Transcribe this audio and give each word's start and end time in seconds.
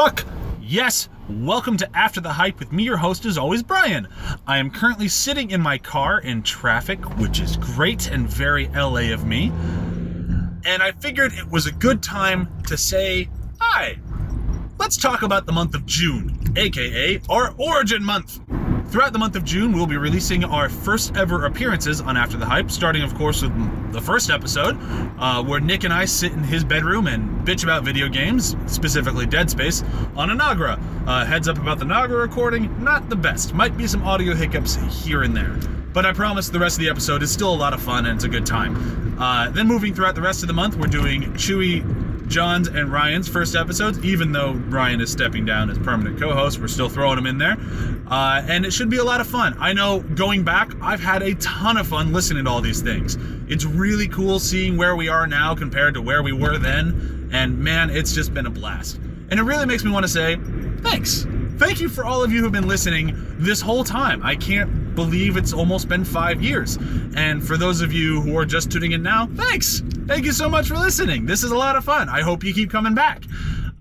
fuck 0.00 0.24
yes. 0.62 1.10
Welcome 1.28 1.76
to 1.76 1.94
After 1.94 2.22
the 2.22 2.32
Hype 2.32 2.58
with 2.58 2.72
me, 2.72 2.84
your 2.84 2.96
host, 2.96 3.26
as 3.26 3.36
always, 3.36 3.62
Brian. 3.62 4.08
I 4.46 4.56
am 4.56 4.70
currently 4.70 5.08
sitting 5.08 5.50
in 5.50 5.60
my 5.60 5.76
car 5.76 6.20
in 6.20 6.42
traffic, 6.42 7.18
which 7.18 7.38
is 7.38 7.58
great 7.58 8.10
and 8.10 8.26
very 8.26 8.68
LA 8.68 9.12
of 9.12 9.26
me. 9.26 9.52
And 10.64 10.82
I 10.82 10.92
figured 10.92 11.34
it 11.34 11.46
was 11.50 11.66
a 11.66 11.72
good 11.72 12.02
time 12.02 12.48
to 12.66 12.78
say, 12.78 13.28
hi, 13.60 13.98
let's 14.78 14.96
talk 14.96 15.20
about 15.20 15.44
the 15.44 15.52
month 15.52 15.74
of 15.74 15.84
June, 15.84 16.50
aka 16.56 17.20
our 17.28 17.54
Origin 17.58 18.02
Month. 18.02 18.40
Throughout 18.90 19.12
the 19.12 19.20
month 19.20 19.36
of 19.36 19.44
June, 19.44 19.72
we'll 19.72 19.86
be 19.86 19.96
releasing 19.96 20.42
our 20.42 20.68
first 20.68 21.16
ever 21.16 21.44
appearances 21.44 22.00
on 22.00 22.16
After 22.16 22.36
the 22.36 22.44
Hype, 22.44 22.72
starting, 22.72 23.04
of 23.04 23.14
course, 23.14 23.40
with 23.40 23.92
the 23.92 24.00
first 24.00 24.30
episode, 24.30 24.76
uh, 25.16 25.44
where 25.44 25.60
Nick 25.60 25.84
and 25.84 25.92
I 25.92 26.06
sit 26.06 26.32
in 26.32 26.42
his 26.42 26.64
bedroom 26.64 27.06
and 27.06 27.46
bitch 27.46 27.62
about 27.62 27.84
video 27.84 28.08
games, 28.08 28.56
specifically 28.66 29.26
Dead 29.26 29.48
Space, 29.48 29.84
on 30.16 30.30
a 30.30 30.34
Nagra. 30.34 30.76
Uh, 31.06 31.24
heads 31.24 31.46
up 31.46 31.58
about 31.58 31.78
the 31.78 31.84
Nagra 31.84 32.20
recording, 32.20 32.82
not 32.82 33.08
the 33.08 33.14
best. 33.14 33.54
Might 33.54 33.76
be 33.76 33.86
some 33.86 34.02
audio 34.02 34.34
hiccups 34.34 34.74
here 35.04 35.22
and 35.22 35.36
there. 35.36 35.56
But 35.92 36.04
I 36.04 36.12
promise 36.12 36.48
the 36.48 36.58
rest 36.58 36.76
of 36.76 36.82
the 36.82 36.90
episode 36.90 37.22
is 37.22 37.30
still 37.30 37.54
a 37.54 37.56
lot 37.56 37.72
of 37.72 37.80
fun 37.80 38.06
and 38.06 38.16
it's 38.16 38.24
a 38.24 38.28
good 38.28 38.44
time. 38.44 39.16
Uh, 39.20 39.50
then 39.50 39.68
moving 39.68 39.94
throughout 39.94 40.16
the 40.16 40.22
rest 40.22 40.42
of 40.42 40.48
the 40.48 40.52
month, 40.52 40.76
we're 40.76 40.88
doing 40.88 41.22
Chewy, 41.34 41.84
John's 42.30 42.68
and 42.68 42.92
Ryan's 42.92 43.28
first 43.28 43.56
episodes, 43.56 43.98
even 44.04 44.30
though 44.30 44.52
Ryan 44.52 45.00
is 45.00 45.10
stepping 45.10 45.44
down 45.44 45.68
as 45.68 45.78
permanent 45.78 46.18
co 46.18 46.32
host. 46.32 46.60
We're 46.60 46.68
still 46.68 46.88
throwing 46.88 47.18
him 47.18 47.26
in 47.26 47.38
there. 47.38 47.56
Uh, 48.06 48.42
and 48.46 48.64
it 48.64 48.72
should 48.72 48.88
be 48.88 48.98
a 48.98 49.04
lot 49.04 49.20
of 49.20 49.26
fun. 49.26 49.56
I 49.58 49.72
know 49.72 50.00
going 50.00 50.44
back, 50.44 50.72
I've 50.80 51.00
had 51.00 51.22
a 51.22 51.34
ton 51.34 51.76
of 51.76 51.88
fun 51.88 52.12
listening 52.12 52.44
to 52.44 52.50
all 52.50 52.60
these 52.60 52.80
things. 52.80 53.18
It's 53.48 53.64
really 53.64 54.06
cool 54.06 54.38
seeing 54.38 54.76
where 54.76 54.94
we 54.94 55.08
are 55.08 55.26
now 55.26 55.54
compared 55.56 55.94
to 55.94 56.02
where 56.02 56.22
we 56.22 56.32
were 56.32 56.56
then. 56.56 57.28
And 57.32 57.58
man, 57.58 57.90
it's 57.90 58.12
just 58.12 58.32
been 58.32 58.46
a 58.46 58.50
blast. 58.50 58.96
And 58.96 59.34
it 59.38 59.42
really 59.42 59.66
makes 59.66 59.84
me 59.84 59.90
want 59.90 60.04
to 60.04 60.08
say 60.08 60.36
thanks. 60.82 61.26
Thank 61.58 61.80
you 61.80 61.88
for 61.88 62.04
all 62.04 62.22
of 62.22 62.32
you 62.32 62.40
who've 62.40 62.52
been 62.52 62.68
listening 62.68 63.12
this 63.38 63.60
whole 63.60 63.84
time. 63.84 64.22
I 64.22 64.34
can't 64.34 64.89
believe 65.04 65.38
it's 65.38 65.54
almost 65.54 65.88
been 65.88 66.04
five 66.04 66.42
years. 66.42 66.76
And 67.16 67.42
for 67.42 67.56
those 67.56 67.80
of 67.80 67.90
you 67.90 68.20
who 68.20 68.36
are 68.36 68.44
just 68.44 68.70
tuning 68.70 68.92
in 68.92 69.02
now, 69.02 69.28
thanks. 69.34 69.80
Thank 70.06 70.26
you 70.26 70.32
so 70.32 70.46
much 70.46 70.68
for 70.68 70.74
listening. 70.74 71.24
This 71.24 71.42
is 71.42 71.52
a 71.52 71.56
lot 71.56 71.74
of 71.74 71.84
fun. 71.84 72.10
I 72.10 72.20
hope 72.20 72.44
you 72.44 72.52
keep 72.52 72.70
coming 72.70 72.94
back. 72.94 73.22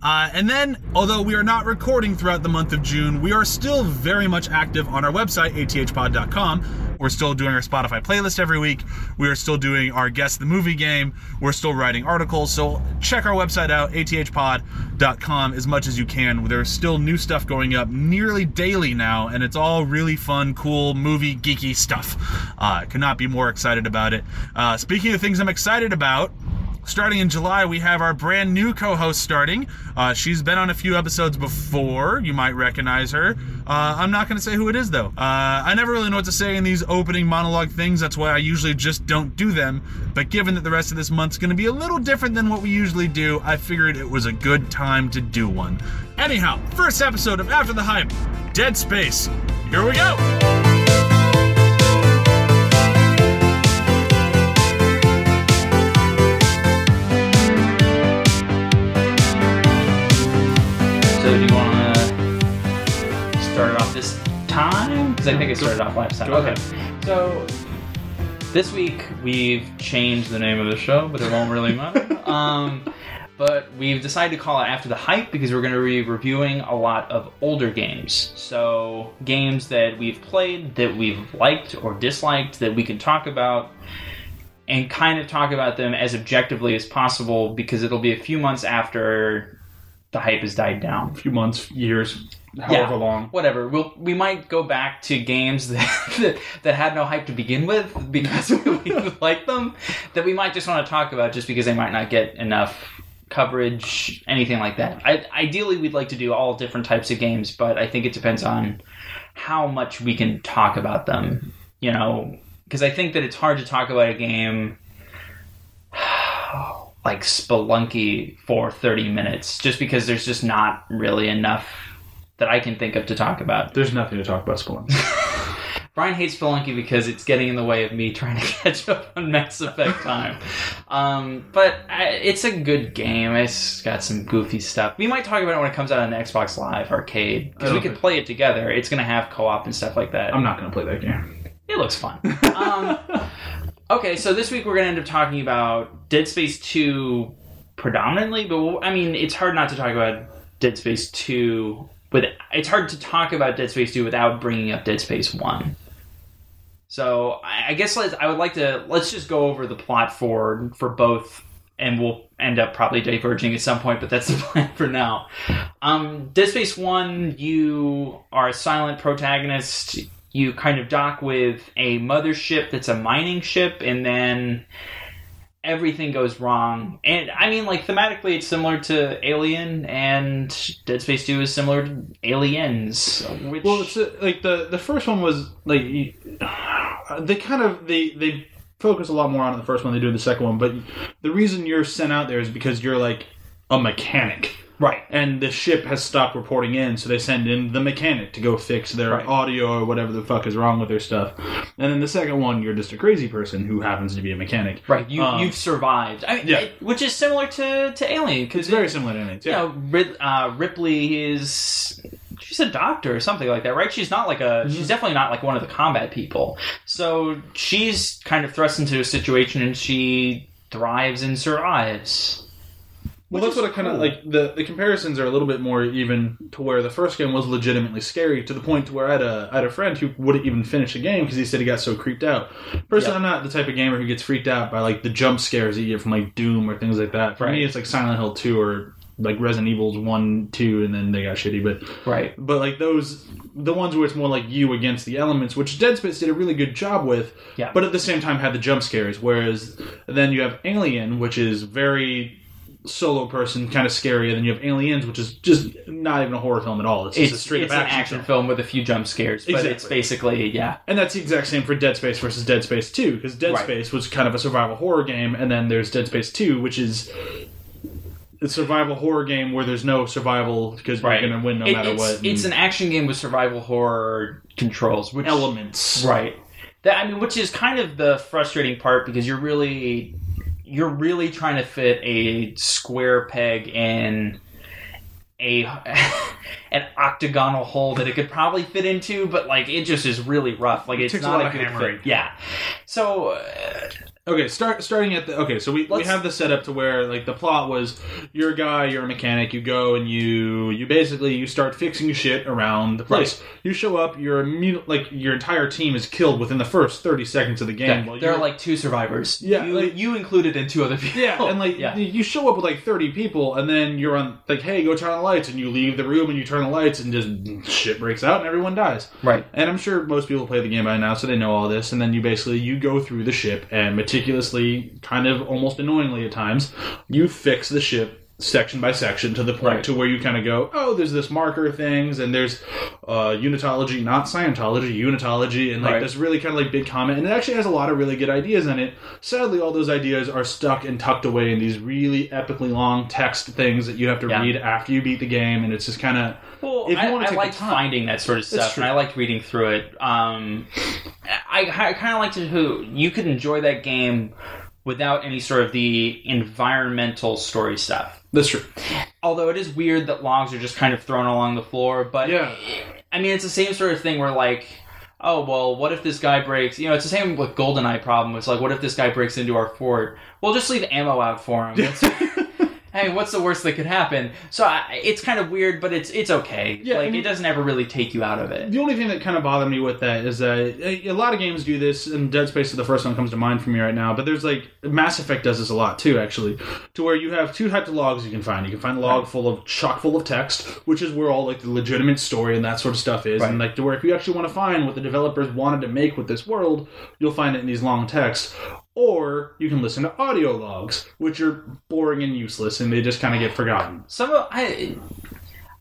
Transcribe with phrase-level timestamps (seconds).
[0.02, 3.44] Uh, and then, although we are not recording throughout the month of June, we are
[3.44, 6.96] still very much active on our website, athpod.com.
[7.00, 8.82] We're still doing our Spotify playlist every week.
[9.18, 11.14] We are still doing our Guess the Movie game.
[11.42, 12.52] We're still writing articles.
[12.52, 16.44] So check our website out, athpod.com, as much as you can.
[16.46, 20.94] There's still new stuff going up nearly daily now, and it's all really fun, cool,
[20.94, 22.18] movie, geeky stuff.
[22.58, 24.24] Uh, could not be more excited about it.
[24.56, 26.32] Uh, speaking of things I'm excited about,
[26.90, 29.68] Starting in July, we have our brand new co host starting.
[29.96, 32.20] Uh, she's been on a few episodes before.
[32.24, 33.36] You might recognize her.
[33.68, 35.06] Uh, I'm not going to say who it is, though.
[35.06, 38.00] Uh, I never really know what to say in these opening monologue things.
[38.00, 39.84] That's why I usually just don't do them.
[40.16, 42.50] But given that the rest of this month's going to be a little different than
[42.50, 45.80] what we usually do, I figured it was a good time to do one.
[46.18, 48.12] Anyhow, first episode of After the Hype
[48.54, 49.30] Dead Space.
[49.70, 50.59] Here we go.
[64.00, 64.18] This
[64.48, 65.12] time?
[65.12, 66.32] Because I think it started off last time.
[66.32, 66.56] Okay.
[67.04, 67.46] So
[68.54, 72.18] this week we've changed the name of the show, but it won't really matter.
[72.30, 72.94] um,
[73.38, 76.62] but we've decided to call it After the Hype because we're going to be reviewing
[76.62, 78.32] a lot of older games.
[78.38, 83.72] So games that we've played, that we've liked or disliked, that we can talk about.
[84.70, 88.38] And kind of talk about them as objectively as possible because it'll be a few
[88.38, 89.60] months after
[90.12, 92.28] the hype has died down a few months, years,
[92.58, 93.26] however long.
[93.30, 93.68] whatever.
[93.68, 97.66] We'll we might go back to games that that, that had no hype to begin
[97.66, 99.76] with because we like them.
[100.14, 102.78] That we might just want to talk about just because they might not get enough
[103.30, 105.02] coverage, anything like that.
[105.06, 108.14] I, ideally, we'd like to do all different types of games, but I think it
[108.14, 108.82] depends on
[109.36, 111.54] how much we can talk about them.
[111.80, 114.78] You know, because I think that it's hard to talk about a game.
[117.06, 121.66] Like Spelunky for 30 minutes, just because there's just not really enough
[122.40, 123.74] that I can think of to talk about.
[123.74, 124.96] There's nothing to talk about Spelunky.
[126.00, 129.12] Brian hates Spelunky because it's getting in the way of me trying to catch up
[129.18, 130.40] on Mass Effect time.
[130.88, 133.36] Um, but I, it's a good game.
[133.36, 134.98] It's got some goofy stuff.
[134.98, 137.80] We might talk about it when it comes out on Xbox Live Arcade because we
[137.80, 138.72] don't can play it together.
[138.72, 140.34] It's going to have co-op and stuff like that.
[140.34, 141.44] I'm not going to play that game.
[141.68, 142.20] It looks fun.
[142.56, 142.98] um,
[143.90, 147.36] okay, so this week we're going to end up talking about Dead Space 2
[147.76, 150.30] predominantly, but we'll, I mean, it's hard not to talk about
[150.62, 154.86] Dead Space 2 with it's hard to talk about Dead Space 2 without bringing up
[154.86, 155.76] Dead Space 1.
[156.88, 160.72] So, I guess let's, I would like to let's just go over the plot for
[160.76, 161.44] for both
[161.80, 165.28] and we'll end up probably diverging at some point, but that's the plan for now.
[165.82, 170.00] Um, Dead Space 1, you are a silent protagonist.
[170.32, 174.66] You kind of dock with a mothership that's a mining ship, and then
[175.64, 177.00] everything goes wrong.
[177.04, 180.50] And I mean, like, thematically, it's similar to Alien, and
[180.86, 183.64] Dead Space 2 is similar to Aliens, which.
[183.64, 185.82] Well, it's like the the first one was like
[187.22, 188.48] they kind of they they
[188.80, 190.74] focus a lot more on the first one they do the second one, but
[191.22, 193.26] the reason you're sent out there is because you're like
[193.70, 194.56] a mechanic.
[194.80, 195.04] Right.
[195.10, 198.58] And the ship has stopped reporting in, so they send in the mechanic to go
[198.58, 199.26] fix their Right.
[199.28, 201.34] audio or whatever the fuck is wrong with their stuff.
[201.78, 204.36] And then the second one, you're just a crazy person who happens to be a
[204.36, 204.82] mechanic.
[204.88, 206.24] Right, you Um, you've survived.
[206.28, 206.60] I mean, yeah.
[206.60, 209.46] it- which is similar to to Alien It's very similar to aliens.
[209.46, 209.58] you Yeah.
[209.60, 212.02] know, Rid- uh, Ripley is
[212.42, 213.92] she's a doctor or something like that, right?
[213.92, 216.58] She's not like a she's definitely not like one of the combat people.
[216.86, 222.44] So she's kind of thrust into a situation and she thrives and survives.
[223.32, 224.02] Well, that's what I kind of cool.
[224.02, 224.24] like.
[224.30, 227.46] The the comparisons are a little bit more even to where the first game was
[227.46, 230.12] legitimately scary to the point to where I had a I had a friend who
[230.18, 232.50] wouldn't even finish the game because he said he got so creeped out.
[232.90, 233.16] Personally, Yeah.
[233.18, 235.76] I'm not the type of gamer who gets freaked out by like the jump scares
[235.76, 237.38] that you get from like Doom or things like that.
[237.38, 241.12] For me, it's like Silent Hill Two or like Resident Evil's One, Two, and then
[241.12, 241.64] they got shitty.
[241.64, 242.34] But right.
[242.38, 245.98] but like those the ones where it's more like you against the elements which dead
[245.98, 247.72] space did a really good job with Yeah.
[247.74, 249.76] but at the same time had the jump scares whereas
[250.06, 252.39] then you have alien which is very
[252.90, 256.34] solo person kind of scary and then you have aliens which is just not even
[256.34, 258.26] a horror film at all it's, just a straight it's up an action, action film.
[258.26, 261.64] film with a few jump scares, but it's basically yeah, and that's the exact same
[261.64, 263.64] for dead space versus dead space 2 because dead Right.
[263.64, 266.78] space was kind of a survival horror game and then there's dead space 2 which
[266.80, 267.12] is
[268.42, 271.22] a survival horror game where there's no survival because right.
[271.22, 273.60] you're going to win no It- matter it's, what It's an action game with survival
[273.60, 276.36] horror controls, which elements Right.
[276.84, 280.16] That I mean, which is kind of the frustrating part because you're really
[280.70, 284.40] you're really trying to fit a square peg in
[285.40, 285.66] a
[286.72, 290.54] an octagonal hole that it could probably fit into, but like it just is really
[290.54, 290.88] rough.
[290.88, 292.06] Like it's takes a not a, of good fit.
[292.06, 292.32] Yeah.
[292.86, 293.90] So uh,
[294.30, 295.60] Okay, start starting at the okay.
[295.60, 298.00] So we, we have the setup to where like the plot was
[298.32, 302.12] you're a guy, you're a mechanic, you go and you you basically you start fixing
[302.14, 303.42] shit around the place.
[303.64, 307.26] You show up, you're immediate like your entire team is killed within the first thirty
[307.26, 308.06] seconds of the game.
[308.06, 309.42] There are you're- like two survivors.
[309.42, 311.22] Yeah, you, like- you included in two other people.
[311.22, 311.96] yeah, and like yeah.
[311.96, 315.10] you show up with like thirty people, and then you're on like, hey, go turn
[315.12, 317.70] on the lights, and you leave the room and you turn the lights, and just
[317.70, 319.10] shit breaks out and everyone dies.
[319.24, 319.46] Right.
[319.54, 321.92] And I'm sure most people play the game by now, so they know all this.
[321.92, 324.19] And then you basically you go through the ship and meticulously,
[325.02, 326.72] kind of almost annoyingly at times,
[327.08, 329.84] you fix the ship section by section to the point Right.
[329.84, 332.62] to where you kind of go, oh, there's this marker things, and there's
[333.08, 336.00] uh, unitology, not Scientology, unitology, and like Right.
[336.02, 337.18] this really kind of like big comment.
[337.20, 338.94] And it actually has a lot of really good ideas in it.
[339.20, 343.48] Sadly, all those ideas are stuck and tucked away in these really epically long text
[343.48, 344.42] things that you have to Yeah.
[344.42, 347.12] read after you beat the game, and it's just kind of Well, If you I,
[347.12, 349.70] wanna I take the like finding that sort of stuff, and I liked reading through
[349.70, 349.96] it.
[350.02, 350.68] Um,
[351.50, 354.34] I, I kind of liked it who you could enjoy that game
[354.86, 358.19] without any sort of the environmental story stuff.
[358.32, 358.64] That's true.
[359.24, 362.30] Although it is weird that logs are just kind of thrown along the floor, but
[362.30, 362.56] Yeah.
[363.12, 364.68] I mean, it's the same sort of thing where like.
[365.22, 366.80] Oh well, what if this guy breaks?
[366.80, 368.38] You know, it's the same with GoldenEye problem.
[368.38, 370.18] It's like, what if this guy breaks into our fort?
[370.40, 371.76] Well, just leave ammo out for him.
[372.92, 374.32] Hey, what's the worst that could happen?
[374.50, 376.80] So I, it's kind of weird, but it's it's okay.
[376.84, 378.72] Yeah, I like mean- it doesn't ever really take you out of it.
[378.72, 381.34] The only thing that kind of bothered me with that is that a, a lot
[381.34, 383.62] of games do this, and Dead Space is the first one that comes to mind
[383.62, 384.14] for me right now.
[384.14, 386.58] But there's like Mass Effect does this a lot too, actually,
[386.96, 388.66] to where you have two types of logs you can find.
[388.66, 391.46] You can find a log full of chock full of text, which is where all
[391.46, 393.50] like the legitimate story and that sort of stuff is, Right.
[393.50, 395.88] and like to where if you actually want to find what the developers wanted to
[395.88, 396.88] make with this world,
[397.20, 398.56] you'll find it in these long texts.
[399.00, 403.22] Or you can listen to audio logs, which are boring and useless, and they just
[403.22, 404.04] kind of get forgotten.
[404.08, 404.98] Some of I.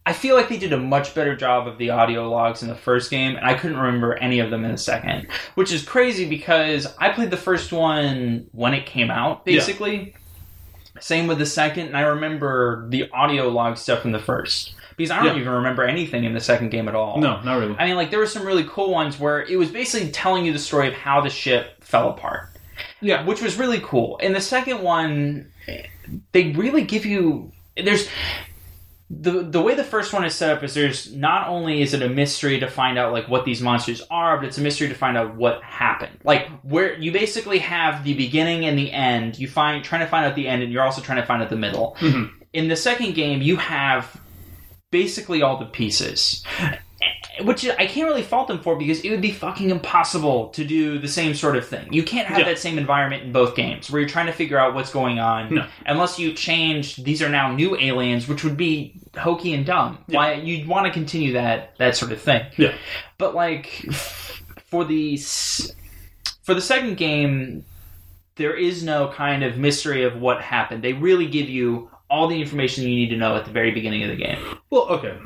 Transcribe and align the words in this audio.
I 0.07 0.13
feel 0.13 0.37
like 0.37 0.49
they 0.49 0.57
did 0.57 0.73
a 0.73 0.79
much 0.79 1.15
better 1.17 1.35
job 1.37 1.67
of 1.67 1.77
the 1.79 1.91
audio 1.91 2.31
logs 2.31 2.63
in 2.63 2.69
the 2.69 2.75
first 2.77 3.11
game, 3.11 3.35
and 3.37 3.45
I 3.45 3.53
couldn't 3.55 3.77
remember 3.77 4.15
any 4.15 4.39
of 4.39 4.51
them 4.51 4.65
in 4.65 4.71
the 4.71 4.79
second, 4.79 5.27
which 5.57 5.71
is 5.73 5.83
crazy 5.83 6.27
because 6.29 6.87
I 6.97 7.11
played 7.11 7.31
the 7.33 7.37
first 7.37 7.73
one 7.73 8.47
when 8.53 8.73
it 8.73 8.87
came 8.87 9.11
out, 9.11 9.43
Yeah. 9.45 9.57
basically. 9.57 10.15
Same 11.01 11.27
with 11.27 11.39
the 11.39 11.45
second, 11.47 11.89
and 11.89 11.97
I 11.97 12.03
remember 12.03 12.89
the 12.89 13.11
audio 13.11 13.49
log 13.49 13.77
stuff 13.77 14.05
in 14.07 14.13
the 14.13 14.19
first 14.21 14.75
because 14.97 15.11
I 15.11 15.17
don't 15.25 15.35
Yeah. 15.35 15.41
even 15.43 15.53
remember 15.55 15.83
anything 15.85 16.23
in 16.25 16.33
the 16.35 16.41
second 16.41 16.71
game 16.71 16.89
at 16.89 16.95
all. 16.95 17.21
No, 17.21 17.41
not 17.43 17.59
really. 17.59 17.75
I 17.79 17.85
mean, 17.87 17.97
like 17.97 18.11
there 18.11 18.21
were 18.21 18.27
some 18.27 18.47
really 18.47 18.65
cool 18.65 18.91
ones 18.91 19.19
where 19.21 19.43
it 19.43 19.57
was 19.57 19.71
basically 19.71 20.11
telling 20.13 20.47
you 20.47 20.53
the 20.55 20.59
story 20.59 20.87
of 20.89 20.95
how 20.95 21.21
the 21.21 21.31
ship 21.31 21.83
fell 21.85 22.09
apart 22.11 22.49
Yeah, 23.01 23.25
which 23.25 23.41
was 23.43 23.59
really 23.59 23.81
cool. 23.81 24.19
And 24.23 24.35
the 24.35 24.41
second 24.41 24.83
one, 24.83 25.53
they 26.33 26.53
really 26.53 26.83
give 26.85 27.07
you 27.07 27.53
there's 27.77 28.09
the 29.11 29.43
the 29.43 29.63
way 29.63 29.75
the 29.75 29.85
first 29.85 30.13
one 30.13 30.25
is 30.25 30.35
set 30.35 30.55
up 30.55 30.63
is 30.63 30.75
there's 30.75 31.15
not 31.15 31.49
only 31.49 31.81
is 31.81 31.95
it 31.95 32.03
a 32.03 32.09
mystery 32.09 32.61
to 32.61 32.69
find 32.69 32.99
out 32.99 33.13
like 33.13 33.29
what 33.29 33.45
these 33.45 33.63
monsters 33.63 34.03
are, 34.11 34.37
but 34.37 34.47
it's 34.47 34.59
a 34.59 34.61
mystery 34.61 34.89
to 34.89 34.95
find 34.95 35.17
out 35.17 35.37
what 35.37 35.63
happened. 35.63 36.19
Like 36.25 36.49
where 36.63 36.99
you 36.99 37.13
basically 37.13 37.59
have 37.61 38.05
the 38.05 38.15
beginning 38.15 38.67
and 38.67 38.79
the 38.79 38.93
end. 38.93 39.39
You 39.39 39.49
find 39.49 39.83
trying 39.83 40.03
to 40.03 40.07
find 40.07 40.27
out 40.27 40.35
the 40.35 40.49
end, 40.49 40.63
and 40.63 40.73
you're 40.73 40.83
also 40.83 41.01
trying 41.01 41.21
to 41.21 41.27
find 41.27 41.43
out 41.43 41.49
the 41.51 41.57
middle. 41.57 41.97
Mhm. 42.01 42.31
In 42.53 42.69
the 42.69 42.77
second 42.77 43.15
game, 43.15 43.41
you 43.41 43.57
have 43.57 44.21
basically 44.91 45.43
all 45.43 45.59
the 45.59 45.67
pieces. 45.67 46.45
Which 47.43 47.69
I 47.69 47.87
can't 47.87 48.09
really 48.09 48.23
fault 48.23 48.49
them 48.49 48.61
for 48.61 48.77
because 48.77 49.01
it 49.01 49.11
would 49.11 49.21
be 49.21 49.31
fucking 49.31 49.71
impossible 49.71 50.49
to 50.51 50.65
do 50.65 50.99
the 50.99 51.09
same 51.09 51.35
sort 51.35 51.57
of 51.57 51.67
thing. 51.67 51.93
You 51.93 52.03
can't 52.03 52.27
have 52.27 52.39
Yeah. 52.41 52.45
that 52.47 52.59
same 52.59 52.79
environment 52.79 53.23
in 53.23 53.33
both 53.33 53.55
games 53.55 53.91
where 53.91 54.01
you're 54.01 54.09
trying 54.09 54.27
to 54.27 54.33
figure 54.33 54.59
out 54.59 54.75
what's 54.75 54.91
going 54.91 55.19
on 55.19 55.55
No. 55.55 55.67
unless 55.87 56.19
you 56.19 56.33
change 56.33 56.97
these 56.97 57.23
are 57.23 57.29
now 57.29 57.53
new 57.53 57.77
aliens, 57.77 58.27
which 58.29 58.45
would 58.45 58.57
be 58.57 58.95
hokey 59.17 59.55
and 59.55 59.65
dumb. 59.65 59.99
Yeah. 60.09 60.17
Why 60.17 60.33
you'd 60.35 60.67
want 60.67 60.87
to 60.87 60.93
continue 60.93 61.33
that 61.35 61.77
that 61.79 61.97
sort 61.97 62.13
of 62.13 62.21
thing. 62.21 62.43
Yeah. 62.57 62.73
But 63.19 63.35
like 63.35 63.67
for 64.71 64.85
the 64.85 65.17
for 66.43 66.55
the 66.55 66.61
second 66.61 66.97
game, 66.97 67.65
there 68.37 68.55
is 68.55 68.83
no 68.83 69.09
kind 69.09 69.43
of 69.43 69.57
mystery 69.59 70.05
of 70.05 70.21
what 70.21 70.41
happened. 70.43 70.83
They 70.83 70.93
really 70.93 71.27
give 71.27 71.49
you 71.49 71.91
all 72.11 72.27
the 72.29 72.41
information 72.41 72.85
you 72.85 72.91
need 72.95 73.11
to 73.11 73.17
know 73.17 73.37
at 73.37 73.45
the 73.45 73.51
very 73.51 73.71
beginning 73.71 74.03
of 74.03 74.09
the 74.11 74.17
game. 74.17 74.39
Well, 74.71 74.83
okay. 74.89 75.17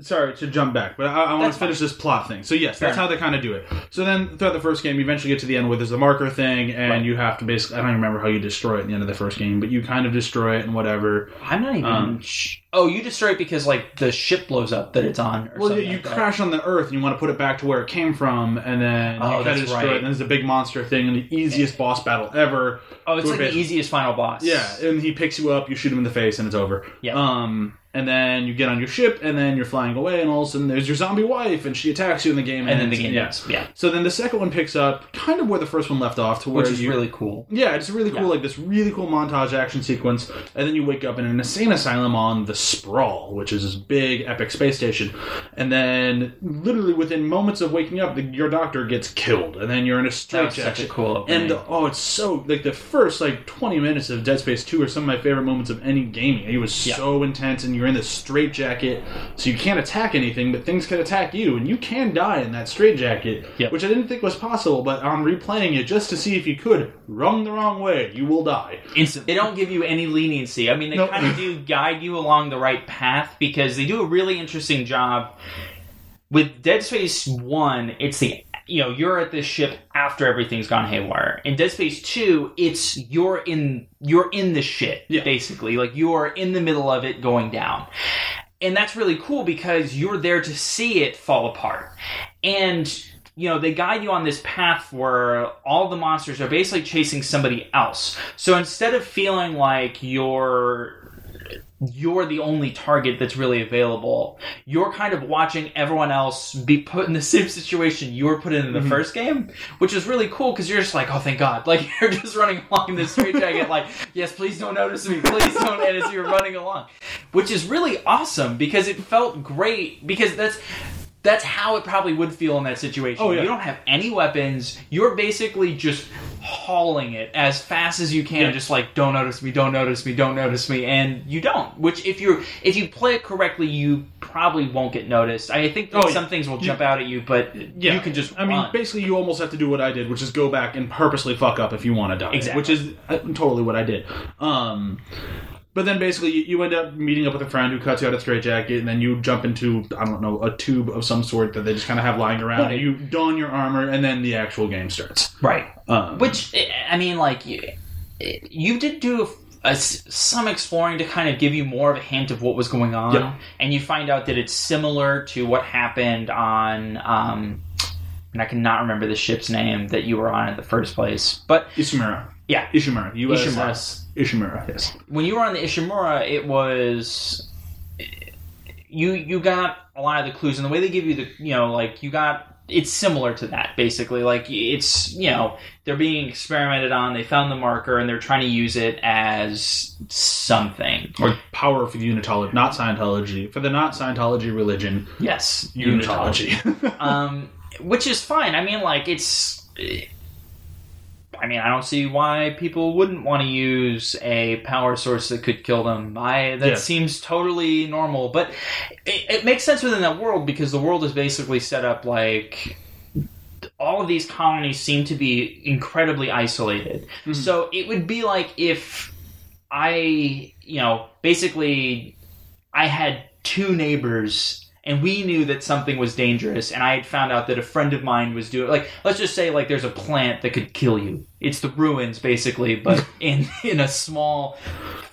Sorry 0.00 0.34
to 0.36 0.46
jump 0.46 0.72
back, 0.72 0.96
but 0.96 1.06
I, 1.06 1.24
I 1.24 1.34
want 1.34 1.52
to 1.52 1.58
finish 1.58 1.78
this 1.78 1.92
plot 1.92 2.26
thing. 2.28 2.42
So 2.42 2.54
yes, 2.54 2.78
Fair 2.78 2.88
that's 2.88 2.96
how 2.98 3.06
they 3.06 3.18
kind 3.18 3.34
of 3.34 3.42
do 3.42 3.52
it. 3.52 3.66
So 3.90 4.04
then 4.04 4.38
throughout 4.38 4.54
the 4.54 4.60
first 4.60 4.82
game, 4.82 4.96
you 4.96 5.02
eventually 5.02 5.28
get 5.30 5.40
to 5.40 5.46
the 5.46 5.56
end 5.58 5.68
where 5.68 5.76
there's 5.76 5.90
the 5.90 5.98
marker 5.98 6.30
thing, 6.30 6.70
and 6.72 6.90
Right. 6.90 7.02
you 7.04 7.16
have 7.16 7.36
to 7.38 7.44
basically. 7.44 7.76
I 7.76 7.80
don't 7.80 7.90
even 7.90 8.00
remember 8.00 8.20
how 8.20 8.28
you 8.28 8.38
destroy 8.38 8.78
it 8.78 8.80
at 8.82 8.86
the 8.86 8.94
end 8.94 9.02
of 9.02 9.08
the 9.08 9.14
first 9.14 9.36
game, 9.38 9.60
but 9.60 9.70
you 9.70 9.82
kind 9.82 10.06
of 10.06 10.12
destroy 10.14 10.58
it 10.58 10.64
and 10.64 10.74
whatever. 10.74 11.30
I'm 11.42 11.62
not 11.62 11.76
even. 11.76 11.84
Um, 11.90 12.20
sh- 12.20 12.58
oh, 12.72 12.86
you 12.86 13.02
destroy 13.02 13.30
it 13.30 13.38
because 13.38 13.66
like 13.66 13.96
the 13.96 14.12
ship 14.12 14.46
blows 14.48 14.72
up 14.72 14.92
that 14.92 15.04
it's 15.04 15.18
on. 15.18 15.48
Or 15.48 15.58
Well, 15.58 15.68
something 15.70 15.86
you 15.86 15.96
like 15.96 16.04
crash 16.04 16.38
on 16.40 16.50
the 16.50 16.62
Earth 16.64 16.86
and 16.86 16.94
you 16.94 17.00
want 17.02 17.14
to 17.14 17.18
put 17.18 17.30
it 17.30 17.36
back 17.38 17.58
to 17.58 17.66
where 17.66 17.82
it 17.82 17.88
came 17.88 18.14
from, 18.14 18.58
and 18.58 18.80
then 18.80 19.18
Oh, 19.20 19.26
you 19.26 19.32
kind 19.36 19.46
that's 19.46 19.60
of 19.60 19.66
destroy 19.66 19.78
right. 19.80 19.92
it. 19.92 19.96
And 19.98 20.06
there's 20.06 20.20
a 20.20 20.24
big 20.24 20.44
monster 20.44 20.84
thing, 20.84 21.08
and 21.08 21.16
the 21.16 21.36
easiest 21.36 21.76
boss 21.76 22.02
battle 22.04 22.30
ever. 22.34 22.80
Oh, 23.06 23.16
it's 23.18 23.28
like 23.28 23.38
the 23.38 23.52
easiest 23.52 23.90
final 23.90 24.12
boss. 24.12 24.44
Yeah, 24.44 24.76
and 24.82 25.00
he 25.02 25.12
picks 25.12 25.38
you 25.38 25.50
up, 25.52 25.68
you 25.68 25.76
shoot 25.76 25.90
him 25.92 25.98
in 25.98 26.04
the 26.04 26.10
face, 26.10 26.38
and 26.38 26.46
it's 26.46 26.54
over. 26.54 26.86
Yeah. 27.00 27.14
Um, 27.14 27.76
and 27.92 28.06
then 28.06 28.44
you 28.44 28.54
get 28.54 28.68
on 28.68 28.78
your 28.78 28.88
ship, 28.88 29.20
and 29.22 29.36
then 29.36 29.56
you're 29.56 29.64
flying 29.66 29.96
away, 29.96 30.20
and 30.20 30.30
all 30.30 30.42
of 30.42 30.48
a 30.48 30.50
sudden 30.52 30.68
there's 30.68 30.86
your 30.88 30.96
zombie 30.96 31.24
wife, 31.24 31.66
and 31.66 31.76
she 31.76 31.90
attacks 31.90 32.24
you 32.24 32.30
in 32.30 32.36
the 32.36 32.42
game, 32.42 32.68
And 32.68 32.80
then 32.80 32.90
the 32.90 32.96
game 32.96 33.12
yeah. 33.12 33.24
ends. 33.24 33.44
Yeah. 33.48 33.66
So 33.74 33.90
then 33.90 34.02
the 34.04 34.10
second 34.10 34.38
one 34.40 34.50
picks 34.50 34.76
up 34.76 35.12
kind 35.12 35.40
of 35.40 35.48
where 35.48 35.58
the 35.58 35.66
first 35.66 35.90
one 35.90 35.98
left 35.98 36.18
off, 36.18 36.42
to 36.44 36.50
where 36.50 36.62
Which 36.62 36.72
is 36.72 36.80
you, 36.82 36.88
really 36.90 37.10
cool. 37.12 37.46
yeah, 37.50 37.74
it's 37.74 37.90
really 37.90 38.10
cool, 38.10 38.20
Yeah. 38.22 38.26
like 38.28 38.42
this 38.42 38.58
really 38.58 38.92
cool 38.92 39.06
montage 39.08 39.52
action 39.52 39.82
sequence, 39.82 40.30
and 40.54 40.68
then 40.68 40.74
you 40.74 40.84
wake 40.84 41.04
up 41.04 41.18
in 41.18 41.24
an 41.24 41.38
insane 41.38 41.72
asylum 41.72 42.14
on 42.14 42.44
the 42.44 42.54
Sprawl, 42.54 43.34
which 43.34 43.52
is 43.52 43.62
this 43.64 43.74
big 43.74 44.22
epic 44.22 44.50
space 44.50 44.76
station, 44.76 45.12
and 45.56 45.72
then 45.72 46.34
literally 46.42 46.92
within 46.92 47.26
moments 47.26 47.60
of 47.60 47.72
waking 47.72 48.00
up, 48.00 48.14
the, 48.14 48.22
your 48.22 48.48
doctor 48.48 48.84
gets 48.86 49.12
killed, 49.12 49.56
and 49.56 49.68
then 49.70 49.84
you're 49.86 49.98
in 49.98 50.06
a 50.06 50.10
straitjacket. 50.10 50.76
such 50.76 50.80
a 50.86 50.88
cool 50.88 51.18
opening. 51.18 51.50
And 51.50 51.52
oh, 51.68 51.86
it's 51.86 51.98
so 51.98 52.44
like 52.46 52.62
the 52.62 52.72
first 52.72 53.20
like 53.20 53.46
twenty 53.46 53.80
minutes 53.80 54.10
of 54.10 54.22
Dead 54.24 54.38
Space 54.38 54.64
Two 54.64 54.82
are 54.82 54.88
some 54.88 55.02
of 55.02 55.06
my 55.06 55.20
favorite 55.20 55.42
moments 55.42 55.70
of 55.70 55.82
any 55.82 56.04
gaming. 56.04 56.44
It 56.48 56.58
was 56.58 56.86
Yeah. 56.86 56.96
so 56.96 57.22
intense, 57.22 57.64
and 57.64 57.74
you're 57.80 57.88
in 57.88 57.94
this 57.94 58.08
straitjacket, 58.08 59.02
so 59.36 59.50
you 59.50 59.56
can't 59.58 59.80
attack 59.80 60.14
anything, 60.14 60.52
but 60.52 60.64
things 60.64 60.86
can 60.86 61.00
attack 61.00 61.34
you, 61.34 61.56
and 61.56 61.66
you 61.66 61.76
can 61.76 62.14
die 62.14 62.40
in 62.42 62.52
that 62.52 62.68
straitjacket, 62.68 63.46
Yep. 63.58 63.72
which 63.72 63.82
I 63.82 63.88
didn't 63.88 64.06
think 64.06 64.22
was 64.22 64.36
possible. 64.36 64.82
But 64.82 65.02
on 65.02 65.24
replaying 65.24 65.76
it, 65.78 65.84
just 65.84 66.10
to 66.10 66.16
see 66.16 66.36
if 66.36 66.46
you 66.46 66.54
could 66.56 66.92
run 67.08 67.42
the 67.44 67.50
wrong 67.50 67.80
way, 67.80 68.12
you 68.14 68.26
will 68.26 68.44
die. 68.44 68.78
Instantly. 68.94 69.32
They 69.32 69.36
don't 69.40 69.56
give 69.56 69.70
you 69.70 69.82
any 69.82 70.06
leniency. 70.06 70.70
I 70.70 70.76
mean, 70.76 70.90
they 70.90 70.96
Nope. 70.96 71.10
kind 71.10 71.26
of 71.26 71.36
do 71.36 71.58
guide 71.58 72.02
you 72.02 72.16
along 72.16 72.50
the 72.50 72.58
right 72.58 72.86
path 72.86 73.34
because 73.40 73.76
they 73.76 73.86
do 73.86 74.00
a 74.02 74.06
really 74.06 74.38
interesting 74.38 74.84
job. 74.84 75.36
With 76.30 76.62
Dead 76.62 76.82
Space 76.84 77.26
1, 77.26 77.96
it's 77.98 78.20
the 78.20 78.44
you 78.70 78.82
know, 78.82 78.90
you're 78.90 79.18
at 79.18 79.30
this 79.30 79.46
ship 79.46 79.78
after 79.94 80.26
everything's 80.26 80.68
gone 80.68 80.88
haywire. 80.88 81.40
In 81.44 81.56
Dead 81.56 81.70
Space 81.72 82.02
2, 82.02 82.52
it's 82.56 82.96
you're 82.96 83.38
in 83.38 83.86
you're 84.00 84.30
in 84.30 84.52
the 84.52 84.62
shit 84.62 85.04
Yeah. 85.08 85.24
basically. 85.24 85.76
Like 85.76 85.94
you're 85.94 86.28
in 86.28 86.52
the 86.52 86.60
middle 86.60 86.90
of 86.90 87.04
it 87.04 87.20
going 87.20 87.50
down. 87.50 87.86
And 88.62 88.76
that's 88.76 88.94
really 88.94 89.16
cool 89.16 89.44
because 89.44 89.96
you're 89.96 90.18
there 90.18 90.40
to 90.42 90.54
see 90.56 91.02
it 91.02 91.16
fall 91.16 91.50
apart. 91.50 91.90
And 92.44 92.86
you 93.36 93.48
know, 93.48 93.58
they 93.58 93.72
guide 93.72 94.02
you 94.02 94.10
on 94.12 94.24
this 94.24 94.42
path 94.44 94.92
where 94.92 95.46
all 95.66 95.88
the 95.88 95.96
monsters 95.96 96.40
are 96.42 96.48
basically 96.48 96.82
chasing 96.82 97.22
somebody 97.22 97.70
else. 97.72 98.18
So 98.36 98.58
instead 98.58 98.94
of 98.94 99.02
feeling 99.02 99.54
like 99.54 100.02
you're 100.02 100.99
you're 101.80 102.26
the 102.26 102.40
only 102.40 102.70
target 102.70 103.18
that's 103.18 103.36
really 103.36 103.62
available. 103.62 104.38
You're 104.66 104.92
kind 104.92 105.14
of 105.14 105.22
watching 105.22 105.72
everyone 105.74 106.10
else 106.10 106.54
be 106.54 106.82
put 106.82 107.06
in 107.06 107.14
the 107.14 107.22
same 107.30 107.48
situation 107.48 108.12
you 108.12 108.26
were 108.26 108.40
put 108.40 108.52
in 108.52 108.66
in 108.66 108.72
the 108.72 108.80
mm-hmm. 108.80 108.88
first 108.88 109.14
game, 109.14 109.50
which 109.78 109.94
is 109.94 110.06
really 110.06 110.28
cool 110.28 110.52
because 110.52 110.68
you're 110.68 110.80
just 110.80 110.94
like, 110.94 111.12
oh, 111.12 111.18
thank 111.18 111.38
God. 111.38 111.66
Like, 111.70 111.88
you're 112.00 112.10
just 112.10 112.34
running 112.34 112.62
along 112.68 112.96
this 112.96 113.12
straitjacket, 113.12 113.68
like, 113.68 113.86
yes, 114.12 114.32
please 114.32 114.58
don't 114.58 114.74
notice 114.74 115.08
me, 115.08 115.20
please 115.20 115.54
don't. 115.54 115.80
And 115.80 116.02
as 116.02 116.12
you're 116.12 116.24
running 116.24 116.56
along, 116.56 116.88
which 117.30 117.52
is 117.52 117.64
really 117.64 118.02
awesome 118.04 118.56
because 118.56 118.88
it 118.88 118.96
felt 118.96 119.44
great 119.44 120.04
because 120.04 120.34
that's. 120.34 120.58
That's 121.22 121.44
how 121.44 121.76
it 121.76 121.84
probably 121.84 122.14
would 122.14 122.32
feel 122.32 122.56
in 122.56 122.64
that 122.64 122.78
situation. 122.78 123.22
Oh, 123.22 123.30
yeah. 123.32 123.42
You 123.42 123.48
don't 123.48 123.60
have 123.60 123.78
any 123.86 124.10
weapons. 124.10 124.78
You're 124.88 125.14
basically 125.14 125.76
just 125.76 126.08
hauling 126.40 127.12
it 127.12 127.30
as 127.34 127.60
fast 127.60 128.00
as 128.00 128.14
you 128.14 128.24
can, 128.24 128.40
Yeah. 128.40 128.50
just 128.52 128.70
like 128.70 128.94
don't 128.94 129.12
notice 129.12 129.42
me, 129.42 129.52
don't 129.52 129.72
notice 129.74 130.06
me, 130.06 130.14
don't 130.14 130.34
notice 130.34 130.70
me, 130.70 130.86
and 130.86 131.22
you 131.26 131.42
don't. 131.42 131.78
Which 131.78 132.06
if 132.06 132.22
you're 132.22 132.42
if 132.62 132.74
you 132.76 132.88
play 132.88 133.14
it 133.16 133.22
correctly, 133.22 133.66
you 133.66 134.06
probably 134.20 134.66
won't 134.66 134.94
get 134.94 135.06
noticed. 135.08 135.50
I 135.50 135.68
think 135.70 135.90
Oh, 135.92 136.08
yeah. 136.08 136.14
some 136.14 136.28
things 136.28 136.48
will 136.48 136.56
jump 136.56 136.80
out 136.80 136.98
at 137.00 137.06
you, 137.06 137.20
but 137.20 137.54
Yeah, 137.76 137.92
you 137.94 138.00
can 138.00 138.14
just. 138.14 138.32
I 138.38 138.46
mean, 138.46 138.66
basically, 138.72 139.02
you 139.04 139.14
almost 139.16 139.40
have 139.40 139.50
to 139.50 139.58
do 139.58 139.68
what 139.68 139.82
I 139.82 139.92
did, 139.92 140.08
which 140.08 140.22
is 140.22 140.30
go 140.30 140.48
back 140.48 140.74
and 140.74 140.88
purposely 140.90 141.36
fuck 141.36 141.58
up 141.58 141.74
if 141.74 141.84
you 141.84 141.92
want 141.92 142.18
to 142.18 142.24
die. 142.24 142.32
Exactly. 142.32 142.58
Which 142.58 142.70
is 142.70 142.94
uh, 143.10 143.18
totally 143.34 143.62
what 143.62 143.76
I 143.76 143.82
did. 143.82 144.06
Um, 144.38 144.98
but 145.74 145.84
then 145.84 145.98
basically, 145.98 146.30
you, 146.32 146.42
you 146.42 146.62
end 146.62 146.74
up 146.74 146.94
meeting 146.94 147.26
up 147.26 147.32
with 147.32 147.42
a 147.42 147.48
friend 147.50 147.72
who 147.72 147.78
cuts 147.78 148.02
you 148.02 148.08
out 148.08 148.14
a 148.14 148.20
straitjacket, 148.20 148.78
and 148.80 148.88
then 148.88 149.00
you 149.00 149.20
jump 149.20 149.44
into 149.44 149.84
I 149.96 150.04
don't 150.04 150.20
know 150.20 150.42
a 150.42 150.56
tube 150.56 150.90
of 150.90 151.04
some 151.04 151.22
sort 151.22 151.52
that 151.54 151.62
they 151.62 151.74
just 151.74 151.86
kind 151.86 151.98
of 152.00 152.04
have 152.06 152.18
lying 152.18 152.40
around. 152.42 152.62
Right. 152.62 152.72
And 152.72 152.80
you 152.80 152.94
don 152.94 153.36
your 153.36 153.48
armor, 153.48 153.88
and 153.88 154.02
then 154.04 154.22
the 154.22 154.34
actual 154.36 154.66
game 154.68 154.90
starts. 154.90 155.34
right. 155.42 155.66
Um, 155.88 156.18
Which 156.18 156.54
I 156.88 156.96
mean, 156.96 157.16
like 157.18 157.46
you, 157.46 157.62
you 158.20 158.78
did 158.78 159.00
do 159.00 159.28
a, 159.64 159.68
s- 159.70 160.02
some 160.14 160.48
exploring 160.48 160.98
to 160.98 161.04
kind 161.04 161.28
of 161.28 161.38
give 161.38 161.52
you 161.54 161.64
more 161.64 161.90
of 161.90 161.96
a 161.98 162.00
hint 162.00 162.30
of 162.30 162.42
what 162.42 162.56
was 162.56 162.68
going 162.68 162.94
on, 162.94 163.14
Yeah. 163.14 163.34
and 163.58 163.72
you 163.74 163.80
find 163.80 164.08
out 164.10 164.26
that 164.26 164.38
it's 164.38 164.52
similar 164.52 165.24
to 165.26 165.46
what 165.46 165.62
happened 165.64 166.30
on. 166.30 166.96
Um, 167.04 167.60
and 168.32 168.40
I 168.40 168.44
cannot 168.44 168.82
remember 168.82 169.08
the 169.08 169.16
ship's 169.16 169.50
name 169.50 169.88
that 169.88 170.04
you 170.04 170.16
were 170.16 170.32
on 170.32 170.48
in 170.50 170.56
the 170.56 170.62
first 170.62 170.94
place, 170.94 171.40
but 171.48 171.66
Ishimura. 171.74 172.28
Yeah, 172.50 172.66
Ishimura. 172.72 173.14
USS 173.14 174.02
Ishimura. 174.16 174.68
Yes. 174.68 174.96
when 175.08 175.24
you 175.24 175.36
were 175.36 175.44
on 175.44 175.54
the 175.54 175.60
Ishimura, 175.60 176.28
it 176.28 176.46
was 176.46 177.48
you 178.88 179.12
you 179.12 179.38
got 179.38 179.76
a 179.94 180.02
lot 180.02 180.26
of 180.26 180.32
the 180.32 180.36
clues 180.38 180.58
and 180.58 180.64
the 180.64 180.68
way 180.68 180.80
they 180.80 180.88
give 180.88 181.04
you 181.04 181.14
the 181.14 181.28
you 181.38 181.54
know 181.54 181.72
like 181.72 182.02
you 182.02 182.10
got 182.10 182.56
it's 182.68 182.90
similar 182.90 183.34
to 183.34 183.46
that 183.48 183.70
basically 183.76 184.22
like 184.24 184.46
it's 184.50 185.12
you 185.12 185.30
know 185.30 185.56
they're 185.84 185.96
being 185.96 186.28
experimented 186.28 186.90
on 186.92 187.14
they 187.14 187.22
found 187.22 187.50
the 187.52 187.56
marker 187.56 187.98
and 187.98 188.08
they're 188.08 188.18
trying 188.18 188.40
to 188.40 188.46
use 188.48 188.76
it 188.76 188.98
as 189.02 189.96
something 190.08 191.12
Or 191.20 191.36
power 191.52 191.86
for 191.86 191.98
the 191.98 192.08
Unitology, 192.08 192.52
not 192.52 192.72
Scientology. 192.72 193.52
For 193.52 193.60
the 193.60 193.70
not 193.70 193.92
Scientology 193.94 194.54
religion, 194.54 195.06
yes 195.20 195.70
Unitology. 195.76 196.50
um 197.00 197.48
which 197.80 198.06
is 198.08 198.20
fine 198.24 198.54
i 198.56 198.64
mean 198.64 198.80
like 198.82 199.06
it's 199.08 199.68
I 201.40 201.46
mean, 201.46 201.58
I 201.58 201.68
don't 201.68 201.84
see 201.84 202.06
why 202.06 202.54
people 202.58 202.94
wouldn't 202.96 203.24
want 203.24 203.42
to 203.42 203.48
use 203.48 204.16
a 204.22 204.56
power 204.58 204.96
source 204.96 205.28
that 205.30 205.42
could 205.42 205.64
kill 205.64 205.82
them. 205.82 206.16
I 206.18 206.56
that 206.56 206.78
seems 206.78 207.20
totally 207.20 207.86
normal, 207.86 208.28
but 208.28 208.50
it, 209.06 209.30
it 209.30 209.44
makes 209.44 209.64
sense 209.64 209.82
within 209.82 210.02
that 210.02 210.18
world 210.18 210.46
because 210.46 210.70
the 210.72 210.80
world 210.80 211.04
is 211.04 211.12
basically 211.12 211.60
set 211.60 211.84
up 211.84 212.04
like 212.04 212.76
all 213.78 214.02
of 214.02 214.08
these 214.08 214.26
colonies 214.26 214.78
seem 214.78 215.04
to 215.04 215.14
be 215.14 215.62
incredibly 215.64 216.30
isolated. 216.30 217.06
Mm-hmm. 217.22 217.32
So 217.32 217.70
it 217.72 217.88
would 217.88 218.06
be 218.06 218.22
like 218.22 218.52
if 218.56 219.12
I, 219.70 220.52
you 220.60 220.80
know, 220.80 221.06
basically 221.22 222.16
I 222.72 222.86
had 222.86 223.24
two 223.42 223.74
neighbors 223.74 224.69
and 224.90 225.02
we 225.02 225.22
knew 225.22 225.44
that 225.44 225.62
something 225.62 225.98
was 225.98 226.16
dangerous 226.16 226.72
and 226.72 226.82
I 226.82 226.96
had 226.96 227.06
found 227.06 227.30
out 227.30 227.46
that 227.46 227.58
a 227.58 227.62
friend 227.62 227.92
of 227.92 228.02
mine 228.02 228.34
was 228.34 228.50
doing 228.50 228.68
like 228.68 228.90
let's 229.04 229.18
just 229.18 229.34
say 229.34 229.50
like 229.50 229.68
there's 229.68 229.84
a 229.84 229.90
plant 229.90 230.42
that 230.42 230.52
could 230.52 230.74
kill 230.74 230.98
you. 230.98 231.24
It's 231.40 231.60
the 231.60 231.68
ruins 231.68 232.18
basically, 232.18 232.74
but 232.74 233.06
in 233.20 233.46
in 233.62 233.78
a 233.78 233.86
small 233.86 234.58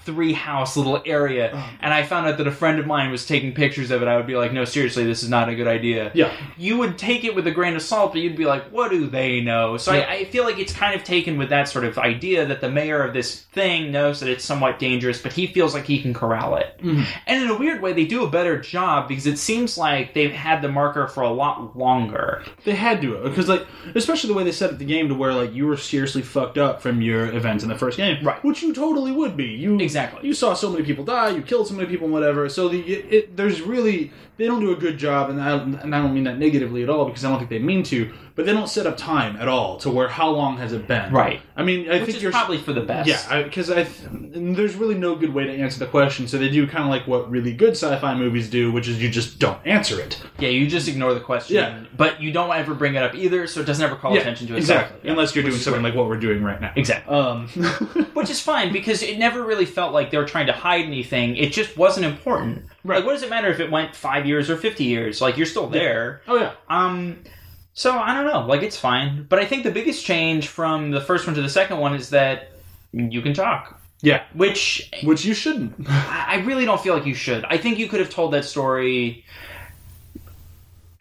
three 0.08 0.32
house 0.34 0.78
little 0.78 1.02
area 1.06 1.52
and 1.82 1.94
I 1.94 2.04
found 2.04 2.28
out 2.28 2.38
that 2.38 2.48
a 2.48 2.52
friend 2.52 2.80
of 2.80 2.88
mine 2.88 3.12
was 3.12 3.26
taking 3.26 3.54
pictures 3.54 3.92
of 3.92 4.02
it, 4.02 4.08
I 4.08 4.16
would 4.16 4.26
be 4.26 4.38
like, 4.38 4.54
No, 4.54 4.64
seriously, 4.64 5.04
this 5.06 5.22
is 5.22 5.30
not 5.30 5.50
a 5.50 5.56
good 5.56 5.68
idea 5.68 6.12
yeah. 6.14 6.32
you 6.58 6.78
would 6.78 6.98
take 6.98 7.26
it 7.26 7.36
with 7.36 7.46
a 7.46 7.52
grain 7.52 7.76
of 7.76 7.82
salt, 7.82 8.14
but 8.14 8.22
you'd 8.22 8.38
be 8.38 8.46
like, 8.46 8.64
what 8.72 8.90
do 8.90 9.08
they 9.08 9.42
know? 9.42 9.76
So 9.78 9.92
Yeah. 9.92 10.08
I, 10.10 10.14
I 10.14 10.26
feel 10.26 10.46
like 10.46 10.58
it's 10.60 10.74
kind 10.74 10.96
of 10.96 11.04
taken 11.04 11.38
with 11.38 11.50
that 11.50 11.68
sort 11.68 11.84
of 11.84 11.98
idea 11.98 12.46
that 12.46 12.62
the 12.62 12.72
mayor 12.72 13.04
of 13.04 13.14
this 13.14 13.42
thing 13.58 13.92
knows 13.92 14.22
that 14.22 14.30
it's 14.30 14.46
somewhat 14.46 14.80
dangerous, 14.80 15.22
but 15.22 15.34
he 15.34 15.46
feels 15.48 15.74
like 15.74 15.86
he 15.86 16.02
can 16.02 16.14
corral 16.14 16.56
it. 16.56 16.80
Mhm. 16.82 17.06
And 17.28 17.44
in 17.44 17.50
a 17.50 17.58
weird 17.58 17.82
way, 17.82 17.92
they 17.94 18.06
do 18.06 18.24
a 18.24 18.30
better 18.30 18.58
job 18.60 19.08
because 19.10 19.28
it 19.28 19.38
seems 19.38 19.78
like 19.78 20.14
they've 20.14 20.32
had 20.32 20.62
the 20.62 20.70
marker 20.70 21.08
for 21.08 21.22
a 21.24 21.30
lot 21.30 21.78
longer. 21.78 22.44
They 22.64 22.76
had 22.76 23.02
to 23.02 23.18
because 23.24 23.50
like 23.50 23.66
especially 23.96 24.30
the 24.30 24.34
way 24.36 24.44
they 24.44 24.52
set 24.52 24.72
up 24.72 24.78
the 24.78 24.86
game 24.86 25.10
to 25.10 25.16
where 25.16 25.34
like 25.34 25.54
you 25.54 25.68
were 25.68 25.78
seriously 25.78 26.22
fucked 26.22 26.58
up 26.58 26.82
from 26.82 27.02
your 27.02 27.26
events 27.36 27.64
in 27.64 27.70
the 27.70 27.78
first 27.78 27.98
game, 27.98 28.24
Right. 28.24 28.44
Which 28.44 28.62
you 28.62 28.74
totally 28.74 29.12
would 29.12 29.36
be. 29.36 29.46
You 29.46 29.78
Exactly. 29.80 29.97
You 30.24 30.34
saw 30.34 30.54
so 30.54 30.72
many 30.72 30.84
people 30.84 31.04
die. 31.04 31.30
You 31.30 31.42
killed 31.42 31.68
so 31.68 31.74
many 31.74 31.88
people, 31.88 32.08
whatever. 32.08 32.50
So 32.50 32.70
the 32.70 32.82
it, 32.82 33.14
it, 33.14 33.38
there's 33.38 33.62
really 33.62 34.12
they 34.38 34.46
don't 34.46 34.60
do 34.62 34.72
a 34.72 34.76
good 34.76 34.98
job, 34.98 35.30
and 35.30 35.42
I, 35.42 35.52
and 35.58 35.96
I 35.96 36.00
don't 36.02 36.14
mean 36.14 36.24
that 36.26 36.38
negatively 36.38 36.84
at 36.84 36.90
all 36.90 37.06
because 37.06 37.26
I 37.26 37.30
don't 37.30 37.38
think 37.40 37.50
they 37.50 37.60
mean 37.60 37.84
to. 37.84 38.12
But 38.36 38.46
they 38.46 38.54
don't 38.54 38.70
set 38.70 38.86
up 38.86 38.98
time 38.98 39.36
at 39.38 39.48
all 39.48 39.78
to 39.80 39.90
where 39.90 40.08
how 40.08 40.30
long 40.30 40.58
has 40.60 40.72
it 40.72 40.88
been? 40.88 41.12
Right. 41.12 41.42
I 41.56 41.64
mean, 41.64 41.90
I 41.90 41.94
Which 41.94 42.04
think 42.06 42.18
is 42.18 42.22
you're 42.22 42.32
probably 42.32 42.60
for 42.60 42.72
the 42.72 42.82
best. 42.82 43.10
yeah, 43.10 43.42
because 43.42 43.72
I, 43.72 43.88
and 44.12 44.56
there's 44.56 44.76
really 44.76 44.94
no 44.94 45.16
good 45.16 45.34
way 45.34 45.46
to 45.46 45.52
answer 45.52 45.80
the 45.80 45.88
question. 45.88 46.28
So 46.28 46.38
they 46.38 46.48
do 46.50 46.68
kind 46.68 46.84
of 46.84 46.92
like 46.92 47.08
what 47.08 47.32
really 47.32 47.52
good 47.52 47.72
sci-fi 47.72 48.14
movies 48.14 48.48
do, 48.48 48.72
which 48.72 48.88
is 48.88 49.02
you 49.02 49.10
just 49.10 49.40
don't 49.40 49.58
answer 49.66 50.00
it. 50.00 50.22
Yeah, 50.38 50.50
you 50.50 50.68
just 50.68 50.88
ignore 50.88 51.16
the 51.16 51.20
question, 51.20 51.56
Yeah. 51.56 51.84
but 51.98 52.22
you 52.22 52.32
don't 52.32 52.52
ever 52.56 52.76
bring 52.76 52.94
it 52.94 53.02
up 53.02 53.16
either, 53.16 53.48
so 53.48 53.62
it 53.62 53.66
doesn't 53.66 53.84
ever 53.84 53.96
call 53.96 54.16
attention 54.16 54.46
to 54.50 54.54
it. 54.54 54.58
exactly. 54.58 55.10
Unless 55.10 55.34
you're 55.34 55.44
Which 55.44 55.54
doing 55.54 55.62
something 55.64 55.82
great. 55.82 55.90
like 55.94 55.98
what 55.98 56.08
we're 56.08 56.20
doing 56.20 56.44
right 56.44 56.62
now. 56.62 56.74
Exactly. 56.76 57.16
Um, 57.16 57.48
Which 58.14 58.30
is 58.30 58.40
fine 58.40 58.72
because 58.72 59.02
it 59.02 59.18
never 59.18 59.44
really 59.44 59.66
felt 59.66 59.94
like 59.94 60.12
they 60.12 60.18
were 60.20 60.26
trying 60.26 60.46
to 60.46 60.54
hide 60.54 60.86
anything. 60.86 61.38
It 61.38 61.54
just 61.54 61.76
wasn't 61.76 62.06
important. 62.06 62.66
Right. 62.84 62.98
Like, 62.98 63.06
what 63.06 63.14
does 63.14 63.24
it 63.24 63.30
matter 63.30 63.50
if 63.50 63.60
it 63.60 63.70
went 63.72 63.96
five 63.96 64.26
years 64.26 64.50
or 64.50 64.56
fifty 64.58 64.86
years? 64.86 65.20
Like, 65.22 65.38
you're 65.38 65.46
still 65.46 65.68
there. 65.68 66.22
oh 66.28 66.38
yeah. 66.38 66.54
Um, 66.70 67.24
so 67.74 67.98
I 67.98 68.14
don't 68.14 68.26
know. 68.26 68.46
Like, 68.48 68.62
it's 68.64 68.78
fine. 68.78 69.26
But 69.30 69.40
I 69.40 69.46
think 69.46 69.64
the 69.64 69.72
biggest 69.72 70.06
change 70.06 70.48
from 70.48 70.92
the 70.92 71.02
first 71.02 71.26
one 71.28 71.36
to 71.36 71.42
the 71.42 71.50
second 71.50 71.78
one 71.80 71.94
is 71.96 72.10
that 72.12 72.52
you 72.94 73.22
can 73.22 73.34
talk, 73.34 73.80
Yeah, 74.02 74.24
which 74.34 74.90
which 75.04 75.26
you 75.26 75.34
shouldn't. 75.34 75.76
I 75.90 76.26
I 76.30 76.36
really 76.46 76.66
don't 76.66 76.80
feel 76.82 76.94
like 76.94 77.06
you 77.06 77.14
should. 77.16 77.44
I 77.46 77.58
think 77.58 77.78
you 77.80 77.88
could 77.88 78.00
have 78.00 78.10
told 78.10 78.34
that 78.34 78.46
story 78.46 79.26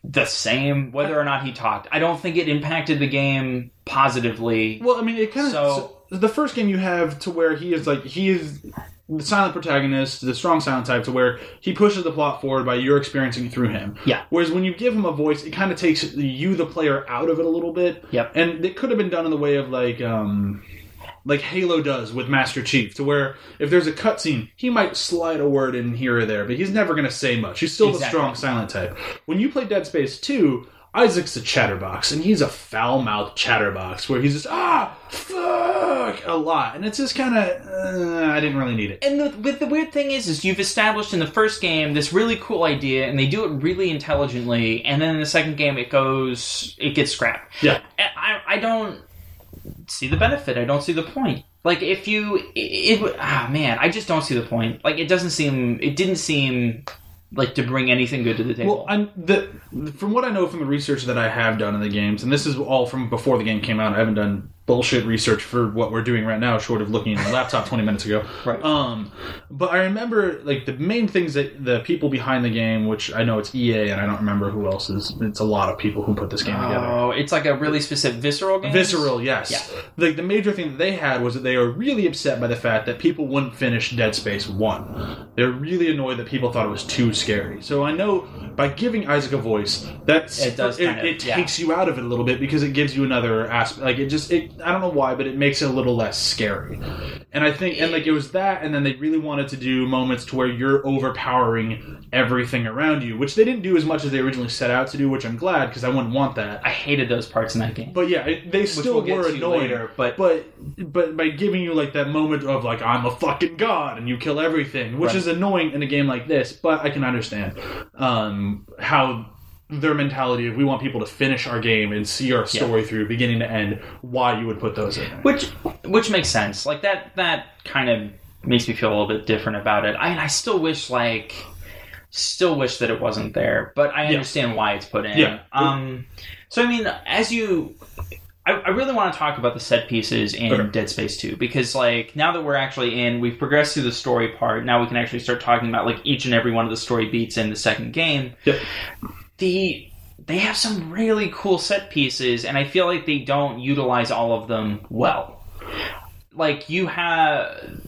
the 0.04 0.24
same 0.24 0.92
whether 0.92 1.18
or 1.18 1.24
not 1.24 1.44
he 1.44 1.52
talked. 1.52 1.88
I 1.90 1.98
don't 1.98 2.20
think 2.20 2.36
it 2.36 2.48
impacted 2.48 2.98
the 3.00 3.08
game 3.08 3.70
positively. 3.84 4.80
Well, 4.82 4.96
I 4.96 5.02
mean, 5.02 5.16
it 5.16 5.32
kind 5.32 5.46
of. 5.46 5.52
So- 5.52 5.92
the 6.08 6.28
first 6.28 6.54
game 6.54 6.68
you 6.68 6.76
have 6.78 7.18
to 7.20 7.30
where 7.32 7.56
he 7.56 7.74
is 7.74 7.84
like 7.84 8.04
he 8.04 8.28
is 8.28 8.64
the 9.08 9.22
silent 9.22 9.52
protagonist, 9.52 10.20
the 10.20 10.34
strong 10.34 10.60
silent 10.60 10.86
type, 10.86 11.04
to 11.04 11.12
where 11.12 11.38
he 11.60 11.72
pushes 11.72 12.02
the 12.02 12.10
plot 12.10 12.40
forward 12.40 12.66
by 12.66 12.74
you're 12.74 12.96
experiencing 12.96 13.48
through 13.48 13.68
him. 13.68 13.96
Yeah. 14.04 14.24
Whereas 14.30 14.50
when 14.50 14.64
you 14.64 14.74
give 14.74 14.94
him 14.94 15.04
a 15.04 15.12
voice, 15.12 15.44
it 15.44 15.52
kind 15.52 15.70
of 15.70 15.78
takes 15.78 16.02
you, 16.14 16.56
the 16.56 16.66
player, 16.66 17.08
out 17.08 17.30
of 17.30 17.38
it 17.38 17.44
a 17.44 17.48
little 17.48 17.72
bit. 17.72 18.04
Yep. 18.10 18.32
And 18.34 18.64
it 18.64 18.76
could 18.76 18.90
have 18.90 18.98
been 18.98 19.10
done 19.10 19.24
in 19.24 19.30
the 19.30 19.36
way 19.36 19.56
of 19.56 19.70
like, 19.70 20.00
um, 20.00 20.64
like 21.24 21.40
Halo 21.40 21.82
does 21.82 22.12
with 22.12 22.28
Master 22.28 22.62
Chief, 22.62 22.94
to 22.94 23.04
where 23.04 23.36
if 23.58 23.70
there's 23.70 23.86
a 23.86 23.92
cutscene, 23.92 24.50
he 24.56 24.70
might 24.70 24.96
slide 24.96 25.40
a 25.40 25.48
word 25.48 25.74
in 25.74 25.94
here 25.94 26.18
or 26.18 26.26
there, 26.26 26.44
but 26.44 26.56
he's 26.56 26.70
never 26.70 26.94
going 26.94 27.04
to 27.04 27.10
say 27.10 27.38
much. 27.38 27.60
He's 27.60 27.72
still 27.72 27.92
the 27.92 28.04
strong 28.04 28.34
silent 28.34 28.70
type. 28.70 28.96
When 29.26 29.38
you 29.38 29.50
play 29.50 29.66
Dead 29.66 29.86
Space 29.86 30.20
2, 30.20 30.66
Isaac's 30.96 31.36
a 31.36 31.42
chatterbox, 31.42 32.10
and 32.10 32.24
he's 32.24 32.40
a 32.40 32.48
foul 32.48 33.02
mouthed 33.02 33.36
chatterbox 33.36 34.08
where 34.08 34.22
he's 34.22 34.32
just, 34.32 34.46
ah, 34.48 34.96
fuck, 35.10 36.26
a 36.26 36.34
lot. 36.34 36.74
And 36.74 36.86
it's 36.86 36.96
just 36.96 37.14
kind 37.14 37.36
of, 37.36 37.66
uh, 37.66 38.32
I 38.32 38.40
didn't 38.40 38.56
really 38.56 38.74
need 38.74 38.90
it. 38.92 39.04
And 39.04 39.20
the, 39.20 39.28
with 39.38 39.58
the 39.58 39.66
weird 39.66 39.92
thing 39.92 40.10
is, 40.10 40.26
is 40.26 40.42
you've 40.42 40.58
established 40.58 41.12
in 41.12 41.20
the 41.20 41.26
first 41.26 41.60
game 41.60 41.92
this 41.92 42.14
really 42.14 42.36
cool 42.36 42.64
idea, 42.64 43.06
and 43.06 43.18
they 43.18 43.26
do 43.26 43.44
it 43.44 43.48
really 43.62 43.90
intelligently, 43.90 44.82
and 44.86 45.02
then 45.02 45.14
in 45.14 45.20
the 45.20 45.26
second 45.26 45.58
game 45.58 45.76
it 45.76 45.90
goes, 45.90 46.74
it 46.78 46.94
gets 46.94 47.12
scrapped. 47.12 47.62
Yeah. 47.62 47.82
I, 47.98 48.40
I 48.46 48.58
don't 48.58 49.02
see 49.88 50.08
the 50.08 50.16
benefit. 50.16 50.56
I 50.56 50.64
don't 50.64 50.82
see 50.82 50.94
the 50.94 51.02
point. 51.02 51.44
Like 51.62 51.82
if 51.82 52.08
you, 52.08 52.36
it, 52.54 53.00
it 53.02 53.16
ah 53.18 53.48
man, 53.50 53.76
I 53.80 53.90
just 53.90 54.08
don't 54.08 54.22
see 54.22 54.34
the 54.34 54.46
point. 54.46 54.82
Like 54.82 54.98
it 54.98 55.08
doesn't 55.08 55.30
seem, 55.30 55.78
it 55.82 55.94
didn't 55.94 56.16
seem 56.16 56.84
like 57.32 57.54
to 57.56 57.62
bring 57.62 57.90
anything 57.90 58.22
good 58.22 58.36
to 58.36 58.44
the 58.44 58.54
table. 58.54 58.76
Well, 58.76 58.86
I'm 58.88 59.10
the 59.16 59.48
from 59.96 60.12
what 60.12 60.24
I 60.24 60.30
know 60.30 60.46
from 60.46 60.60
the 60.60 60.66
research 60.66 61.04
that 61.04 61.18
I 61.18 61.28
have 61.28 61.58
done 61.58 61.74
in 61.74 61.80
the 61.80 61.88
games, 61.88 62.22
and 62.22 62.32
this 62.32 62.46
is 62.46 62.56
all 62.56 62.86
from 62.86 63.10
before 63.10 63.38
the 63.38 63.44
game 63.44 63.60
came 63.60 63.80
out. 63.80 63.94
I 63.94 63.98
haven't 63.98 64.14
done 64.14 64.52
bullshit 64.66 65.04
research 65.04 65.42
for 65.44 65.68
what 65.70 65.92
we're 65.92 66.02
doing 66.02 66.24
right 66.24 66.40
now, 66.40 66.58
short 66.58 66.82
of 66.82 66.90
looking 66.90 67.16
at 67.16 67.24
the 67.24 67.32
laptop 67.32 67.66
20 67.66 67.84
minutes 67.84 68.04
ago. 68.04 68.26
Right. 68.44 68.60
Um, 68.64 69.12
but 69.48 69.70
I 69.70 69.84
remember 69.84 70.40
like 70.42 70.66
the 70.66 70.72
main 70.74 71.06
things 71.06 71.34
that 71.34 71.64
the 71.64 71.80
people 71.80 72.08
behind 72.08 72.44
the 72.44 72.50
game, 72.50 72.86
which 72.88 73.12
I 73.14 73.22
know 73.22 73.38
it's 73.38 73.54
EA, 73.54 73.90
and 73.90 74.00
I 74.00 74.06
don't 74.06 74.16
remember 74.18 74.50
who 74.50 74.66
else 74.66 74.90
is. 74.90 75.14
It's 75.20 75.38
a 75.38 75.44
lot 75.44 75.70
of 75.72 75.78
people 75.78 76.02
who 76.02 76.14
put 76.14 76.30
this 76.30 76.42
game 76.42 76.56
together. 76.56 76.84
oh, 76.84 77.10
it's 77.12 77.30
like 77.30 77.46
a 77.46 77.54
really 77.56 77.80
specific 77.80 78.20
visceral 78.20 78.58
game. 78.58 78.72
Visceral, 78.72 79.22
yes. 79.22 79.50
Yeah. 79.52 79.80
Like 79.96 80.16
the 80.16 80.22
major 80.24 80.50
thing 80.52 80.72
that 80.72 80.78
they 80.78 80.92
had 80.92 81.22
was 81.22 81.34
that 81.34 81.40
they 81.44 81.56
were 81.56 81.70
really 81.70 82.06
upset 82.08 82.40
by 82.40 82.48
the 82.48 82.56
fact 82.56 82.86
that 82.86 82.98
people 82.98 83.28
wouldn't 83.28 83.54
finish 83.54 83.94
Dead 83.94 84.14
Space 84.16 84.48
One. 84.48 85.28
They're 85.36 85.50
really 85.52 85.92
annoyed 85.92 86.18
that 86.18 86.26
people 86.26 86.52
thought 86.52 86.66
it 86.66 86.70
was 86.70 86.82
too 86.84 87.14
scary. 87.14 87.62
So 87.62 87.84
I 87.84 87.92
know 87.92 88.22
by 88.56 88.68
giving 88.68 89.06
Isaac 89.08 89.32
a 89.32 89.36
voice, 89.38 89.86
that's 90.06 90.44
It 90.44 90.56
does 90.56 90.80
it, 90.80 90.88
of- 90.88 91.04
it 91.04 91.24
yeah. 91.24 91.36
takes 91.36 91.58
you 91.60 91.72
out 91.72 91.88
of 91.88 91.98
it 91.98 92.04
a 92.04 92.06
little 92.06 92.24
bit 92.24 92.40
because 92.40 92.62
it 92.62 92.72
gives 92.72 92.96
you 92.96 93.04
another 93.04 93.46
aspect. 93.50 93.84
Like 93.84 93.98
it 93.98 94.06
just 94.06 94.32
it 94.32 94.55
I 94.64 94.72
don't 94.72 94.80
know 94.80 94.88
why, 94.90 95.14
but 95.14 95.26
it 95.26 95.36
makes 95.36 95.62
it 95.62 95.66
a 95.70 95.72
little 95.72 95.94
less 95.96 96.20
scary. 96.22 96.78
And 97.32 97.44
I 97.44 97.52
think 97.52 97.80
and 97.80 97.92
like 97.92 98.06
it 98.06 98.12
was 98.12 98.32
that, 98.32 98.62
and 98.62 98.74
then 98.74 98.82
they 98.84 98.94
really 98.94 99.18
wanted 99.18 99.48
to 99.48 99.56
do 99.56 99.86
moments 99.86 100.24
to 100.26 100.36
where 100.36 100.46
you're 100.46 100.86
overpowering 100.86 102.06
everything 102.12 102.66
around 102.66 103.02
you, 103.02 103.18
which 103.18 103.34
they 103.34 103.44
didn't 103.44 103.62
do 103.62 103.76
as 103.76 103.84
much 103.84 104.04
as 104.04 104.12
they 104.12 104.18
originally 104.20 104.48
set 104.48 104.70
out 104.70 104.88
to 104.88 104.96
do. 104.96 105.10
Which 105.10 105.24
I'm 105.26 105.36
glad 105.36 105.66
because 105.66 105.84
I 105.84 105.88
wouldn't 105.88 106.14
want 106.14 106.36
that. 106.36 106.64
I 106.64 106.70
hated 106.70 107.08
those 107.08 107.26
parts 107.26 107.54
in 107.54 107.60
that 107.60 107.74
game. 107.74 107.92
But 107.92 108.08
yeah, 108.08 108.26
it, 108.26 108.50
they 108.50 108.66
still 108.66 109.02
we'll 109.02 109.16
were 109.16 109.28
annoying. 109.28 109.60
later, 109.62 109.90
but- 109.96 110.16
but 110.16 110.46
but 110.92 111.16
by 111.16 111.28
giving 111.28 111.62
you 111.62 111.74
like 111.74 111.92
that 111.94 112.08
moment 112.08 112.44
of 112.44 112.64
like 112.64 112.80
I'm 112.82 113.04
a 113.06 113.10
fucking 113.10 113.56
god 113.56 113.98
and 113.98 114.08
you 114.08 114.16
kill 114.16 114.40
everything, 114.40 114.98
which 114.98 115.08
Right. 115.08 115.16
is 115.16 115.26
annoying 115.26 115.72
in 115.72 115.82
a 115.82 115.86
game 115.86 116.06
like 116.06 116.26
this. 116.28 116.52
But 116.52 116.80
I 116.80 116.90
can 116.90 117.04
understand 117.04 117.58
um, 117.94 118.66
how 118.78 119.26
their 119.68 119.94
mentality 119.94 120.46
of 120.46 120.56
we 120.56 120.64
want 120.64 120.80
people 120.80 121.00
to 121.00 121.06
finish 121.06 121.46
our 121.46 121.58
game 121.60 121.92
and 121.92 122.08
see 122.08 122.32
our 122.32 122.46
story 122.46 122.84
through 122.84 123.08
beginning 123.08 123.40
to 123.40 123.50
end. 123.50 123.80
Why 124.02 124.38
you 124.38 124.46
would 124.46 124.60
put 124.60 124.76
those 124.76 124.96
in? 124.98 125.10
which 125.22 125.46
which 125.84 126.10
makes 126.10 126.28
sense. 126.28 126.66
Like 126.66 126.82
that 126.82 127.16
that 127.16 127.46
kind 127.64 127.88
of 127.90 128.10
makes 128.44 128.68
me 128.68 128.74
feel 128.74 128.90
a 128.90 128.94
little 128.96 129.08
bit 129.08 129.26
different 129.26 129.58
about 129.58 129.84
it. 129.84 129.96
I 129.98 130.10
mean, 130.10 130.18
I 130.18 130.28
still 130.28 130.60
wish 130.60 130.88
like 130.88 131.34
still 132.10 132.56
wish 132.58 132.78
that 132.78 132.90
it 132.90 133.00
wasn't 133.00 133.34
there, 133.34 133.72
but 133.74 133.92
I 133.94 134.06
understand 134.06 134.54
why 134.56 134.74
it's 134.74 134.86
put 134.86 135.04
in. 135.04 135.18
Yeah. 135.18 135.40
Um. 135.52 136.06
So 136.48 136.62
I 136.62 136.66
mean, 136.66 136.86
as 137.06 137.32
you. 137.32 137.74
I, 138.48 138.52
I 138.52 138.68
really 138.68 138.94
want 138.94 139.12
to 139.12 139.18
talk 139.18 139.38
about 139.38 139.54
the 139.54 139.60
set 139.60 139.88
pieces 139.88 140.32
in 140.32 140.52
Okay. 140.52 140.70
Dead 140.70 140.88
Space 140.88 141.16
2 141.16 141.36
because, 141.36 141.74
like, 141.74 142.14
now 142.14 142.30
that 142.30 142.44
we're 142.44 142.54
actually 142.54 143.02
in, 143.02 143.18
we've 143.18 143.36
progressed 143.40 143.74
through 143.74 143.82
the 143.82 143.90
story 143.90 144.28
part. 144.28 144.64
Now 144.64 144.80
we 144.80 144.86
can 144.86 144.96
actually 144.96 145.18
start 145.18 145.40
talking 145.40 145.68
about 145.68 145.84
like 145.84 145.96
each 146.04 146.26
and 146.26 146.32
every 146.32 146.52
one 146.52 146.64
of 146.64 146.70
the 146.70 146.76
story 146.76 147.10
beats 147.10 147.36
in 147.36 147.50
the 147.50 147.56
second 147.56 147.92
game. 147.92 148.34
Yep. 148.44 148.60
The 149.38 149.90
they 150.26 150.38
have 150.38 150.56
some 150.56 150.90
really 150.90 151.30
cool 151.34 151.58
set 151.58 151.90
pieces, 151.90 152.44
and 152.44 152.56
I 152.56 152.64
feel 152.64 152.86
like 152.86 153.06
they 153.06 153.18
don't 153.20 153.60
utilize 153.60 154.10
all 154.10 154.32
of 154.40 154.48
them 154.48 154.80
well. 154.88 155.44
Like 156.32 156.68
you 156.68 156.86
have, 156.86 157.80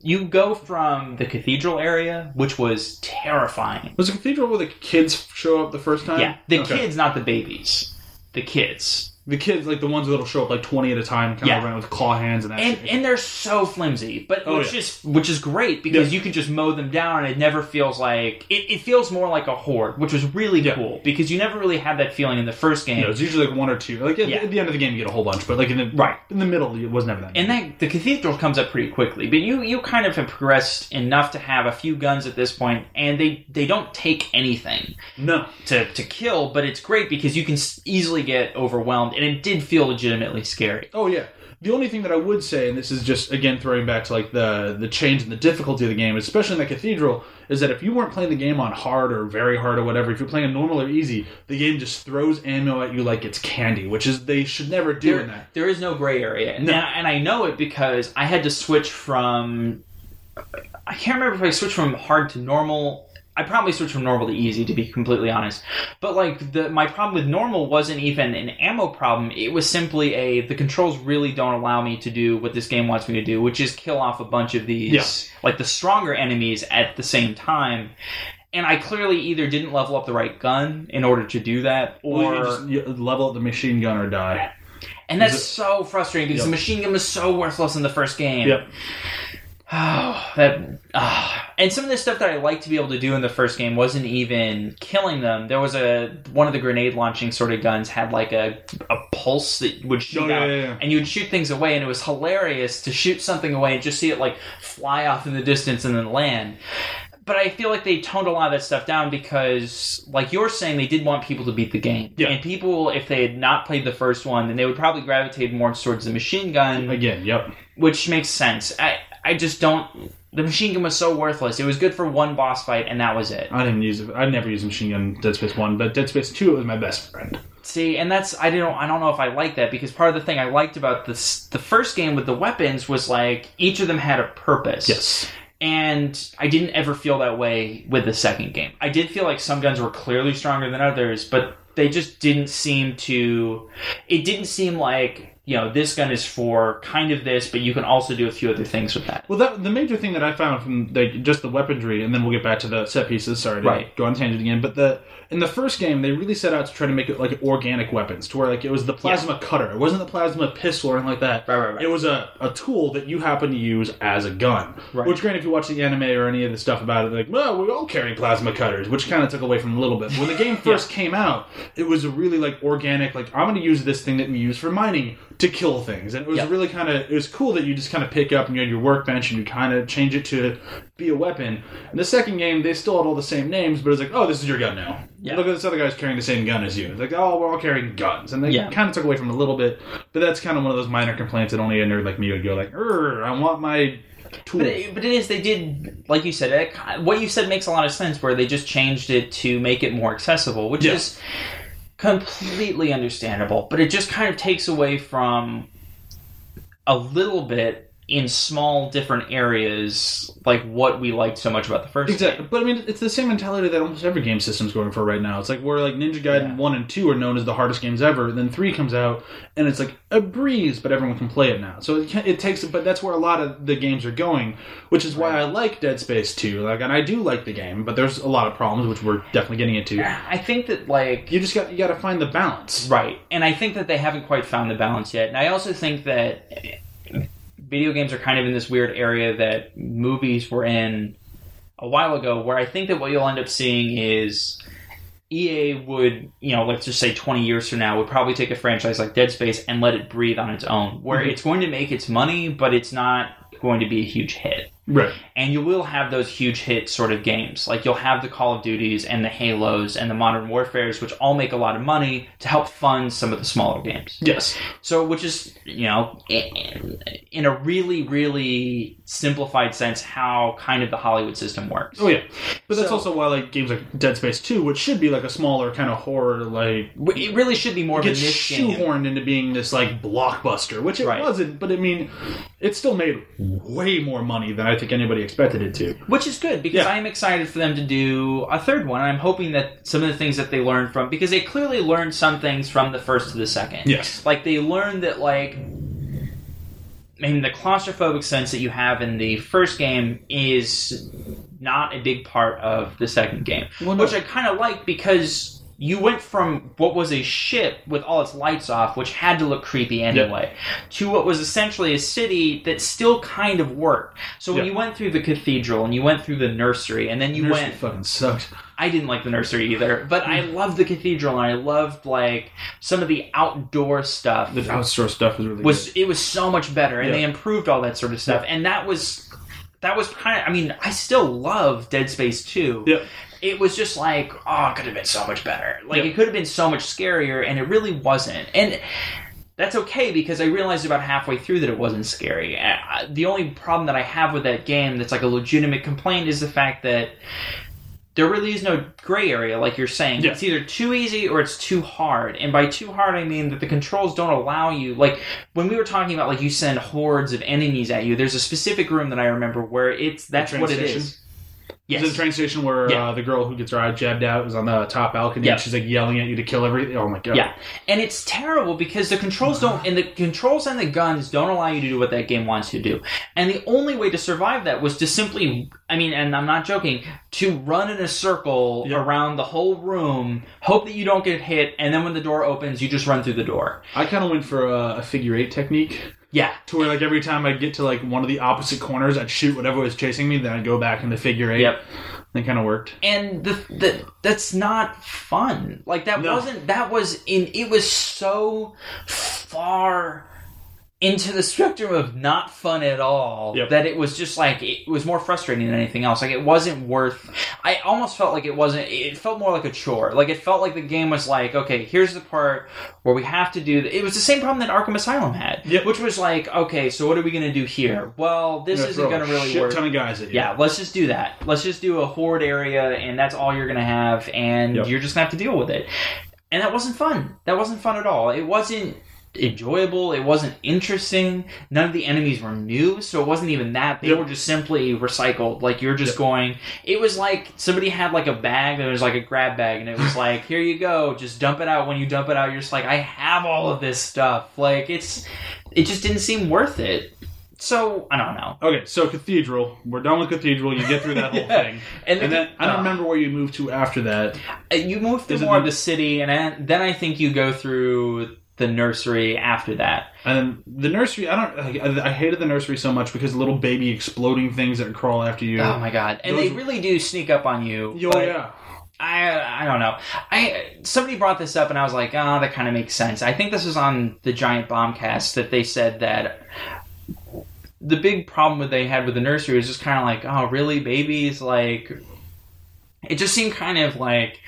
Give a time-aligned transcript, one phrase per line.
[0.00, 3.94] you go from the cathedral area, which was terrifying.
[3.96, 6.20] Was the cathedral where the kids show up the first time?
[6.20, 6.78] Yeah, the Okay.
[6.78, 7.94] kids, not the babies.
[8.32, 9.12] The kids.
[9.26, 11.58] The kids like the ones that'll show up like twenty at a time, kind Yeah.
[11.58, 12.60] of around with claw hands and that.
[12.60, 12.90] and shit.
[12.90, 14.78] and they're so flimsy, but Oh, which yeah.
[14.80, 16.16] is which is great because Yeah.
[16.16, 19.28] you can just mow them down, and it never feels like it, it feels more
[19.28, 22.46] like a horde, which was really cool because you never really had that feeling in
[22.46, 23.00] the first game.
[23.02, 23.98] Know, it's usually like one or two.
[24.04, 24.36] Like at, Yeah.
[24.38, 25.90] at the end of the game, you get a whole bunch, but like in the
[25.94, 26.16] Right.
[26.30, 27.32] in the middle, it was never that.
[27.36, 30.92] and then the cathedral comes up pretty quickly, but you you kind of have progressed
[30.92, 34.94] enough to have a few guns at this point, and they they don't take anything
[35.18, 39.42] no, to to kill, but it's great because you can easily get overwhelmed, and it
[39.42, 40.88] did feel legitimately scary.
[40.94, 41.24] Oh yeah.
[41.62, 44.12] The only thing that I would say, and this is just again throwing back to
[44.12, 47.60] like the the change in the difficulty of the game, especially in the cathedral, is
[47.60, 50.20] that if you weren't playing the game on hard or very hard or whatever, if
[50.20, 53.38] you're playing on normal or easy, the game just throws ammo at you like it's
[53.38, 55.48] candy, which is they should never do in that.
[55.54, 56.74] there is no gray area, and, No.
[56.74, 59.82] and I know it because I had to switch from.
[60.86, 63.08] I can't remember if I switched from hard to normal.
[63.38, 65.62] I probably switched from normal to easy, to be completely honest.
[66.00, 69.30] But like the my problem with normal wasn't even an ammo problem.
[69.30, 72.88] It was simply a the controls really don't allow me to do what this game
[72.88, 75.02] wants me to do, which is kill off a bunch of these Yeah.
[75.42, 77.90] like the stronger enemies at the same time.
[78.54, 81.98] And I clearly either didn't level up the right gun in order to do that,
[82.02, 84.50] or Or you just you level up the machine gun or die.
[85.10, 86.46] and that's it- so frustrating because Yep.
[86.46, 88.48] the machine gun was so worthless in the first game.
[88.48, 88.66] Yep.
[89.72, 91.52] Oh, that ah.
[91.58, 93.28] and some of the stuff that I liked to be able to do in the
[93.28, 95.48] first game wasn't even killing them.
[95.48, 98.58] There was a one of the grenade launching sort of guns had like a
[98.90, 100.78] a pulse that would shoot Oh, out, yeah, yeah.
[100.80, 103.82] and you would shoot things away, and it was hilarious to shoot something away and
[103.82, 106.58] just see it like fly off in the distance and then land.
[107.24, 110.48] But I feel like they toned a lot of that stuff down because, like you're
[110.48, 112.14] saying, they did want people to beat the game.
[112.16, 112.28] Yeah.
[112.28, 115.52] And people, if they had not played the first one, then they would probably gravitate
[115.52, 117.52] more towards the machine gun Again, yep.
[117.74, 118.72] which makes sense.
[118.78, 120.12] I I just don't.
[120.32, 121.58] The machine gun was so worthless.
[121.58, 123.48] It was good for one boss fight, and that was it.
[123.50, 124.14] I didn't use it.
[124.14, 126.76] I never used machine gun in Dead Space One, but Dead Space Two was my
[126.76, 127.38] best friend.
[127.62, 130.14] See, and that's I don't I don't know if I like that because part of
[130.14, 133.80] the thing I liked about this the first game with the weapons was like each
[133.80, 134.88] of them had a purpose.
[134.88, 135.28] Yes.
[135.60, 138.72] And I didn't ever feel that way with the second game.
[138.80, 142.48] I did feel like some guns were clearly stronger than others, but they just didn't
[142.48, 143.68] seem to.
[144.06, 147.72] It didn't seem like you know, this gun is for kind of this, but you
[147.72, 149.24] can also do a few other things with that.
[149.28, 152.24] Well, that, the major thing that I found from like just the weaponry, and then
[152.24, 153.38] we'll get back to the set pieces.
[153.38, 153.96] Sorry to Right.
[153.96, 156.72] go on tangent again, but the in the first game they really set out to
[156.72, 159.70] try to make it like organic weapons, to where like it was the plasma cutter.
[159.70, 161.46] It wasn't the plasma pistol or anything like that.
[161.46, 161.82] Right, right, right.
[161.84, 164.74] It was a, a tool that you happen to use as a gun.
[164.92, 165.06] Right.
[165.06, 167.26] Which, granted, if you watch the anime or any of the stuff about it, like,
[167.30, 170.10] well, we all carry plasma cutters, which kind of took away from a little bit.
[170.10, 173.44] But when the game first came out, it was a really like organic, like I'm
[173.48, 176.28] going to use this thing that we use for mining to kill things, and it
[176.28, 176.48] was Yeah.
[176.48, 178.62] really kind of it was cool that you just kind of pick up and you
[178.62, 180.56] had your workbench and you kind of change it to
[180.96, 181.62] be a weapon.
[181.92, 184.26] In the second game, they still had all the same names, but it's like, oh,
[184.26, 185.00] this is your gun now.
[185.20, 185.36] Yeah.
[185.36, 186.86] Look at this other guy's carrying the same gun as you.
[186.88, 188.70] It's like, oh, we're all carrying guns, and they Yeah.
[188.70, 189.78] kind of took away from it a little bit.
[190.12, 192.32] But that's kind of one of those minor complaints that only a nerd like me
[192.32, 193.98] would go like, "Err, I want my
[194.44, 194.60] tool.
[194.60, 197.66] But it, but it is they did like you said it, what you said makes
[197.66, 200.84] a lot of sense where they just changed it to make it more accessible which
[200.84, 200.94] Yeah.
[200.94, 201.18] is
[201.96, 205.68] completely understandable but it just kind of takes away from
[206.86, 211.88] a little bit in small different areas like what we liked so much about the
[211.88, 214.92] first Exactly, but I mean, it's the same mentality that almost every game system's going
[214.92, 215.40] for right now.
[215.40, 216.56] It's like where like Ninja Gaiden Yeah.
[216.56, 218.30] one and two are known as the hardest games ever.
[218.30, 219.24] Then three comes out,
[219.56, 221.80] and it's like a breeze, but everyone can play it now.
[221.80, 224.56] So it, it takes, but that's where a lot of the games are going,
[224.90, 225.40] which is why Right.
[225.40, 226.62] I like Dead Space two.
[226.62, 229.18] Like, and I do like the game, but there's a lot of problems, which we're
[229.32, 230.00] definitely getting into.
[230.04, 232.86] I think that like You just got you got to find the balance.
[232.88, 233.18] Right.
[233.32, 235.26] And I think that they haven't quite found the balance yet.
[235.26, 236.52] And I also think that
[237.68, 241.16] video games are kind of in this weird area that movies were in
[241.78, 244.62] a while ago, where I think that what you'll end up seeing is
[245.30, 248.56] EA would, you know, let's just say 20 years from now, would probably take a
[248.56, 251.28] franchise like Dead Space and let it breathe on its own, where Mhm.
[251.32, 254.70] it's going to make its money, but it's not going to be a huge hit
[254.88, 255.12] Right.
[255.34, 257.66] and you will have those huge hit sort of games.
[257.66, 261.12] Like you'll have the Call of Duties and the Halos and the Modern Warfares, which
[261.14, 264.18] all make a lot of money to help fund some of the smaller games.
[264.20, 264.56] Yes.
[264.82, 270.96] So, which is you know, in, a really, really simplified sense, how kind of the
[270.96, 271.98] Hollywood system works.
[272.00, 272.22] Oh yeah.
[272.68, 275.24] But that's So- also why like games like Dead Space two, which should be like
[275.24, 278.70] a smaller kind of horror like It really should be more of a niche game.
[278.70, 281.20] shoehorned into being this like blockbuster, which it Right.
[281.22, 281.58] wasn't.
[281.58, 282.10] But I mean,
[282.60, 285.94] it still made way more money than I think anybody expected it to.
[286.06, 286.92] Which is good because Yeah.
[286.92, 289.00] I am excited for them to do a third one.
[289.00, 292.14] I'm hoping that some of the things that they learned from because they clearly learned
[292.14, 293.82] some things from the first to the second.
[293.86, 294.24] Yes.
[294.26, 299.38] Like they learned that like I mean the claustrophobic sense that you have in the
[299.38, 301.10] first game is
[301.60, 303.66] not a big part of the second game.
[303.80, 304.04] Well, no.
[304.04, 308.22] Which I kind of like because you went from what was a ship with all
[308.22, 310.54] its lights off, which had to look creepy anyway,
[310.88, 314.16] to what was essentially a city that still kind of worked.
[314.38, 314.70] So when Yeah.
[314.70, 317.62] you went through the cathedral and you went through the nursery and then you Nursery
[317.64, 318.48] went fucking sucked.
[318.78, 322.52] I didn't like the nursery either, but I loved the cathedral and I loved like
[322.80, 324.54] some of the outdoor stuff.
[324.54, 326.00] The outdoor stuff was really was good.
[326.00, 327.16] it was so much better and Yeah.
[327.16, 329.28] they improved all that sort of stuff and that was
[329.82, 332.84] that was kind of I mean I still love Dead Space 2.
[332.86, 332.98] Yeah.
[333.50, 335.80] It was just like oh it could have been so much better.
[335.86, 336.10] Like Yeah.
[336.10, 338.48] it could have been so much scarier and it really wasn't.
[338.54, 338.80] And
[339.56, 342.58] that's okay because I realized about halfway through that it wasn't scary.
[342.58, 346.28] Uh, The only problem that I have with that game that's like a legitimate complaint
[346.28, 347.10] is the fact that
[348.16, 350.22] there really is no gray area, like you're saying.
[350.22, 350.32] Yeah.
[350.32, 352.36] It's either too easy or it's too hard.
[352.36, 354.94] And by too hard, I mean that the controls don't allow you.
[354.94, 355.20] Like
[355.52, 358.16] when we were talking about, like you send hordes of enemies at you.
[358.16, 361.18] There's a specific room that I remember where it's that's what it is.
[361.88, 362.02] Yes.
[362.02, 363.10] Is it the train station where Yeah.
[363.10, 365.52] uh, the girl who gets her eye jabbed out is on the top balcony Yeah.
[365.52, 366.96] and she's like yelling at you to kill everything?
[366.96, 367.36] Oh my god.
[367.36, 367.52] Yeah,
[367.86, 371.68] and it's terrible because the controls don't, and the controls and the guns don't allow
[371.68, 373.02] you to do what that game wants you to do.
[373.36, 376.64] And the only way to survive that was to simply, I mean, and I'm not
[376.64, 378.96] joking, to run in a circle Yeah.
[378.96, 382.42] around the whole room, hope that you don't get hit, and then when the door
[382.44, 383.82] opens, you just run through the door.
[383.94, 386.00] I kind of went for a, a figure eight technique
[386.36, 389.16] Yeah, to where like every time I get to like one of the opposite corners,
[389.16, 391.62] I'd shoot whatever was chasing me, then I'd go back in the figure eight.
[391.62, 391.80] Yep.
[392.34, 392.92] That kind of worked.
[393.02, 395.82] and the, the that's not fun.
[395.86, 396.34] Like that No.
[396.34, 396.66] wasn't.
[396.66, 397.46] That was in.
[397.54, 400.28] It was so far
[400.98, 403.68] into the spectrum of not fun at all Yep.
[403.68, 406.22] that it was just like it was more frustrating than anything else.
[406.22, 407.30] Like it wasn't worth.
[407.62, 408.88] I almost felt like it wasn't.
[408.88, 410.12] It felt more like a chore.
[410.14, 412.70] Like it felt like the game was like, okay, here's the part
[413.02, 413.80] where we have to do.
[413.80, 415.84] It was the same problem that Arkham Asylum had, Yep.
[415.84, 418.14] which was like, okay, so what are we gonna do here?
[418.16, 419.74] Well, this Gonna isn't gonna really shit work.
[419.74, 420.34] ton of guys at you.
[420.36, 421.34] Yeah, let's just do that.
[421.44, 424.86] Let's just do a horde area, and that's all you're gonna have, and Yep.
[424.88, 425.86] you're just gonna have to deal with it.
[426.50, 427.36] And that wasn't fun.
[427.44, 428.30] That wasn't fun at all.
[428.30, 428.96] It wasn't.
[429.38, 430.12] Enjoyable.
[430.12, 431.44] It wasn't interesting.
[431.70, 434.00] None of the enemies were new, so it wasn't even that.
[434.00, 434.18] They Yep.
[434.18, 435.62] were just simply recycled.
[435.62, 436.18] Like you're just Yep.
[436.18, 436.56] going.
[436.84, 439.88] It was like somebody had like a bag that was like a grab bag, and
[439.88, 441.86] it was like, here you go, just dump it out.
[441.88, 444.56] When you dump it out, you're just like, I have all of this stuff.
[444.58, 445.26] Like it's,
[445.70, 447.12] it just didn't seem worth it.
[447.58, 448.58] So I don't know.
[448.62, 449.78] Okay, so Cathedral.
[449.86, 450.78] We're done with Cathedral.
[450.78, 451.62] You get through that whole Yeah.
[451.62, 451.80] thing.
[452.06, 454.36] And, And then I don't uh, remember where you moved to after that.
[454.70, 457.32] Uh, You move through Is more of the city, and then- then I think you
[457.32, 460.14] go through the nursery after that.
[460.24, 461.98] And then the nursery, I don't.
[461.98, 465.44] I, I hated the nursery so much because little baby exploding things that crawl after
[465.44, 465.60] you.
[465.60, 466.20] Oh my god!
[466.24, 467.98] And Those- they really do sneak up on you.
[468.12, 468.52] Oh yeah.
[468.98, 469.98] I I don't know.
[470.30, 473.20] I somebody brought this up, and I was like, oh, that kind of makes sense.
[473.20, 476.42] I think this was on the Giant Bombcast that they said that.
[477.82, 480.48] The big problem that they had with the nursery was just kind of like, oh,
[480.50, 481.42] really, babies?
[481.42, 481.92] Like,
[483.04, 484.40] it just seemed kind of like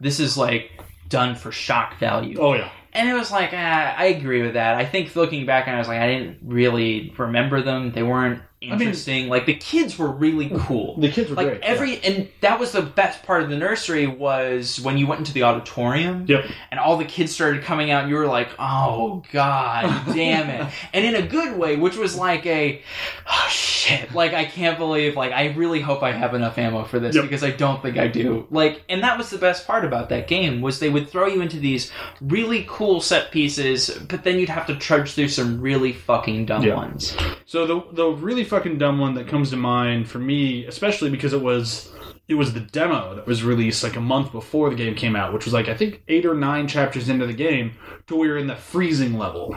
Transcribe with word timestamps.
this 0.00 0.18
is 0.18 0.36
like 0.38 0.70
done 1.10 1.34
for 1.34 1.52
shock 1.52 1.98
value. 1.98 2.38
Oh 2.40 2.54
yeah. 2.54 2.70
And 2.92 3.08
it 3.08 3.14
was 3.14 3.30
like, 3.30 3.50
ah, 3.52 3.94
I 3.96 4.06
agree 4.06 4.42
with 4.42 4.54
that. 4.54 4.76
I 4.76 4.84
think 4.84 5.14
looking 5.14 5.46
back, 5.46 5.66
and 5.66 5.76
I 5.76 5.78
was 5.78 5.88
like, 5.88 6.00
I 6.00 6.08
didn't 6.08 6.38
really 6.42 7.14
remember 7.16 7.62
them. 7.62 7.92
They 7.92 8.02
weren't 8.02 8.42
mean- 8.62 8.72
interesting. 8.72 9.28
like 9.28 9.46
the 9.46 9.54
kids 9.54 9.98
were 9.98 10.10
really 10.10 10.48
hmm. 10.48 10.58
cool. 10.58 10.96
The 10.98 11.10
kids 11.10 11.30
were 11.30 11.36
like 11.36 11.46
great. 11.46 11.60
every, 11.62 12.02
and 12.04 12.28
that 12.42 12.60
was 12.60 12.72
the 12.72 12.82
best 12.82 13.22
part 13.22 13.42
of 13.42 13.48
the 13.48 13.56
nursery 13.56 14.06
was 14.06 14.80
when 14.80 14.98
you 14.98 15.06
went 15.06 15.20
into 15.20 15.32
the 15.32 15.44
auditorium, 15.44 16.26
Yep. 16.28 16.44
and 16.70 16.78
all 16.78 16.96
the 16.98 17.04
kids 17.04 17.32
started 17.34 17.62
coming 17.62 17.90
out. 17.90 18.02
and 18.02 18.10
You 18.10 18.16
were 18.16 18.26
like, 18.26 18.50
oh 18.58 19.22
god, 19.32 19.84
damn 20.14 20.48
it! 20.50 20.72
And 20.92 21.04
in 21.04 21.14
a 21.14 21.26
good 21.26 21.56
way, 21.56 21.76
which 21.76 21.96
was 21.96 22.16
like 22.16 22.44
a, 22.46 22.82
oh 23.26 23.46
shit! 23.50 24.12
Like 24.14 24.34
I 24.34 24.44
can't 24.44 24.78
believe. 24.78 25.16
Like 25.16 25.32
I 25.32 25.52
really 25.54 25.80
hope 25.80 26.02
I 26.02 26.12
have 26.12 26.34
enough 26.34 26.58
ammo 26.58 26.84
for 26.84 26.98
this 26.98 27.14
Yep. 27.16 27.24
because 27.24 27.42
I 27.44 27.50
don't 27.52 27.80
think 27.82 27.96
I 27.96 28.08
do. 28.08 28.46
Like, 28.50 28.82
and 28.88 29.02
that 29.02 29.16
was 29.16 29.30
the 29.30 29.38
best 29.38 29.66
part 29.66 29.84
about 29.84 30.10
that 30.10 30.28
game 30.28 30.60
was 30.60 30.80
they 30.80 30.90
would 30.90 31.08
throw 31.08 31.26
you 31.26 31.40
into 31.40 31.58
these 31.58 31.90
really 32.20 32.66
cool 32.68 33.00
set 33.00 33.30
pieces, 33.30 33.88
but 34.08 34.22
then 34.24 34.38
you'd 34.38 34.48
have 34.50 34.66
to 34.66 34.76
trudge 34.76 35.12
through 35.12 35.28
some 35.28 35.60
really 35.60 35.92
fucking 35.92 36.46
dumb 36.46 36.62
Yeah. 36.62 36.74
ones. 36.76 37.16
So 37.46 37.66
the 37.66 37.82
the 37.92 38.06
really 38.10 38.44
fucking 38.50 38.78
dumb 38.78 38.98
one 38.98 39.14
that 39.14 39.28
comes 39.28 39.50
to 39.50 39.56
mind 39.56 40.10
for 40.10 40.18
me, 40.18 40.66
especially 40.66 41.08
because 41.08 41.32
it 41.32 41.40
was 41.40 41.90
it 42.28 42.34
was 42.34 42.52
the 42.52 42.60
demo 42.60 43.14
that 43.14 43.26
was 43.26 43.42
released 43.42 43.82
like 43.82 43.96
a 43.96 44.00
month 44.00 44.32
before 44.32 44.70
the 44.70 44.76
game 44.76 44.94
came 44.94 45.16
out, 45.16 45.32
which 45.32 45.44
was 45.44 45.54
like 45.54 45.68
I 45.68 45.74
think 45.74 46.02
eight 46.08 46.26
or 46.26 46.34
nine 46.34 46.68
chapters 46.68 47.08
into 47.08 47.26
the 47.26 47.32
game, 47.32 47.72
to 48.08 48.16
where 48.16 48.28
you're 48.28 48.38
in 48.38 48.48
the 48.48 48.56
freezing 48.56 49.16
level. 49.16 49.56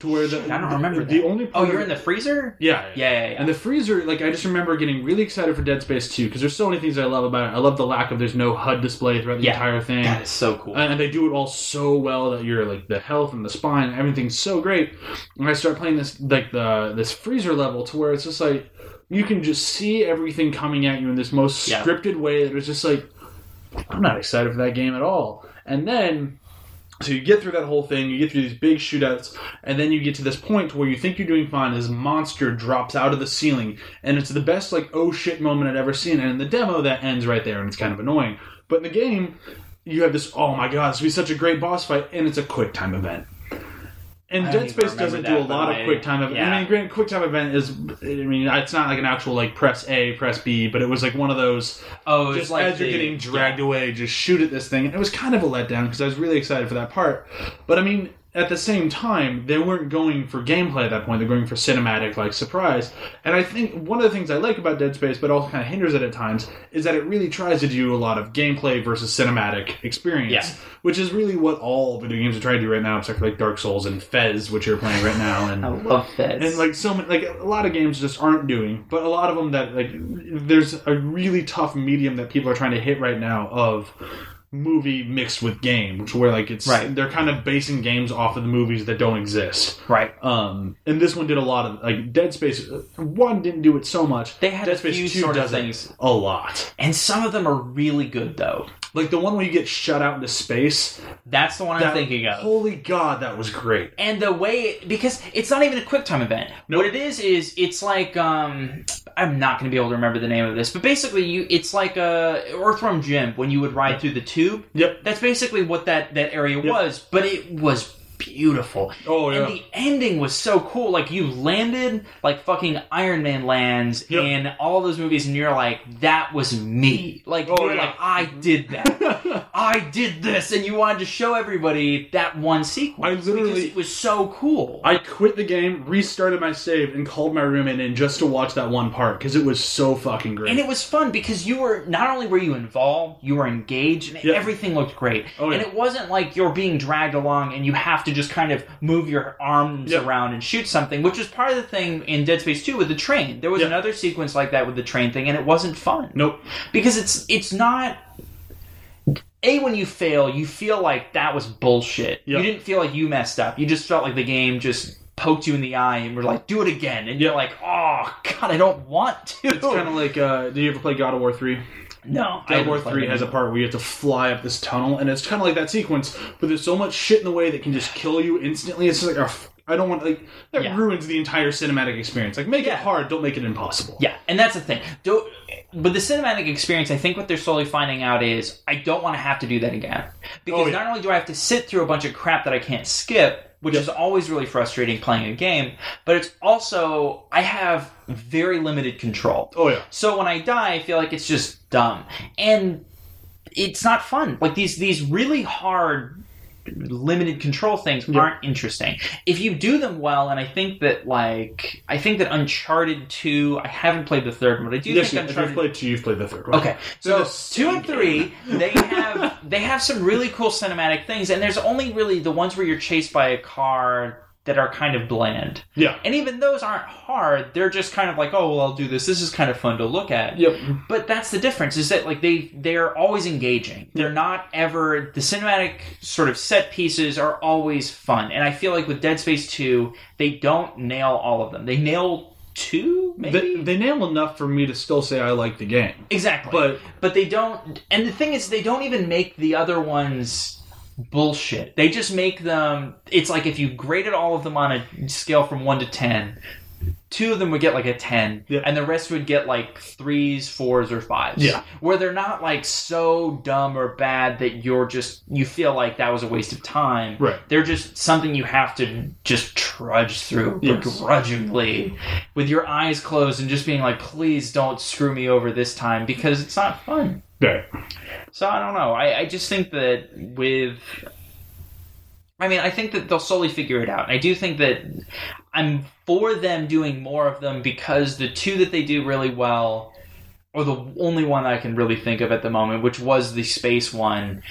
To 0.00 0.06
where 0.06 0.28
the 0.28 0.44
I 0.44 0.58
don't 0.60 0.72
remember 0.74 1.04
the 1.04 1.18
that. 1.18 1.24
only 1.26 1.50
Oh, 1.54 1.64
you're 1.64 1.76
of- 1.78 1.82
in 1.82 1.88
the 1.88 1.96
freezer? 1.96 2.56
yeah 2.60 2.86
Yeah, 2.94 3.10
yeah, 3.10 3.30
yeah. 3.30 3.36
And 3.40 3.48
the 3.48 3.54
freezer, 3.54 4.04
like 4.04 4.22
I 4.22 4.30
just 4.30 4.44
remember 4.44 4.76
getting 4.76 5.02
really 5.02 5.22
excited 5.24 5.56
for 5.56 5.62
Dead 5.62 5.82
Space 5.82 6.08
2 6.14 6.26
because 6.26 6.40
there's 6.40 6.54
so 6.54 6.68
many 6.68 6.80
things 6.80 6.98
I 6.98 7.04
love 7.06 7.24
about 7.24 7.52
it. 7.52 7.56
I 7.56 7.58
love 7.58 7.76
the 7.76 7.84
lack 7.86 8.12
of 8.12 8.20
there's 8.20 8.36
no 8.36 8.54
HUD 8.54 8.80
display 8.80 9.20
throughout 9.20 9.38
the 9.38 9.44
Yeah. 9.46 9.54
entire 9.54 9.80
thing. 9.80 10.04
that 10.04 10.22
is 10.22 10.28
so 10.28 10.54
cool. 10.58 10.76
and 10.76 10.92
and 10.92 11.00
they 11.00 11.10
do 11.10 11.26
it 11.28 11.34
all 11.34 11.48
so 11.48 11.96
well 11.96 12.30
that 12.30 12.44
you're 12.44 12.64
like 12.64 12.86
the 12.86 13.00
health 13.00 13.32
and 13.32 13.44
the 13.44 13.48
spine, 13.50 13.92
everything's 13.92 14.38
so 14.38 14.60
great. 14.60 14.92
And 15.36 15.48
I 15.48 15.52
start 15.54 15.78
playing 15.78 15.96
this 15.96 16.20
like 16.20 16.52
the 16.52 16.92
this 16.94 17.10
freezer 17.10 17.52
level 17.52 17.82
to 17.86 17.96
where 17.96 18.12
it's 18.12 18.22
just 18.22 18.40
like 18.40 18.70
you 19.08 19.24
can 19.24 19.42
just 19.42 19.66
see 19.68 20.04
everything 20.04 20.52
coming 20.52 20.86
at 20.86 21.00
you 21.00 21.08
in 21.08 21.16
this 21.16 21.32
most 21.32 21.66
Yeah. 21.68 21.82
scripted 21.82 22.14
way 22.14 22.44
that 22.44 22.54
was 22.54 22.66
just 22.66 22.84
like 22.84 23.04
I'm 23.90 24.00
not 24.00 24.16
excited 24.16 24.52
for 24.52 24.58
that 24.58 24.74
game 24.76 24.94
at 24.94 25.02
all. 25.02 25.44
And 25.66 25.88
then 25.88 26.38
so 27.00 27.12
you 27.12 27.20
get 27.20 27.40
through 27.40 27.52
that 27.52 27.64
whole 27.64 27.84
thing, 27.84 28.10
you 28.10 28.18
get 28.18 28.32
through 28.32 28.42
these 28.42 28.58
big 28.58 28.78
shootouts, 28.78 29.36
and 29.62 29.78
then 29.78 29.92
you 29.92 30.00
get 30.00 30.16
to 30.16 30.22
this 30.22 30.36
point 30.36 30.74
where 30.74 30.88
you 30.88 30.96
think 30.96 31.18
you're 31.18 31.28
doing 31.28 31.48
fine. 31.48 31.72
This 31.72 31.88
monster 31.88 32.50
drops 32.50 32.96
out 32.96 33.12
of 33.12 33.20
the 33.20 33.26
ceiling, 33.26 33.78
and 34.02 34.18
it's 34.18 34.30
the 34.30 34.40
best 34.40 34.72
like 34.72 34.90
oh 34.92 35.12
shit 35.12 35.40
moment 35.40 35.70
I'd 35.70 35.76
ever 35.76 35.94
seen. 35.94 36.18
And 36.18 36.30
in 36.30 36.38
the 36.38 36.44
demo, 36.44 36.82
that 36.82 37.04
ends 37.04 37.26
right 37.26 37.44
there, 37.44 37.60
and 37.60 37.68
it's 37.68 37.76
kind 37.76 37.92
of 37.92 38.00
annoying. 38.00 38.38
But 38.66 38.78
in 38.78 38.82
the 38.82 38.88
game, 38.88 39.38
you 39.84 40.02
have 40.02 40.12
this 40.12 40.32
oh 40.34 40.56
my 40.56 40.68
god, 40.68 40.92
this 40.92 41.00
will 41.00 41.06
be 41.06 41.10
such 41.10 41.30
a 41.30 41.36
great 41.36 41.60
boss 41.60 41.84
fight, 41.84 42.08
and 42.12 42.26
it's 42.26 42.38
a 42.38 42.42
quick 42.42 42.72
time 42.74 42.94
event. 42.94 43.26
And 44.30 44.46
I 44.46 44.52
Dead 44.52 44.68
Space 44.68 44.94
doesn't 44.94 45.24
do 45.24 45.38
a 45.38 45.40
lot 45.40 45.70
I- 45.70 45.78
of 45.78 45.84
quick 45.86 46.02
time 46.02 46.22
event. 46.22 46.36
yeah. 46.36 46.54
I 46.54 46.58
mean, 46.58 46.68
granted, 46.68 46.90
quick 46.90 47.08
time 47.08 47.22
event 47.22 47.54
is, 47.54 47.70
I 47.70 48.04
mean, 48.04 48.46
it's 48.46 48.74
not 48.74 48.88
like 48.88 48.98
an 48.98 49.06
actual 49.06 49.32
like 49.32 49.54
press 49.54 49.88
A, 49.88 50.12
press 50.12 50.38
B, 50.38 50.68
but 50.68 50.82
it 50.82 50.86
was 50.88 51.02
like 51.02 51.14
one 51.14 51.30
of 51.30 51.38
those 51.38 51.82
oh, 52.06 52.34
just 52.34 52.50
like 52.50 52.64
as 52.64 52.78
you're 52.78 52.90
getting 52.90 53.16
dragged 53.16 53.58
away, 53.58 53.92
just 53.92 54.12
shoot 54.12 54.42
at 54.42 54.50
this 54.50 54.68
thing. 54.68 54.84
And 54.84 54.94
it 54.94 54.98
was 54.98 55.08
kind 55.08 55.34
of 55.34 55.42
a 55.42 55.46
letdown 55.46 55.84
because 55.84 56.02
I 56.02 56.04
was 56.04 56.16
really 56.16 56.36
excited 56.36 56.68
for 56.68 56.74
that 56.74 56.90
part. 56.90 57.26
But 57.66 57.78
I 57.78 57.82
mean, 57.82 58.10
at 58.34 58.48
the 58.48 58.56
same 58.56 58.88
time, 58.88 59.46
they 59.46 59.58
weren't 59.58 59.88
going 59.88 60.26
for 60.26 60.42
gameplay 60.42 60.84
at 60.84 60.90
that 60.90 61.06
point. 61.06 61.18
They're 61.18 61.28
going 61.28 61.46
for 61.46 61.54
cinematic, 61.54 62.16
like 62.16 62.34
surprise. 62.34 62.92
And 63.24 63.34
I 63.34 63.42
think 63.42 63.88
one 63.88 63.98
of 63.98 64.04
the 64.04 64.10
things 64.10 64.30
I 64.30 64.36
like 64.36 64.58
about 64.58 64.78
Dead 64.78 64.94
Space, 64.94 65.16
but 65.16 65.30
also 65.30 65.48
kind 65.48 65.62
of 65.62 65.68
hinders 65.68 65.94
it 65.94 66.02
at 66.02 66.12
times, 66.12 66.48
is 66.70 66.84
that 66.84 66.94
it 66.94 67.04
really 67.04 67.30
tries 67.30 67.60
to 67.60 67.68
do 67.68 67.94
a 67.94 67.96
lot 67.96 68.18
of 68.18 68.34
gameplay 68.34 68.84
versus 68.84 69.10
cinematic 69.10 69.82
experience. 69.82 70.32
Yeah. 70.32 70.64
Which 70.82 70.98
is 70.98 71.12
really 71.12 71.36
what 71.36 71.58
all 71.58 72.00
video 72.00 72.18
games 72.18 72.36
are 72.36 72.40
trying 72.40 72.56
to 72.56 72.60
do 72.60 72.70
right 72.70 72.82
now, 72.82 72.98
except 72.98 73.18
for 73.18 73.24
like 73.28 73.38
Dark 73.38 73.58
Souls 73.58 73.86
and 73.86 74.02
Fez, 74.02 74.50
which 74.50 74.66
you're 74.66 74.76
playing 74.76 75.02
right 75.04 75.16
now, 75.16 75.50
and 75.50 75.64
I 75.64 75.68
love 75.68 76.08
Fez. 76.10 76.42
and 76.42 76.58
like 76.58 76.74
so 76.74 76.94
many 76.94 77.08
like 77.08 77.40
a 77.40 77.44
lot 77.44 77.66
of 77.66 77.72
games 77.72 78.00
just 78.00 78.22
aren't 78.22 78.46
doing 78.46 78.84
but 78.88 79.02
a 79.02 79.08
lot 79.08 79.30
of 79.30 79.36
them 79.36 79.52
that 79.52 79.74
like 79.74 79.90
there's 79.92 80.74
a 80.86 80.94
really 80.94 81.42
tough 81.42 81.74
medium 81.74 82.16
that 82.16 82.30
people 82.30 82.50
are 82.50 82.54
trying 82.54 82.72
to 82.72 82.80
hit 82.80 83.00
right 83.00 83.18
now 83.18 83.48
of 83.48 83.92
movie 84.50 85.02
mixed 85.02 85.42
with 85.42 85.60
game 85.60 85.98
which 85.98 86.14
where 86.14 86.30
like 86.32 86.50
it's 86.50 86.66
Right. 86.66 86.94
they're 86.94 87.10
kind 87.10 87.28
of 87.28 87.44
basing 87.44 87.82
games 87.82 88.10
off 88.10 88.36
of 88.36 88.42
the 88.42 88.48
movies 88.48 88.86
that 88.86 88.98
don't 88.98 89.18
exist 89.18 89.80
right. 89.88 90.12
um 90.24 90.76
and 90.86 91.00
this 91.00 91.14
one 91.14 91.26
did 91.26 91.36
a 91.38 91.42
lot 91.42 91.66
of 91.66 91.82
like 91.82 92.12
dead 92.12 92.32
space 92.32 92.68
uh, 92.70 92.82
one 93.02 93.42
didn't 93.42 93.62
do 93.62 93.76
it 93.76 93.84
so 93.86 94.06
much 94.06 94.38
They 94.40 94.50
had 94.50 94.64
dead 94.66 94.78
space 94.78 94.96
few 94.96 95.08
2 95.08 95.18
sort 95.20 95.36
of 95.36 95.42
does 95.42 95.50
things, 95.50 95.92
a 96.00 96.10
lot 96.10 96.72
and 96.78 96.94
some 96.96 97.24
of 97.26 97.32
them 97.32 97.46
are 97.46 97.54
really 97.54 98.06
good 98.08 98.36
though. 98.38 98.66
like 98.94 99.10
the 99.10 99.18
one 99.18 99.34
where 99.36 99.44
you 99.44 99.52
get 99.52 99.68
shut 99.68 100.00
out 100.00 100.14
into 100.14 100.28
space 100.28 101.00
That's 101.26 101.58
the 101.58 101.64
one 101.64 101.76
I'm 101.76 101.82
that- 101.82 101.94
thinking 101.94 102.26
of. 102.26 102.38
holy 102.38 102.76
god 102.76 103.20
that 103.22 103.36
was 103.36 103.50
great 103.50 103.92
and 103.98 104.20
the 104.22 104.32
way 104.32 104.78
because 104.86 105.20
it's 105.34 105.50
not 105.50 105.62
even 105.62 105.78
a 105.78 105.84
quick 105.84 106.04
time 106.06 106.22
event 106.22 106.50
Nope. 106.68 106.78
what 106.78 106.86
it 106.86 106.96
is 106.96 107.20
is 107.20 107.52
it's 107.58 107.82
like 107.82 108.16
um 108.16 108.84
i'm 109.16 109.38
not 109.38 109.58
going 109.58 109.70
to 109.70 109.74
be 109.74 109.78
able 109.78 109.90
to 109.90 109.94
remember 109.96 110.18
the 110.18 110.28
name 110.28 110.44
of 110.46 110.54
this 110.56 110.70
but 110.72 110.80
basically 110.80 111.24
you 111.26 111.46
it's 111.50 111.74
like 111.74 111.96
a 111.98 112.44
earthworm 112.54 113.02
jim 113.02 113.34
when 113.36 113.50
you 113.50 113.60
would 113.60 113.72
ride 113.74 114.00
through 114.00 114.12
the 114.12 114.20
tube? 114.38 114.64
Yep. 114.74 115.02
That's 115.02 115.20
basically 115.20 115.62
what 115.62 115.86
that 115.86 116.14
that 116.14 116.32
area 116.32 116.60
was 116.60 117.04
but 117.10 117.24
it 117.24 117.50
was 117.50 117.97
beautiful 118.18 118.92
oh 119.06 119.30
yeah 119.30 119.38
and 119.46 119.52
the 119.52 119.62
ending 119.72 120.18
was 120.18 120.34
so 120.34 120.60
cool 120.60 120.90
like 120.90 121.10
you 121.10 121.26
landed 121.28 122.04
like 122.22 122.42
fucking 122.42 122.78
iron 122.90 123.22
man 123.22 123.46
lands 123.46 124.04
Yep. 124.10 124.22
in 124.24 124.46
all 124.58 124.80
those 124.80 124.98
movies 124.98 125.26
and 125.26 125.34
you're 125.36 125.52
like 125.52 125.80
that 126.00 126.32
was 126.34 126.58
me 126.60 127.22
like 127.26 127.46
Oh, 127.48 127.64
you're 127.66 127.74
yeah. 127.76 127.86
like 127.86 127.94
i 127.98 128.24
did 128.40 128.68
that 128.70 129.48
I 129.54 129.80
did 129.80 130.22
this, 130.22 130.52
and 130.52 130.64
you 130.64 130.74
wanted 130.76 131.00
to 131.00 131.04
show 131.04 131.34
everybody 131.34 132.08
that 132.12 132.38
one 132.38 132.62
sequence. 132.62 133.26
I 133.26 133.30
literally- 133.30 133.52
because 133.54 133.64
it 133.64 133.74
was 133.74 133.92
so 133.94 134.28
cool. 134.28 134.80
I 134.84 134.98
quit 134.98 135.34
the 135.34 135.42
game, 135.44 135.84
restarted 135.84 136.40
my 136.40 136.52
save, 136.52 136.94
and 136.94 137.04
called 137.04 137.34
my 137.34 137.42
roommate 137.42 137.80
in 137.80 137.96
just 137.96 138.20
to 138.20 138.26
watch 138.26 138.54
that 138.54 138.70
one 138.70 138.92
part 138.92 139.18
because 139.18 139.34
it 139.34 139.44
was 139.44 139.62
so 139.62 139.96
fucking 139.96 140.36
great. 140.36 140.50
and 140.50 140.58
it 140.60 140.66
was 140.68 140.84
fun 140.84 141.10
because 141.10 141.44
you 141.46 141.60
were 141.60 141.84
not 141.88 142.08
only 142.10 142.26
were 142.28 142.38
you 142.38 142.54
involved, 142.54 143.22
you 143.24 143.34
were 143.34 143.48
engaged, 143.48 144.14
and 144.14 144.22
Yeah. 144.24 144.34
everything 144.34 144.74
looked 144.76 144.94
great. 144.94 145.26
Oh, 145.40 145.50
yeah. 145.50 145.56
And 145.58 145.66
it 145.66 145.74
wasn't 145.74 146.08
like 146.08 146.36
you're 146.36 146.52
being 146.52 146.78
dragged 146.78 147.14
along 147.14 147.52
and 147.54 147.66
you 147.66 147.72
have 147.72 148.04
to 148.04 148.07
just 148.12 148.30
kind 148.30 148.52
of 148.52 148.64
move 148.80 149.08
your 149.08 149.36
arms 149.40 149.90
Yeah. 149.92 150.04
around 150.04 150.34
and 150.34 150.42
shoot 150.42 150.66
something, 150.66 151.02
which 151.02 151.18
was 151.18 151.26
part 151.28 151.50
of 151.50 151.56
the 151.56 151.62
thing 151.62 152.02
in 152.04 152.24
Dead 152.24 152.40
Space 152.40 152.64
2 152.64 152.76
with 152.76 152.88
the 152.88 152.94
train. 152.94 153.40
There 153.40 153.50
was 153.50 153.60
Yeah. 153.60 153.68
another 153.68 153.92
sequence 153.92 154.34
like 154.34 154.50
that 154.52 154.66
with 154.66 154.76
the 154.76 154.82
train 154.82 155.12
thing, 155.12 155.28
and 155.28 155.36
it 155.38 155.44
wasn't 155.44 155.76
fun. 155.76 156.10
nope. 156.14 156.40
because 156.72 156.96
it's 156.96 157.24
it's 157.28 157.52
not 157.52 157.96
a 159.42 159.58
when 159.60 159.74
you 159.74 159.86
fail 159.86 160.28
you 160.28 160.46
feel 160.46 160.80
like 160.82 161.12
that 161.12 161.34
was 161.34 161.46
bullshit 161.46 162.22
Yep. 162.26 162.38
you 162.38 162.42
didn't 162.42 162.62
feel 162.62 162.78
like 162.78 162.92
you 162.94 163.08
messed 163.08 163.38
up 163.38 163.58
you 163.58 163.66
just 163.66 163.86
felt 163.86 164.02
like 164.02 164.14
the 164.16 164.24
game 164.24 164.58
just 164.60 164.96
poked 165.16 165.46
you 165.46 165.54
in 165.54 165.60
the 165.60 165.76
eye 165.76 165.98
and 165.98 166.16
were 166.16 166.22
like 166.24 166.46
do 166.48 166.60
it 166.60 166.68
again 166.68 167.08
and 167.08 167.20
you're 167.20 167.34
like 167.34 167.52
oh 167.62 168.12
god 168.24 168.50
i 168.50 168.56
don't 168.56 168.86
want 168.88 169.16
to 169.26 169.48
It's 169.48 169.58
kind 169.60 169.88
of 169.88 169.94
like, 169.94 170.16
uh, 170.16 170.50
do 170.50 170.60
you 170.60 170.70
ever 170.70 170.80
play 170.80 170.94
God 170.94 171.14
of 171.14 171.20
War 171.20 171.32
3? 171.32 171.58
No 172.08 172.42
War 172.66 172.80
3 172.80 173.06
has 173.06 173.22
a 173.22 173.26
part 173.26 173.48
where 173.48 173.56
you 173.58 173.62
have 173.64 173.72
to 173.72 173.78
fly 173.78 174.32
up 174.32 174.42
this 174.42 174.60
tunnel, 174.60 174.98
and 174.98 175.08
it's 175.10 175.26
kind 175.26 175.40
of 175.40 175.46
like 175.46 175.54
that 175.56 175.70
sequence, 175.70 176.16
but 176.40 176.48
there's 176.48 176.62
so 176.64 176.76
much 176.76 176.92
shit 176.94 177.18
in 177.18 177.24
the 177.24 177.32
way 177.32 177.50
that 177.50 177.62
can 177.62 177.72
just 177.72 177.94
kill 177.94 178.20
you 178.20 178.40
instantly. 178.40 178.88
It's 178.88 179.00
just 179.00 179.16
like, 179.16 179.28
oh, 179.30 179.48
I 179.70 179.76
don't 179.76 179.90
want, 179.90 180.02
like, 180.04 180.26
that 180.52 180.62
Yeah. 180.62 180.74
ruins 180.76 181.06
the 181.06 181.18
entire 181.18 181.50
cinematic 181.50 181.98
experience. 181.98 182.36
Like, 182.38 182.46
make 182.48 182.64
Yeah. 182.64 182.74
it 182.74 182.78
hard, 182.78 183.08
don't 183.08 183.22
make 183.22 183.36
it 183.36 183.44
impossible. 183.44 183.98
yeah 184.00 184.14
and 184.28 184.38
that's 184.38 184.54
the 184.54 184.60
thing 184.60 184.80
don't 185.04 185.26
but 185.72 185.92
the 185.94 185.98
cinematic 185.98 186.46
experience 186.48 186.90
i 186.90 186.96
think 186.96 187.16
what 187.16 187.28
they're 187.28 187.36
slowly 187.38 187.64
finding 187.64 188.02
out 188.02 188.22
is 188.22 188.60
i 188.68 188.74
don't 188.74 189.02
want 189.02 189.14
to 189.14 189.18
have 189.18 189.38
to 189.38 189.46
do 189.46 189.60
that 189.60 189.72
again 189.72 190.04
because 190.44 190.60
Oh, 190.60 190.66
yeah. 190.66 190.72
not 190.78 190.86
only 190.88 191.00
do 191.00 191.10
i 191.10 191.14
have 191.14 191.24
to 191.26 191.34
sit 191.34 191.66
through 191.66 191.82
a 191.82 191.86
bunch 191.86 192.04
of 192.04 192.12
crap 192.14 192.44
that 192.44 192.52
i 192.52 192.58
can't 192.58 192.86
skip 192.86 193.56
which 193.60 193.74
is 193.74 193.88
always 193.88 194.30
really 194.30 194.46
frustrating 194.46 195.00
playing 195.00 195.32
a 195.32 195.34
game. 195.34 195.72
But 196.04 196.14
it's 196.16 196.30
also 196.40 197.24
I 197.32 197.40
have 197.40 197.90
very 198.06 198.60
limited 198.60 199.00
control. 199.00 199.52
Oh 199.56 199.68
yeah. 199.68 199.80
So 199.90 200.16
when 200.16 200.28
I 200.28 200.38
die, 200.38 200.74
I 200.74 200.78
feel 200.82 200.96
like 200.96 201.12
it's 201.12 201.26
just 201.26 201.57
dumb, 201.70 202.04
and 202.36 202.84
it's 203.52 203.84
not 203.84 204.02
fun. 204.02 204.38
Like 204.40 204.54
these 204.54 204.76
these 204.76 205.02
really 205.02 205.42
hard 205.42 206.14
limited 206.76 207.40
control 207.40 207.78
things 207.78 208.06
Yeah. 208.06 208.20
aren't 208.20 208.44
interesting. 208.44 208.98
If 209.24 209.40
you 209.40 209.54
do 209.54 209.78
them 209.78 210.00
well, 210.00 210.28
and 210.28 210.38
I 210.38 210.44
think 210.44 210.80
that 210.80 211.06
like 211.06 211.82
I 211.88 211.98
think 211.98 212.18
that 212.18 212.30
Uncharted 212.32 213.08
two, 213.08 213.58
I 213.64 213.68
haven't 213.68 214.04
played 214.04 214.24
the 214.24 214.32
third 214.32 214.60
one, 214.60 214.70
but 214.70 214.76
I 214.76 214.78
do 214.78 214.90
yes, 214.90 215.12
you, 215.12 215.18
think 215.18 215.30
if 215.30 215.36
Uncharted 215.36 215.50
you've 215.50 215.56
played 215.58 215.74
two, 215.74 215.88
you've 215.88 216.02
played 216.02 216.18
the 216.18 216.28
third 216.28 216.46
one. 216.46 216.60
Okay, 216.60 216.76
They're 217.02 217.24
so 217.24 217.54
two 217.54 217.70
and 217.70 217.86
three, 217.86 218.34
they 218.46 218.70
have 218.70 219.38
they 219.48 219.60
have 219.60 219.82
some 219.82 220.02
really 220.04 220.28
cool 220.28 220.50
cinematic 220.50 221.06
things, 221.06 221.30
and 221.30 221.40
there's 221.40 221.58
only 221.58 221.92
really 221.92 222.18
the 222.20 222.32
ones 222.32 222.56
where 222.56 222.66
you're 222.66 222.78
chased 222.78 223.12
by 223.12 223.30
a 223.30 223.38
car 223.38 224.22
that 224.44 224.56
are 224.58 224.72
kind 224.72 224.96
of 224.96 225.08
bland, 225.08 225.62
Yeah. 225.74 225.98
and 226.06 226.14
even 226.14 226.40
those 226.40 226.62
aren't 226.62 226.84
hard. 226.84 227.52
They're 227.52 227.68
just 227.68 227.92
kind 227.92 228.08
of 228.08 228.16
like, 228.16 228.32
oh 228.32 228.48
well, 228.48 228.60
I'll 228.60 228.72
do 228.74 228.88
this. 228.88 229.04
This 229.04 229.20
is 229.20 229.28
kind 229.30 229.50
of 229.50 229.58
fun 229.58 229.76
to 229.78 229.84
look 229.84 230.10
at. 230.10 230.38
Yep. 230.38 230.58
But 230.88 231.06
that's 231.06 231.30
the 231.30 231.38
difference 231.38 231.76
is 231.76 231.90
that 231.90 232.06
like 232.06 232.22
they 232.22 232.50
they're 232.54 232.96
always 232.96 233.26
engaging. 233.26 233.90
They're 233.94 234.12
not 234.12 234.46
ever 234.54 235.12
the 235.14 235.20
cinematic 235.20 235.80
sort 236.00 236.28
of 236.30 236.38
set 236.38 236.70
pieces 236.70 237.18
are 237.18 237.36
always 237.42 237.90
fun, 237.90 238.32
and 238.32 238.42
I 238.42 238.50
feel 238.52 238.72
like 238.72 238.88
with 238.88 239.02
Dead 239.02 239.20
Space 239.20 239.50
two, 239.50 239.92
they 240.16 240.30
don't 240.30 240.78
nail 240.78 241.10
all 241.22 241.42
of 241.42 241.52
them. 241.52 241.66
They 241.66 241.76
nail 241.76 242.34
two, 242.54 243.14
maybe. 243.18 243.56
They, 243.56 243.62
they 243.62 243.76
nail 243.78 244.06
enough 244.08 244.36
for 244.38 244.48
me 244.48 244.66
to 244.66 244.74
still 244.74 245.02
say 245.02 245.20
I 245.20 245.30
like 245.32 245.58
the 245.58 245.66
game. 245.66 245.94
Exactly. 246.10 246.50
But 246.52 246.80
but 247.00 247.12
they 247.14 247.28
don't 247.28 247.82
and 247.90 248.06
the 248.06 248.12
thing 248.12 248.32
is 248.32 248.48
they 248.48 248.62
don't 248.62 248.82
even 248.82 249.08
make 249.08 249.36
the 249.36 249.54
other 249.56 249.78
ones 249.78 250.57
bullshit 251.10 251.76
they 251.76 251.88
just 251.88 252.12
make 252.12 252.40
them 252.40 252.94
it's 253.10 253.30
like 253.30 253.46
if 253.46 253.58
you 253.58 253.70
graded 253.70 254.12
all 254.12 254.34
of 254.34 254.42
them 254.44 254.56
on 254.56 254.72
a 254.72 255.08
scale 255.08 255.44
from 255.46 255.64
1 255.64 255.78
to 255.78 255.86
ten, 255.86 256.40
two 257.10 257.32
of 257.32 257.38
them 257.38 257.50
would 257.52 257.60
get 257.60 257.72
like 257.74 257.86
a 257.86 257.94
10 257.96 258.44
Yeah. 258.48 258.60
and 258.64 258.76
the 258.76 258.84
rest 258.84 259.10
would 259.10 259.26
get 259.26 259.46
like 259.46 259.78
threes 259.78 260.48
fours 260.48 260.90
or 260.92 261.00
fives 261.00 261.42
Yeah. 261.44 261.62
where 261.80 261.96
they're 261.96 262.12
not 262.12 262.42
like 262.42 262.64
so 262.64 263.40
dumb 263.44 263.78
or 263.78 263.94
bad 263.94 264.40
that 264.40 264.64
you're 264.64 264.86
just 264.86 265.22
you 265.28 265.44
feel 265.46 265.72
like 265.72 265.96
that 265.98 266.12
was 266.12 266.22
a 266.24 266.28
waste 266.28 266.52
of 266.52 266.62
time 266.62 267.16
Right. 267.18 267.36
they're 267.48 267.62
just 267.62 267.96
something 267.96 268.34
you 268.34 268.44
have 268.44 268.74
to 268.76 269.10
just 269.24 269.56
trudge 269.56 270.20
through 270.20 270.58
Yes. 270.62 270.84
begrudgingly 270.84 271.96
with 272.34 272.48
your 272.48 272.66
eyes 272.66 273.00
closed 273.00 273.40
and 273.40 273.48
just 273.48 273.66
being 273.66 273.80
like 273.80 273.98
please 274.00 274.52
don't 274.52 274.80
screw 274.80 275.14
me 275.14 275.28
over 275.28 275.52
this 275.52 275.74
time 275.74 276.06
because 276.06 276.42
it's 276.42 276.56
not 276.56 276.82
fun 276.84 277.22
right. 277.40 277.64
so 278.32 278.48
I 278.48 278.60
don't 278.60 278.74
know. 278.74 278.92
I, 278.92 279.20
I 279.20 279.24
just 279.26 279.48
think 279.48 279.70
that 279.70 280.10
with. 280.14 280.78
I 282.40 282.46
mean, 282.46 282.60
I 282.60 282.70
think 282.70 282.92
that 282.92 283.08
they'll 283.08 283.18
slowly 283.18 283.48
figure 283.48 283.80
it 283.80 283.88
out. 283.88 284.08
I 284.08 284.18
do 284.18 284.32
think 284.32 284.58
that 284.58 284.82
I'm 285.52 285.84
for 286.06 286.34
them 286.34 286.68
doing 286.68 287.02
more 287.02 287.26
of 287.26 287.40
them 287.40 287.62
because 287.62 288.16
the 288.16 288.28
two 288.28 288.58
that 288.58 288.70
they 288.70 288.84
do 288.84 289.04
really 289.04 289.30
well, 289.30 289.92
or 290.54 290.62
the 290.62 290.76
only 291.00 291.24
one 291.24 291.46
I 291.46 291.58
can 291.58 291.74
really 291.74 291.96
think 291.96 292.20
of 292.20 292.30
at 292.30 292.42
the 292.42 292.50
moment, 292.50 292.84
which 292.84 293.00
was 293.00 293.34
the 293.34 293.42
space 293.42 293.92
one, 293.92 294.42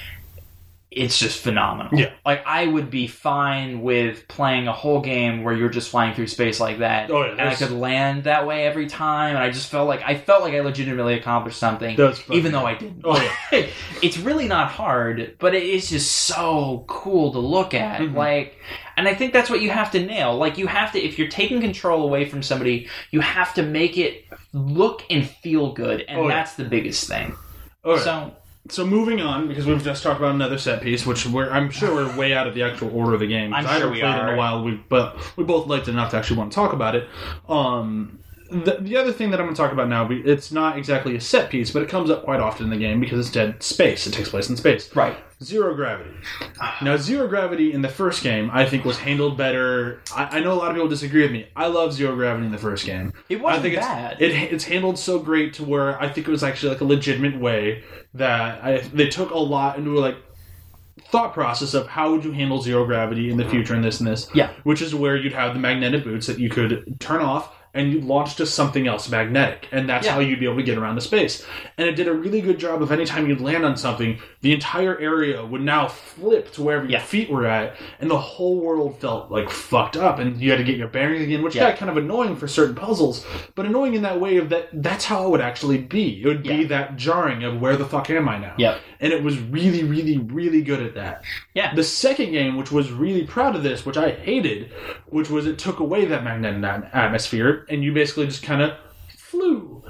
it's 0.98 1.18
just 1.20 1.40
phenomenal. 1.42 1.98
Yeah. 1.98 2.12
Like, 2.26 2.44
I 2.46 2.66
would 2.68 2.90
be 2.90 3.08
fine 3.08 3.82
with 3.82 4.28
playing 4.28 4.68
a 4.68 4.74
whole 4.74 5.02
game 5.02 5.44
where 5.44 5.54
you're 5.54 5.70
just 5.70 5.90
flying 5.90 6.14
through 6.14 6.28
space 6.28 6.60
like 6.60 6.80
that. 6.80 7.12
Oh, 7.12 7.24
yeah, 7.24 7.32
and 7.32 7.42
I 7.42 7.56
could 7.56 7.72
land 7.72 8.24
that 8.26 8.46
way 8.48 8.66
every 8.66 8.88
time, 8.88 9.36
and 9.36 9.44
I 9.44 9.50
just 9.50 9.70
felt 9.70 9.88
like 9.88 10.02
I 10.06 10.16
felt 10.16 10.42
like 10.42 10.54
I 10.54 10.60
legitimately 10.62 11.14
accomplished 11.16 11.60
something 11.60 11.98
even 12.32 12.52
though 12.52 12.66
I 12.66 12.76
didn't. 12.76 13.02
Oh, 13.04 13.22
yeah. 13.52 13.68
it's 14.02 14.18
really 14.18 14.48
not 14.48 14.72
hard, 14.72 15.36
but 15.40 15.54
it 15.56 15.64
is 15.64 15.90
just 15.90 16.12
so 16.12 16.86
cool 16.88 17.32
to 17.34 17.40
look 17.40 17.74
at. 17.74 18.02
Mhm. 18.02 18.16
Like, 18.16 18.56
and 18.98 19.08
I 19.08 19.14
think 19.14 19.32
that's 19.34 19.50
what 19.50 19.62
you 19.62 19.70
have 19.70 19.92
to 19.92 20.04
nail. 20.04 20.36
Like, 20.36 20.58
you 20.58 20.68
have 20.68 20.92
to, 20.94 21.00
if 21.00 21.20
you're 21.20 21.28
taking 21.30 21.62
control 21.62 22.04
away 22.04 22.26
from 22.26 22.42
somebody, 22.42 22.88
you 23.12 23.22
have 23.22 23.54
to 23.54 23.64
make 23.64 23.98
it 23.98 24.26
look 24.54 25.04
and 25.10 25.28
feel 25.30 25.72
good, 25.74 26.02
and 26.08 26.20
Oh, 26.20 26.28
yeah. 26.28 26.36
that's 26.36 26.56
the 26.56 26.64
biggest 26.66 27.08
thing. 27.08 27.36
Right. 27.86 28.00
So, 28.02 28.36
So 28.70 28.86
moving 28.86 29.22
on, 29.22 29.48
because 29.48 29.66
we've 29.66 29.84
just 29.84 30.04
talked 30.04 30.20
about 30.20 30.36
another 30.36 30.58
set 30.58 30.82
piece, 30.82 31.06
which 31.06 31.26
we're 31.26 31.50
I'm 31.50 31.70
sure 31.70 31.94
we're 31.94 32.18
way 32.18 32.34
out 32.34 32.48
of 32.48 32.54
the 32.54 32.64
actual 32.64 32.96
order 32.96 33.14
of 33.14 33.20
the 33.20 33.28
game. 33.28 33.54
I'm 33.54 33.66
I 33.66 33.74
haven't 33.74 33.82
sure 33.82 33.92
we 33.92 34.00
played 34.00 34.16
it 34.16 34.20
in 34.20 34.26
are. 34.26 34.34
a 34.34 34.38
while. 34.38 34.64
We 34.64 34.84
but 34.90 35.18
we 35.38 35.44
both 35.44 35.68
liked 35.68 35.88
it 35.88 35.92
enough 35.92 36.12
to 36.12 36.18
actually 36.18 36.38
want 36.38 36.52
to 36.52 36.56
talk 36.56 36.74
about 36.74 36.96
it. 36.96 37.08
Um, 37.48 38.20
Mm. 38.48 38.66
the, 38.66 38.78
the 38.82 38.98
other 38.98 39.12
thing 39.12 39.32
that 39.32 39.40
I'm 39.40 39.46
going 39.46 39.56
to 39.56 39.62
talk 39.62 39.72
about 39.72 39.90
now, 39.90 40.08
it's 40.12 40.52
not 40.52 40.78
exactly 40.78 41.16
a 41.16 41.22
set 41.22 41.50
piece, 41.50 41.72
but 41.72 41.82
it 41.82 41.90
comes 41.90 42.10
up 42.10 42.24
quite 42.24 42.40
often 42.40 42.66
in 42.66 42.70
the 42.70 42.78
game 42.78 43.00
because 43.00 43.20
it's 43.20 43.32
dead 43.32 43.62
space. 43.62 44.08
It 44.08 44.14
takes 44.14 44.30
place 44.30 44.50
in 44.50 44.58
space. 44.58 44.94
right. 44.96 45.18
Zero 45.44 45.76
gravity. 45.76 46.10
Now, 46.82 46.98
zero 46.98 47.28
gravity 47.28 47.72
in 47.72 47.84
the 47.84 47.90
first 47.90 48.24
game, 48.24 48.50
I 48.52 48.66
think, 48.66 48.86
was 48.86 48.98
handled 48.98 49.38
better. 49.38 50.02
I, 50.12 50.38
I 50.38 50.40
know 50.40 50.52
a 50.54 50.56
lot 50.56 50.70
of 50.70 50.74
people 50.74 50.88
disagree 50.90 51.22
with 51.22 51.32
me. 51.32 51.48
I 51.56 51.68
love 51.68 51.94
zero 51.94 52.16
gravity 52.16 52.48
in 52.48 52.52
the 52.52 52.58
first 52.58 52.88
game. 52.88 53.14
It 53.30 53.40
wasn't 53.40 53.60
I 53.60 53.70
think 53.70 53.80
bad. 53.80 54.18
It's, 54.20 54.34
it, 54.34 54.54
it's 54.54 54.64
handled 54.64 54.98
so 54.98 55.20
great 55.20 55.54
to 55.56 55.64
where 55.64 56.02
I 56.02 56.10
think 56.10 56.28
it 56.28 56.32
was 56.32 56.44
actually 56.44 56.70
like 56.72 56.82
a 56.82 56.86
legitimate 56.86 57.40
way 57.40 57.84
that 58.16 58.64
I, 58.64 58.78
they 58.80 59.10
took 59.10 59.30
a 59.30 59.38
lot 59.38 59.78
into 59.78 59.92
like 59.92 60.16
thought 61.12 61.34
process 61.34 61.76
of 61.76 61.86
how 61.88 62.12
would 62.12 62.26
you 62.26 62.32
handle 62.32 62.60
zero 62.62 62.86
gravity 62.86 63.30
in 63.30 63.38
the 63.38 63.48
future 63.48 63.76
and 63.76 63.84
this 63.84 64.00
and 64.00 64.08
this. 64.08 64.28
Yeah. 64.34 64.50
Which 64.64 64.82
is 64.82 64.96
where 64.96 65.16
you'd 65.16 65.34
have 65.34 65.54
the 65.54 65.60
magnetic 65.60 66.04
boots 66.04 66.26
that 66.26 66.40
you 66.40 66.50
could 66.50 67.00
turn 67.00 67.22
off 67.22 67.54
and 67.78 67.92
you'd 67.94 68.04
launch 68.06 68.36
to 68.36 68.46
something 68.46 68.88
else 68.88 69.10
magnetic. 69.10 69.68
And 69.72 69.88
that's 69.88 70.08
Yeah. 70.08 70.14
how 70.14 70.20
you'd 70.20 70.40
be 70.40 70.46
able 70.46 70.58
to 70.58 70.64
get 70.64 70.78
around 70.78 70.96
the 70.96 71.02
space. 71.02 71.46
And 71.78 71.88
it 71.88 71.96
did 71.96 72.08
a 72.08 72.14
really 72.14 72.42
good 72.42 72.58
job 72.60 72.82
of 72.82 72.92
anytime 72.92 73.28
you'd 73.30 73.40
land 73.42 73.64
on 73.64 73.78
something, 73.78 74.18
the 74.42 74.54
entire 74.54 74.98
area 75.00 75.46
would 75.46 75.62
now 75.62 75.88
flip 75.88 76.52
to 76.54 76.64
wherever 76.64 76.86
Yeah. 76.86 76.98
your 76.98 77.02
feet 77.02 77.30
were 77.30 77.46
at, 77.46 77.76
and 78.00 78.10
the 78.10 78.18
whole 78.18 78.60
world 78.60 79.00
felt 79.00 79.30
like 79.32 79.50
fucked 79.50 79.96
up, 79.98 80.20
and 80.20 80.42
you 80.42 80.50
had 80.52 80.58
to 80.58 80.64
get 80.64 80.78
your 80.78 80.88
bearings 80.88 81.22
again, 81.24 81.42
which 81.44 81.56
Yeah. 81.56 81.70
got 81.70 81.78
kind 81.78 81.92
of 81.92 81.98
annoying 81.98 82.36
for 82.36 82.48
certain 82.48 82.76
puzzles, 82.76 83.26
but 83.56 83.66
annoying 83.66 83.94
in 83.94 84.02
that 84.02 84.20
way 84.20 84.38
of 84.38 84.50
that 84.50 84.70
that's 84.74 85.06
how 85.06 85.26
it 85.26 85.30
would 85.30 85.42
actually 85.42 85.78
be. 85.78 86.22
It 86.24 86.28
would 86.28 86.44
be 86.44 86.64
that 86.66 86.98
jarring 86.98 87.44
of 87.44 87.62
where 87.62 87.76
the 87.78 87.86
fuck 87.86 88.10
am 88.10 88.28
I 88.28 88.38
now? 88.40 88.54
Yep. 88.58 88.80
And 89.00 89.14
it 89.14 89.24
was 89.24 89.40
really, 89.40 89.84
really, 89.84 90.18
really 90.18 90.62
good 90.62 90.82
at 90.82 90.96
that. 90.96 91.24
Yeah. 91.54 91.74
The 91.76 91.84
second 91.84 92.32
game, 92.32 92.58
which 92.58 92.72
was 92.72 92.92
really 92.92 93.26
proud 93.26 93.56
of 93.56 93.64
this, 93.64 93.86
which 93.86 93.98
I 93.98 94.12
hated, 94.12 94.72
which 95.08 95.30
was 95.30 95.46
it 95.46 95.60
took 95.60 95.80
away 95.80 96.06
that 96.06 96.24
magnetic 96.24 96.90
atmosphere, 96.94 97.66
and 97.70 97.84
you 97.84 97.94
basically 97.94 98.26
just 98.26 98.44
kind 98.44 98.62
of 98.62 98.78
flew. 99.16 99.84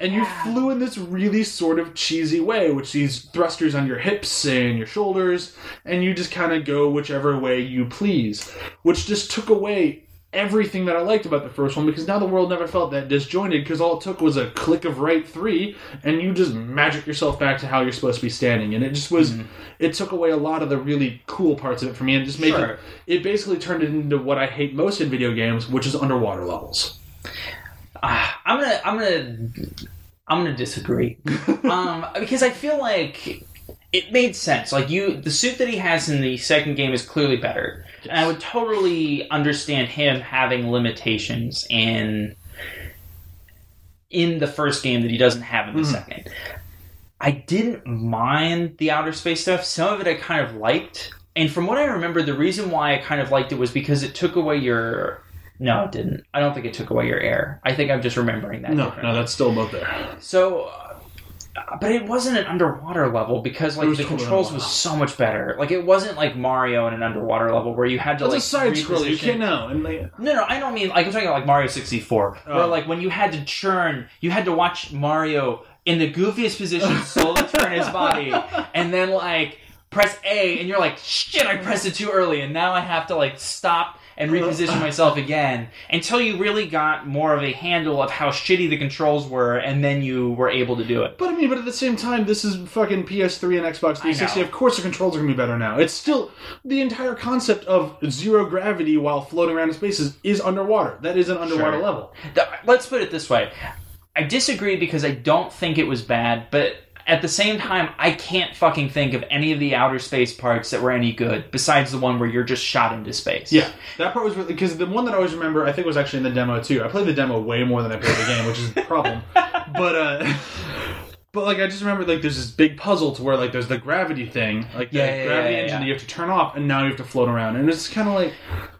And 0.00 0.12
you 0.12 0.24
flew 0.42 0.70
in 0.70 0.80
this 0.80 0.98
really 0.98 1.44
sort 1.44 1.78
of 1.78 1.94
cheesy 1.94 2.40
way, 2.40 2.72
which 2.72 2.90
these 2.90 3.26
thrusters 3.26 3.76
on 3.76 3.86
your 3.86 3.98
hips 3.98 4.44
and 4.44 4.76
your 4.76 4.86
shoulders, 4.86 5.56
and 5.84 6.02
you 6.02 6.12
just 6.12 6.32
kind 6.32 6.52
of 6.52 6.64
go 6.64 6.90
whichever 6.90 7.38
way 7.38 7.60
you 7.60 7.84
please, 7.84 8.50
which 8.82 9.06
just 9.06 9.30
took 9.30 9.48
away 9.48 10.08
everything 10.32 10.86
that 10.86 10.96
I 10.96 11.00
liked 11.02 11.26
about 11.26 11.42
the 11.44 11.50
first 11.50 11.76
one 11.76 11.84
because 11.84 12.06
now 12.06 12.18
the 12.18 12.24
world 12.26 12.48
never 12.48 12.66
felt 12.66 12.90
that 12.92 13.08
disjointed 13.08 13.62
because 13.64 13.80
all 13.80 13.98
it 13.98 14.02
took 14.02 14.20
was 14.20 14.36
a 14.38 14.50
click 14.52 14.84
of 14.86 14.98
right 15.00 15.28
three 15.28 15.76
and 16.02 16.22
you 16.22 16.32
just 16.32 16.54
magic 16.54 17.06
yourself 17.06 17.38
back 17.38 17.58
to 17.60 17.66
how 17.66 17.82
you're 17.82 17.92
supposed 17.92 18.20
to 18.20 18.26
be 18.26 18.30
standing 18.30 18.74
and 18.74 18.82
it 18.82 18.90
just 18.94 19.10
was 19.10 19.34
it 19.78 19.92
took 19.92 20.12
away 20.12 20.30
a 20.30 20.36
lot 20.36 20.62
of 20.62 20.70
the 20.70 20.78
really 20.78 21.20
cool 21.26 21.54
parts 21.54 21.82
of 21.82 21.88
it 21.90 21.94
for 21.94 22.04
me 22.04 22.14
and 22.14 22.24
just 22.24 22.40
made 22.40 22.50
Sure. 22.54 22.64
it 22.64 22.80
it 23.18 23.22
basically 23.22 23.58
turned 23.58 23.82
it 23.82 23.90
into 23.90 24.16
what 24.16 24.38
I 24.38 24.46
hate 24.46 24.74
most 24.74 25.00
in 25.02 25.10
video 25.10 25.34
games 25.34 25.68
which 25.68 25.86
is 25.86 25.94
underwater 25.94 26.44
levels 26.46 26.98
Ah, 28.02 28.40
I'm 28.46 28.58
gonna 28.58 28.80
I'm 28.84 28.98
gonna 28.98 29.48
I'm 30.26 30.44
gonna 30.44 30.56
disagree. 30.56 31.18
um, 31.64 32.06
because 32.18 32.42
I 32.42 32.50
feel 32.50 32.78
like 32.78 33.44
it 33.92 34.10
made 34.12 34.34
sense. 34.34 34.72
Like 34.72 34.88
you, 34.90 35.16
the 35.20 35.30
suit 35.30 35.58
that 35.58 35.68
he 35.68 35.76
has 35.76 36.08
in 36.08 36.20
the 36.22 36.36
second 36.38 36.74
game 36.76 36.92
is 36.92 37.02
clearly 37.02 37.36
better, 37.36 37.84
and 38.02 38.12
I 38.12 38.26
would 38.26 38.40
totally 38.40 39.28
understand 39.30 39.88
him 39.88 40.20
having 40.20 40.70
limitations 40.70 41.66
in 41.70 42.34
in 44.10 44.38
the 44.38 44.46
first 44.46 44.82
game 44.82 45.02
that 45.02 45.10
he 45.10 45.16
doesn't 45.16 45.42
have 45.42 45.68
in 45.68 45.76
the 45.76 45.82
Mhm. 45.82 45.92
second. 45.92 46.28
I 47.20 47.30
didn't 47.30 47.86
mind 47.86 48.76
the 48.78 48.90
outer 48.90 49.12
space 49.12 49.40
stuff. 49.42 49.64
Some 49.64 49.94
of 49.94 50.00
it 50.00 50.06
I 50.06 50.14
kind 50.14 50.40
of 50.44 50.56
liked. 50.56 51.12
And 51.34 51.50
from 51.50 51.66
what 51.66 51.78
I 51.78 51.84
remember, 51.84 52.20
the 52.20 52.34
reason 52.34 52.70
why 52.70 52.94
I 52.94 52.98
kind 52.98 53.20
of 53.20 53.30
liked 53.30 53.52
it 53.52 53.58
was 53.58 53.70
because 53.70 54.02
it 54.02 54.14
took 54.14 54.36
away 54.36 54.58
your. 54.58 55.22
No, 55.58 55.84
it 55.84 55.92
didn't. 55.92 56.24
I 56.34 56.40
don't 56.40 56.52
think 56.52 56.66
it 56.66 56.74
took 56.74 56.90
away 56.90 57.06
your 57.06 57.20
air. 57.20 57.60
I 57.64 57.72
think 57.74 57.90
I'm 57.90 58.02
just 58.02 58.16
remembering 58.16 58.62
that. 58.62 58.72
no 58.72 58.86
differently. 58.86 59.12
no 59.12 59.16
that's 59.18 59.32
still 59.32 59.52
about 59.52 59.70
there 59.70 60.16
So, 60.18 60.70
but 61.80 61.92
it 61.92 62.06
wasn't 62.06 62.38
an 62.38 62.46
underwater 62.46 63.08
level 63.12 63.40
because 63.42 63.76
like 63.76 63.88
the 63.88 63.96
totally 63.96 64.08
controls 64.08 64.48
underwater. 64.48 64.54
was 64.54 64.66
so 64.72 64.96
much 64.96 65.16
better. 65.18 65.54
Like 65.58 65.70
it 65.70 65.84
wasn't 65.84 66.16
like 66.16 66.36
Mario 66.36 66.86
in 66.88 66.94
an 66.94 67.02
underwater 67.02 67.52
level 67.52 67.74
where 67.74 67.86
you 67.86 67.98
had 67.98 68.18
to 68.18 68.24
That's 68.24 68.32
like 68.32 68.38
a 68.38 68.42
side 68.42 68.72
scroller 68.72 69.10
you 69.10 69.18
can't 69.18 69.38
know 69.38 69.68
and 69.68 69.82
no, 69.82 70.08
no, 70.18 70.44
I 70.48 70.58
don't 70.58 70.72
mean 70.74 70.88
like 70.88 71.06
I'm 71.06 71.12
talking 71.12 71.28
about 71.28 71.38
like 71.38 71.46
Mario 71.46 71.68
64, 71.68 72.30
where 72.46 72.56
Oh. 72.56 72.66
like 72.68 72.88
when 72.88 73.00
you 73.00 73.10
had 73.10 73.32
to 73.32 73.44
churn, 73.44 74.08
you 74.20 74.30
had 74.30 74.46
to 74.46 74.52
watch 74.52 74.92
Mario 74.92 75.64
in 75.84 75.98
the 75.98 76.10
goofiest 76.12 76.56
position 76.58 76.96
slowly 77.04 77.42
turn 77.42 77.72
his 77.72 77.88
body, 77.90 78.32
and 78.74 78.92
then 78.94 79.10
like 79.10 79.58
press 79.90 80.16
A, 80.24 80.58
and 80.58 80.68
you're 80.68 80.78
like, 80.78 80.96
shit, 80.98 81.44
I 81.46 81.56
pressed 81.58 81.84
it 81.84 81.94
too 81.94 82.08
early, 82.10 82.40
and 82.40 82.52
now 82.54 82.72
I 82.72 82.80
have 82.80 83.08
to 83.08 83.14
like 83.16 83.38
stop 83.38 83.98
and 84.16 84.30
reposition 84.30 84.78
myself 84.80 85.16
again 85.16 85.68
until 85.90 86.20
you 86.20 86.36
really 86.38 86.66
got 86.66 87.06
more 87.06 87.34
of 87.34 87.42
a 87.42 87.52
handle 87.52 88.02
of 88.02 88.10
how 88.10 88.28
shitty 88.28 88.68
the 88.70 88.76
controls 88.76 89.26
were, 89.28 89.56
and 89.58 89.82
then 89.82 90.02
you 90.02 90.32
were 90.32 90.48
able 90.50 90.76
to 90.76 90.84
do 90.84 91.02
it. 91.02 91.18
But 91.18 91.30
I 91.30 91.36
mean, 91.36 91.48
but 91.48 91.58
at 91.58 91.64
the 91.64 91.72
same 91.72 91.96
time, 91.96 92.26
this 92.26 92.44
is 92.44 92.56
fucking 92.68 93.06
PS3 93.06 93.58
and 93.58 93.66
Xbox 93.66 93.98
360. 93.98 94.40
Of 94.40 94.50
course, 94.50 94.76
the 94.76 94.82
controls 94.82 95.14
are 95.16 95.20
gonna 95.20 95.32
be 95.32 95.36
better 95.36 95.58
now. 95.58 95.78
It's 95.78 95.92
still 95.92 96.30
the 96.64 96.80
entire 96.80 97.14
concept 97.14 97.64
of 97.66 97.96
zero 98.10 98.44
gravity 98.46 98.96
while 98.96 99.20
floating 99.20 99.56
around 99.56 99.68
in 99.68 99.74
space 99.74 99.98
is 100.00 100.16
is 100.22 100.40
underwater. 100.40 100.98
That 101.02 101.16
is 101.16 101.28
an 101.28 101.38
underwater 101.38 101.72
Sure. 101.78 101.82
level. 101.82 102.12
Th- 102.34 102.46
Let's 102.64 102.86
put 102.86 103.02
it 103.02 103.10
this 103.10 103.28
way. 103.30 103.50
I 104.14 104.24
disagree 104.24 104.76
because 104.76 105.04
I 105.04 105.12
don't 105.12 105.50
think 105.52 105.78
it 105.78 105.84
was 105.86 106.02
bad, 106.02 106.48
but 106.50 106.76
at 107.06 107.22
the 107.22 107.28
same 107.28 107.58
time, 107.58 107.90
I 107.98 108.12
can't 108.12 108.54
fucking 108.54 108.90
think 108.90 109.14
of 109.14 109.24
any 109.30 109.52
of 109.52 109.60
the 109.60 109.74
outer 109.74 109.98
space 109.98 110.34
parts 110.34 110.70
that 110.70 110.82
were 110.82 110.90
any 110.90 111.12
good 111.12 111.50
besides 111.50 111.92
the 111.92 111.98
one 111.98 112.18
where 112.18 112.28
you're 112.28 112.44
just 112.44 112.64
shot 112.64 112.92
into 112.92 113.12
space. 113.12 113.52
Yeah, 113.52 113.70
that 113.98 114.12
part 114.12 114.24
was 114.24 114.34
really 114.34 114.52
because 114.52 114.76
the 114.76 114.86
one 114.86 115.04
that 115.06 115.12
I 115.12 115.16
always 115.16 115.34
remember, 115.34 115.66
I 115.66 115.72
think, 115.72 115.86
was 115.86 115.96
actually 115.96 116.18
in 116.18 116.24
the 116.24 116.30
demo 116.30 116.62
too. 116.62 116.82
I 116.84 116.88
played 116.88 117.06
the 117.06 117.14
demo 117.14 117.40
way 117.40 117.64
more 117.64 117.82
than 117.82 117.92
I 117.92 117.96
played 117.96 118.16
the 118.16 118.26
game, 118.26 118.46
which 118.46 118.58
is 118.58 118.72
the 118.72 118.82
problem. 118.82 119.22
but 119.34 119.94
uh, 119.94 120.34
but 121.32 121.44
like 121.44 121.58
I 121.58 121.66
just 121.66 121.80
remember 121.80 122.04
like 122.04 122.20
there's 122.22 122.36
this 122.36 122.50
big 122.50 122.76
puzzle 122.76 123.14
to 123.16 123.22
where 123.22 123.36
like 123.36 123.52
there's 123.52 123.68
the 123.68 123.78
gravity 123.78 124.26
thing, 124.26 124.66
like 124.74 124.90
the 124.90 124.98
Yeah, 124.98 125.06
yeah, 125.16 125.24
gravity 125.26 125.54
yeah, 125.54 125.60
engine 125.60 125.68
yeah. 125.74 125.78
that 125.80 125.86
you 125.86 125.92
have 125.94 126.02
to 126.02 126.08
turn 126.08 126.30
off, 126.30 126.56
and 126.56 126.68
now 126.68 126.82
you 126.82 126.88
have 126.88 126.96
to 126.98 127.04
float 127.04 127.28
around, 127.28 127.56
and 127.56 127.68
it's 127.68 127.88
kind 127.88 128.08
of 128.08 128.14
like 128.14 128.32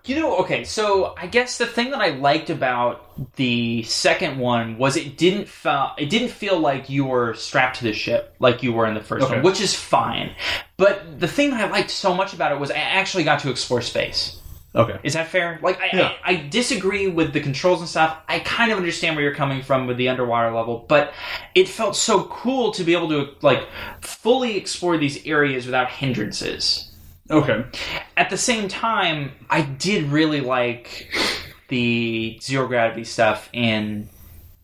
You 0.04 0.16
know, 0.16 0.36
okay, 0.38 0.64
so 0.64 1.14
I 1.16 1.26
guess 1.28 1.58
the 1.58 1.66
thing 1.66 1.90
that 1.92 2.00
I 2.00 2.10
liked 2.10 2.50
about 2.50 3.34
the 3.36 3.82
second 3.84 4.38
one 4.38 4.76
was 4.76 4.96
it 4.96 5.16
didn't 5.16 5.48
feel 5.48 5.92
it 5.96 6.10
didn't 6.10 6.30
feel 6.30 6.58
like 6.58 6.90
you 6.90 7.04
were 7.06 7.34
strapped 7.34 7.78
to 7.78 7.84
the 7.84 7.92
ship 7.92 8.34
like 8.38 8.62
you 8.62 8.72
were 8.72 8.86
in 8.86 8.94
the 8.94 9.00
first 9.00 9.24
Okay. 9.24 9.36
one, 9.36 9.42
which 9.44 9.60
is 9.60 9.74
fine. 9.74 10.34
But 10.76 11.20
the 11.20 11.28
thing 11.28 11.50
that 11.50 11.60
I 11.60 11.70
liked 11.70 11.90
so 11.90 12.12
much 12.14 12.34
about 12.34 12.52
it 12.52 12.58
was 12.58 12.70
I 12.70 12.76
actually 12.76 13.24
got 13.24 13.38
to 13.40 13.50
explore 13.50 13.80
space. 13.80 14.38
Okay, 14.74 14.98
Is 15.02 15.14
that 15.14 15.28
fair? 15.28 15.58
Like, 15.62 15.80
I, 15.80 15.90
Yeah. 15.92 16.12
I, 16.24 16.32
I 16.32 16.48
disagree 16.48 17.06
with 17.08 17.32
the 17.32 17.40
controls 17.40 17.80
and 17.80 17.88
stuff. 17.88 18.16
I 18.28 18.38
kind 18.40 18.72
of 18.72 18.78
understand 18.78 19.16
where 19.16 19.24
you're 19.24 19.34
coming 19.34 19.62
from 19.62 19.86
with 19.86 19.96
the 19.96 20.08
underwater 20.08 20.50
level, 20.54 20.84
but 20.88 21.12
it 21.54 21.68
felt 21.68 21.96
so 21.96 22.24
cool 22.24 22.72
to 22.72 22.84
be 22.84 22.94
able 22.94 23.08
to 23.10 23.28
like 23.42 23.66
fully 24.00 24.56
explore 24.56 24.96
these 24.96 25.24
areas 25.26 25.66
without 25.66 25.88
hindrances. 25.90 26.90
okay, 27.30 27.64
At 28.16 28.30
the 28.30 28.38
same 28.38 28.68
time, 28.68 29.32
I 29.50 29.62
did 29.62 30.04
really 30.04 30.40
like 30.40 31.14
the 31.68 32.38
zero 32.42 32.66
gravity 32.66 33.04
stuff 33.04 33.48
in 33.52 34.08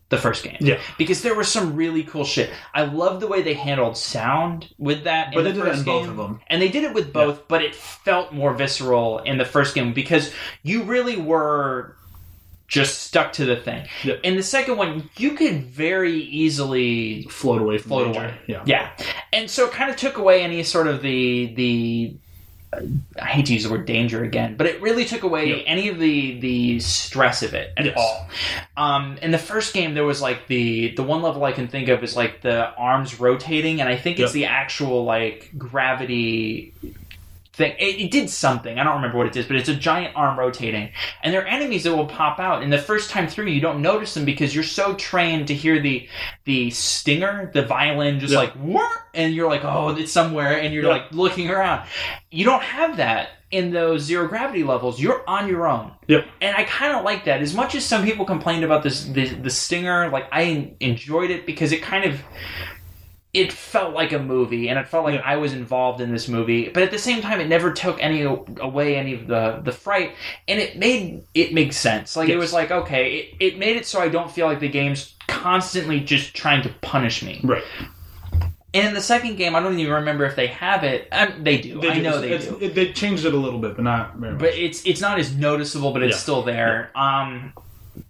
the 0.09 0.17
first 0.17 0.43
game. 0.43 0.57
Yeah. 0.59 0.79
Because 0.97 1.21
there 1.21 1.35
was 1.35 1.47
some 1.51 1.75
really 1.75 2.03
cool 2.03 2.25
shit. 2.25 2.49
I 2.73 2.83
love 2.85 3.19
the 3.19 3.27
way 3.27 3.41
they 3.41 3.53
handled 3.53 3.95
sound 3.95 4.73
with 4.77 5.03
that 5.03 5.31
But 5.33 5.39
in 5.39 5.45
they 5.45 5.51
the 5.51 5.55
did 5.57 5.63
first 5.65 5.79
in 5.79 5.85
game. 5.85 5.99
both 6.01 6.09
of 6.09 6.17
them. 6.17 6.41
And 6.47 6.61
they 6.61 6.69
did 6.69 6.83
it 6.83 6.93
with 6.93 7.13
both, 7.13 7.47
but 7.47 7.61
it 7.63 7.75
felt 7.75 8.33
more 8.33 8.53
visceral 8.53 9.19
in 9.19 9.37
the 9.37 9.45
first 9.45 9.75
game 9.75 9.93
because 9.93 10.33
you 10.63 10.83
really 10.83 11.15
were 11.17 11.95
just 12.67 12.99
stuck 13.03 13.33
to 13.33 13.45
the 13.45 13.55
thing. 13.55 13.87
Yeah. 14.03 14.15
In 14.23 14.35
the 14.35 14.43
second 14.43 14.77
one, 14.77 15.09
you 15.17 15.31
could 15.31 15.63
very 15.65 16.13
easily 16.17 17.23
float 17.23 17.61
away 17.61 17.77
from 17.79 17.89
float 17.89 18.15
away. 18.15 18.35
Yeah, 18.47 18.61
Yeah, 18.65 18.89
and 19.33 19.49
so 19.49 19.65
it 19.67 19.71
kind 19.73 19.89
of 19.89 19.95
took 19.95 20.17
away 20.17 20.43
any 20.43 20.63
sort 20.63 20.87
of 20.87 21.01
the 21.01 21.53
the. 21.55 22.17
I 22.71 23.25
hate 23.25 23.47
to 23.47 23.53
use 23.53 23.63
the 23.63 23.71
word 23.71 23.85
danger 23.87 24.23
again, 24.23 24.55
but 24.55 24.67
it 24.67 24.79
really 24.81 25.03
took 25.03 25.23
away 25.23 25.49
Yeah. 25.49 25.55
any 25.65 25.89
of 25.89 25.97
the 25.97 26.39
the 26.39 26.79
stress 26.79 27.41
of 27.41 27.53
it 27.55 27.73
at 27.77 27.85
Yes. 27.85 27.95
all. 27.97 28.29
Um, 28.77 29.17
in 29.21 29.31
the 29.31 29.39
first 29.39 29.73
game, 29.73 29.95
there 29.95 30.05
was 30.05 30.21
like 30.21 30.47
the 30.47 30.89
the 30.95 31.01
one 31.03 31.21
level 31.23 31.43
I 31.45 31.51
can 31.51 31.67
think 31.67 31.89
of 31.89 32.03
is 32.03 32.15
like 32.15 32.41
the 32.41 32.69
arms 32.75 33.19
rotating, 33.19 33.79
and 33.81 33.89
I 33.89 33.95
think 33.97 34.19
it's 34.19 34.33
the 34.33 34.45
actual 34.45 35.03
like 35.03 35.49
gravity 35.57 36.73
thing. 37.59 37.75
It, 37.77 38.01
it 38.01 38.11
did 38.11 38.27
something. 38.31 38.79
I 38.79 38.83
don't 38.83 38.95
remember 38.95 39.19
what 39.19 39.27
it 39.27 39.35
is, 39.35 39.45
but 39.45 39.55
it's 39.57 39.69
a 39.69 39.75
giant 39.75 40.15
arm 40.15 40.39
rotating, 40.39 40.89
and 41.21 41.31
there 41.31 41.43
are 41.43 41.47
enemies 41.47 41.83
that 41.83 41.95
will 41.95 42.07
pop 42.07 42.39
out. 42.39 42.63
And 42.63 42.73
the 42.73 42.79
first 42.79 43.11
time 43.11 43.27
through, 43.27 43.45
you 43.47 43.61
don't 43.61 43.83
notice 43.83 44.15
them 44.15 44.25
because 44.25 44.55
you're 44.55 44.63
so 44.63 44.95
trained 44.95 45.47
to 45.49 45.53
hear 45.53 45.79
the 45.79 46.09
the 46.45 46.71
stinger, 46.71 47.51
the 47.53 47.61
violin, 47.63 48.19
just 48.19 48.33
Yeah. 48.33 48.39
like 48.39 48.53
"Wah!" 48.59 48.89
and 49.13 49.35
you're 49.35 49.49
like, 49.49 49.63
oh, 49.63 49.89
it's 49.95 50.11
somewhere, 50.11 50.59
and 50.59 50.73
you're 50.73 50.83
Yeah. 50.85 50.89
like 50.89 51.11
looking 51.11 51.51
around. 51.51 51.87
You 52.31 52.45
don't 52.45 52.63
have 52.63 52.97
that 52.97 53.29
in 53.51 53.71
those 53.71 54.01
zero 54.03 54.27
gravity 54.27 54.63
levels. 54.63 54.99
You're 55.01 55.23
on 55.27 55.47
your 55.47 55.67
own. 55.67 55.91
Yep. 56.07 56.27
And 56.41 56.55
I 56.55 56.63
kind 56.65 56.95
of 56.95 57.03
like 57.03 57.25
that. 57.25 57.41
As 57.41 57.53
much 57.55 57.73
as 57.75 57.83
some 57.83 58.03
people 58.03 58.23
complained 58.25 58.63
about 58.63 58.83
this, 58.83 59.05
the, 59.05 59.25
the 59.27 59.49
stinger, 59.49 60.09
like 60.09 60.27
I 60.31 60.73
enjoyed 60.79 61.31
it 61.31 61.45
because 61.47 61.71
it 61.71 61.81
kind 61.81 62.05
of 62.05 62.21
it 63.33 63.53
felt 63.53 63.93
like 63.93 64.11
a 64.11 64.17
movie, 64.19 64.69
and 64.69 64.79
it 64.79 64.87
felt 64.87 65.05
like 65.05 65.15
Yeah. 65.15 65.21
I 65.23 65.35
was 65.37 65.53
involved 65.53 66.01
in 66.01 66.11
this 66.11 66.27
movie. 66.27 66.69
But 66.69 66.81
at 66.83 66.89
the 66.91 66.97
same 66.97 67.21
time, 67.21 67.39
it 67.39 67.47
never 67.47 67.71
took 67.71 68.01
any 68.03 68.23
away 68.23 68.95
any 68.95 69.13
of 69.13 69.27
the 69.27 69.61
the 69.63 69.71
fright, 69.71 70.13
and 70.47 70.59
it 70.59 70.77
made 70.77 71.23
it 71.35 71.53
make 71.53 71.73
sense. 71.73 72.15
Like 72.15 72.29
it 72.29 72.37
was 72.37 72.53
like 72.53 72.71
okay, 72.71 73.13
it, 73.39 73.53
it 73.53 73.57
made 73.59 73.75
it 73.75 73.85
so 73.85 73.99
I 74.01 74.09
don't 74.09 74.31
feel 74.31 74.47
like 74.47 74.59
the 74.59 74.69
game's 74.69 75.13
constantly 75.27 75.99
just 75.99 76.33
trying 76.35 76.63
to 76.63 76.69
punish 76.81 77.21
me. 77.23 77.39
right. 77.43 77.63
And 78.71 78.87
in 78.87 78.93
the 78.93 79.01
second 79.01 79.35
game, 79.37 79.55
I 79.55 79.61
don't 79.61 79.79
even 79.79 79.93
remember 79.93 80.25
if 80.25 80.35
they 80.35 80.45
have 80.45 80.83
it. 80.83 81.07
Um, 81.11 81.43
they 81.43 81.57
do. 81.57 81.81
I 81.81 81.95
do. 81.95 82.01
know 82.03 82.21
they 82.21 82.33
It's- 82.33 82.47
do. 82.47 82.59
It, 82.61 82.75
they 82.75 82.93
changed 82.93 83.25
it 83.25 83.33
a 83.33 83.37
little 83.37 83.57
bit, 83.59 83.75
but 83.75 83.83
not 83.83 84.17
very 84.17 84.33
much. 84.33 84.41
but 84.41 84.53
it's 84.53 84.85
it's 84.85 85.01
not 85.01 85.17
as 85.17 85.35
noticeable, 85.35 85.91
but 85.91 86.03
it's 86.03 86.15
Yeah. 86.17 86.19
still 86.21 86.43
there. 86.43 86.91
Um, 86.95 87.53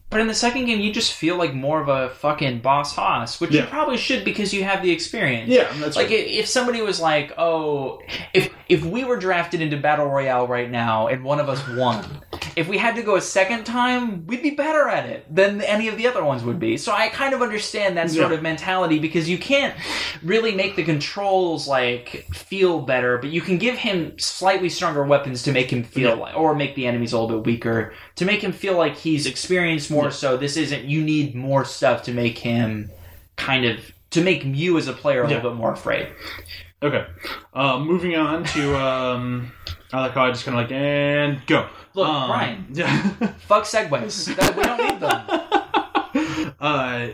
but 0.09 0.19
in 0.21 0.27
the 0.27 0.33
second 0.33 0.65
game, 0.65 0.79
you 0.79 0.91
just 0.91 1.13
feel 1.13 1.35
like 1.37 1.53
more 1.53 1.79
of 1.81 1.87
a 1.87 2.09
fucking 2.15 2.59
boss 2.59 2.95
hoss, 2.95 3.39
which 3.39 3.51
you 3.53 3.63
probably 3.63 3.97
should 3.97 4.25
because 4.25 4.53
you 4.53 4.63
have 4.63 4.81
the 4.81 4.91
experience. 4.91 5.49
yeah, 5.49 5.71
that's 5.79 5.95
Like 5.95 6.07
right. 6.09 6.19
if, 6.19 6.27
if 6.45 6.47
somebody 6.47 6.81
was 6.81 6.99
like, 6.99 7.33
"Oh, 7.37 8.01
if 8.33 8.49
if 8.67 8.83
we 8.85 9.03
were 9.03 9.17
drafted 9.17 9.61
into 9.61 9.77
battle 9.77 10.05
royale 10.07 10.47
right 10.47 10.69
now 10.69 11.07
and 11.07 11.23
one 11.23 11.39
of 11.39 11.49
us 11.49 11.61
won, 11.69 12.05
if 12.55 12.67
we 12.67 12.77
had 12.77 12.95
to 12.95 13.01
go 13.03 13.15
a 13.15 13.21
second 13.21 13.63
time, 13.65 14.25
we'd 14.27 14.43
be 14.43 14.51
better 14.51 14.87
at 14.87 15.07
it 15.09 15.25
than 15.33 15.61
any 15.61 15.87
of 15.87 15.97
the 15.97 16.07
other 16.07 16.23
ones 16.23 16.43
would 16.43 16.59
be." 16.59 16.77
So 16.77 16.91
I 16.91 17.09
kind 17.09 17.33
of 17.35 17.41
understand 17.41 17.97
that 17.97 18.09
sort 18.09 18.29
Yeah. 18.31 18.37
of 18.37 18.41
mentality 18.41 18.97
because 18.99 19.29
you 19.29 19.37
can't 19.37 19.75
really 20.23 20.53
make 20.55 20.75
the 20.75 20.83
controls 20.83 21.67
like 21.67 22.25
feel 22.33 22.79
better, 22.81 23.17
but 23.19 23.29
you 23.29 23.41
can 23.41 23.57
give 23.57 23.75
him 23.77 24.17
slightly 24.17 24.69
stronger 24.69 25.03
weapons 25.03 25.43
to 25.43 25.51
make 25.51 25.71
him 25.71 25.83
feel 25.83 26.09
Yeah. 26.09 26.15
like, 26.15 26.35
or 26.37 26.55
make 26.55 26.75
the 26.75 26.87
enemies 26.87 27.13
a 27.13 27.19
little 27.19 27.37
bit 27.41 27.45
weaker 27.45 27.93
to 28.15 28.25
make 28.25 28.41
him 28.41 28.51
feel 28.51 28.75
like 28.75 28.97
he's 28.97 29.25
experienced 29.25 29.91
more. 29.91 29.98
Yeah. 30.05 30.09
So 30.11 30.37
this 30.37 30.57
isn't 30.57 30.85
you 30.85 31.01
need 31.03 31.35
more 31.35 31.65
stuff 31.65 32.03
to 32.03 32.11
make 32.13 32.37
him 32.37 32.89
kind 33.35 33.65
of 33.65 33.79
to 34.11 34.21
make 34.23 34.43
you 34.43 34.77
as 34.77 34.87
a 34.87 34.93
player 34.93 35.23
a 35.23 35.29
Yeah. 35.29 35.35
little 35.37 35.51
bit 35.51 35.57
more 35.57 35.71
afraid. 35.73 36.07
Okay. 36.81 37.05
Uh, 37.53 37.79
moving 37.79 38.15
on 38.15 38.43
to 38.45 38.77
um, 38.77 39.51
I 39.91 40.01
like 40.01 40.11
how 40.13 40.25
I 40.25 40.29
just 40.31 40.45
kind 40.45 40.57
of 40.57 40.63
like 40.63 40.71
and 40.71 41.45
go. 41.45 41.67
Look, 41.93 42.07
um, 42.07 42.29
Brian. 42.29 42.65
Yeah. 42.73 43.01
Fuck 43.47 43.63
segways. 43.65 44.33
That- 44.35 44.55
we 44.55 44.63
don't 44.63 44.77
need 44.77 44.99
them. 44.99 46.53
uh, 46.59 47.07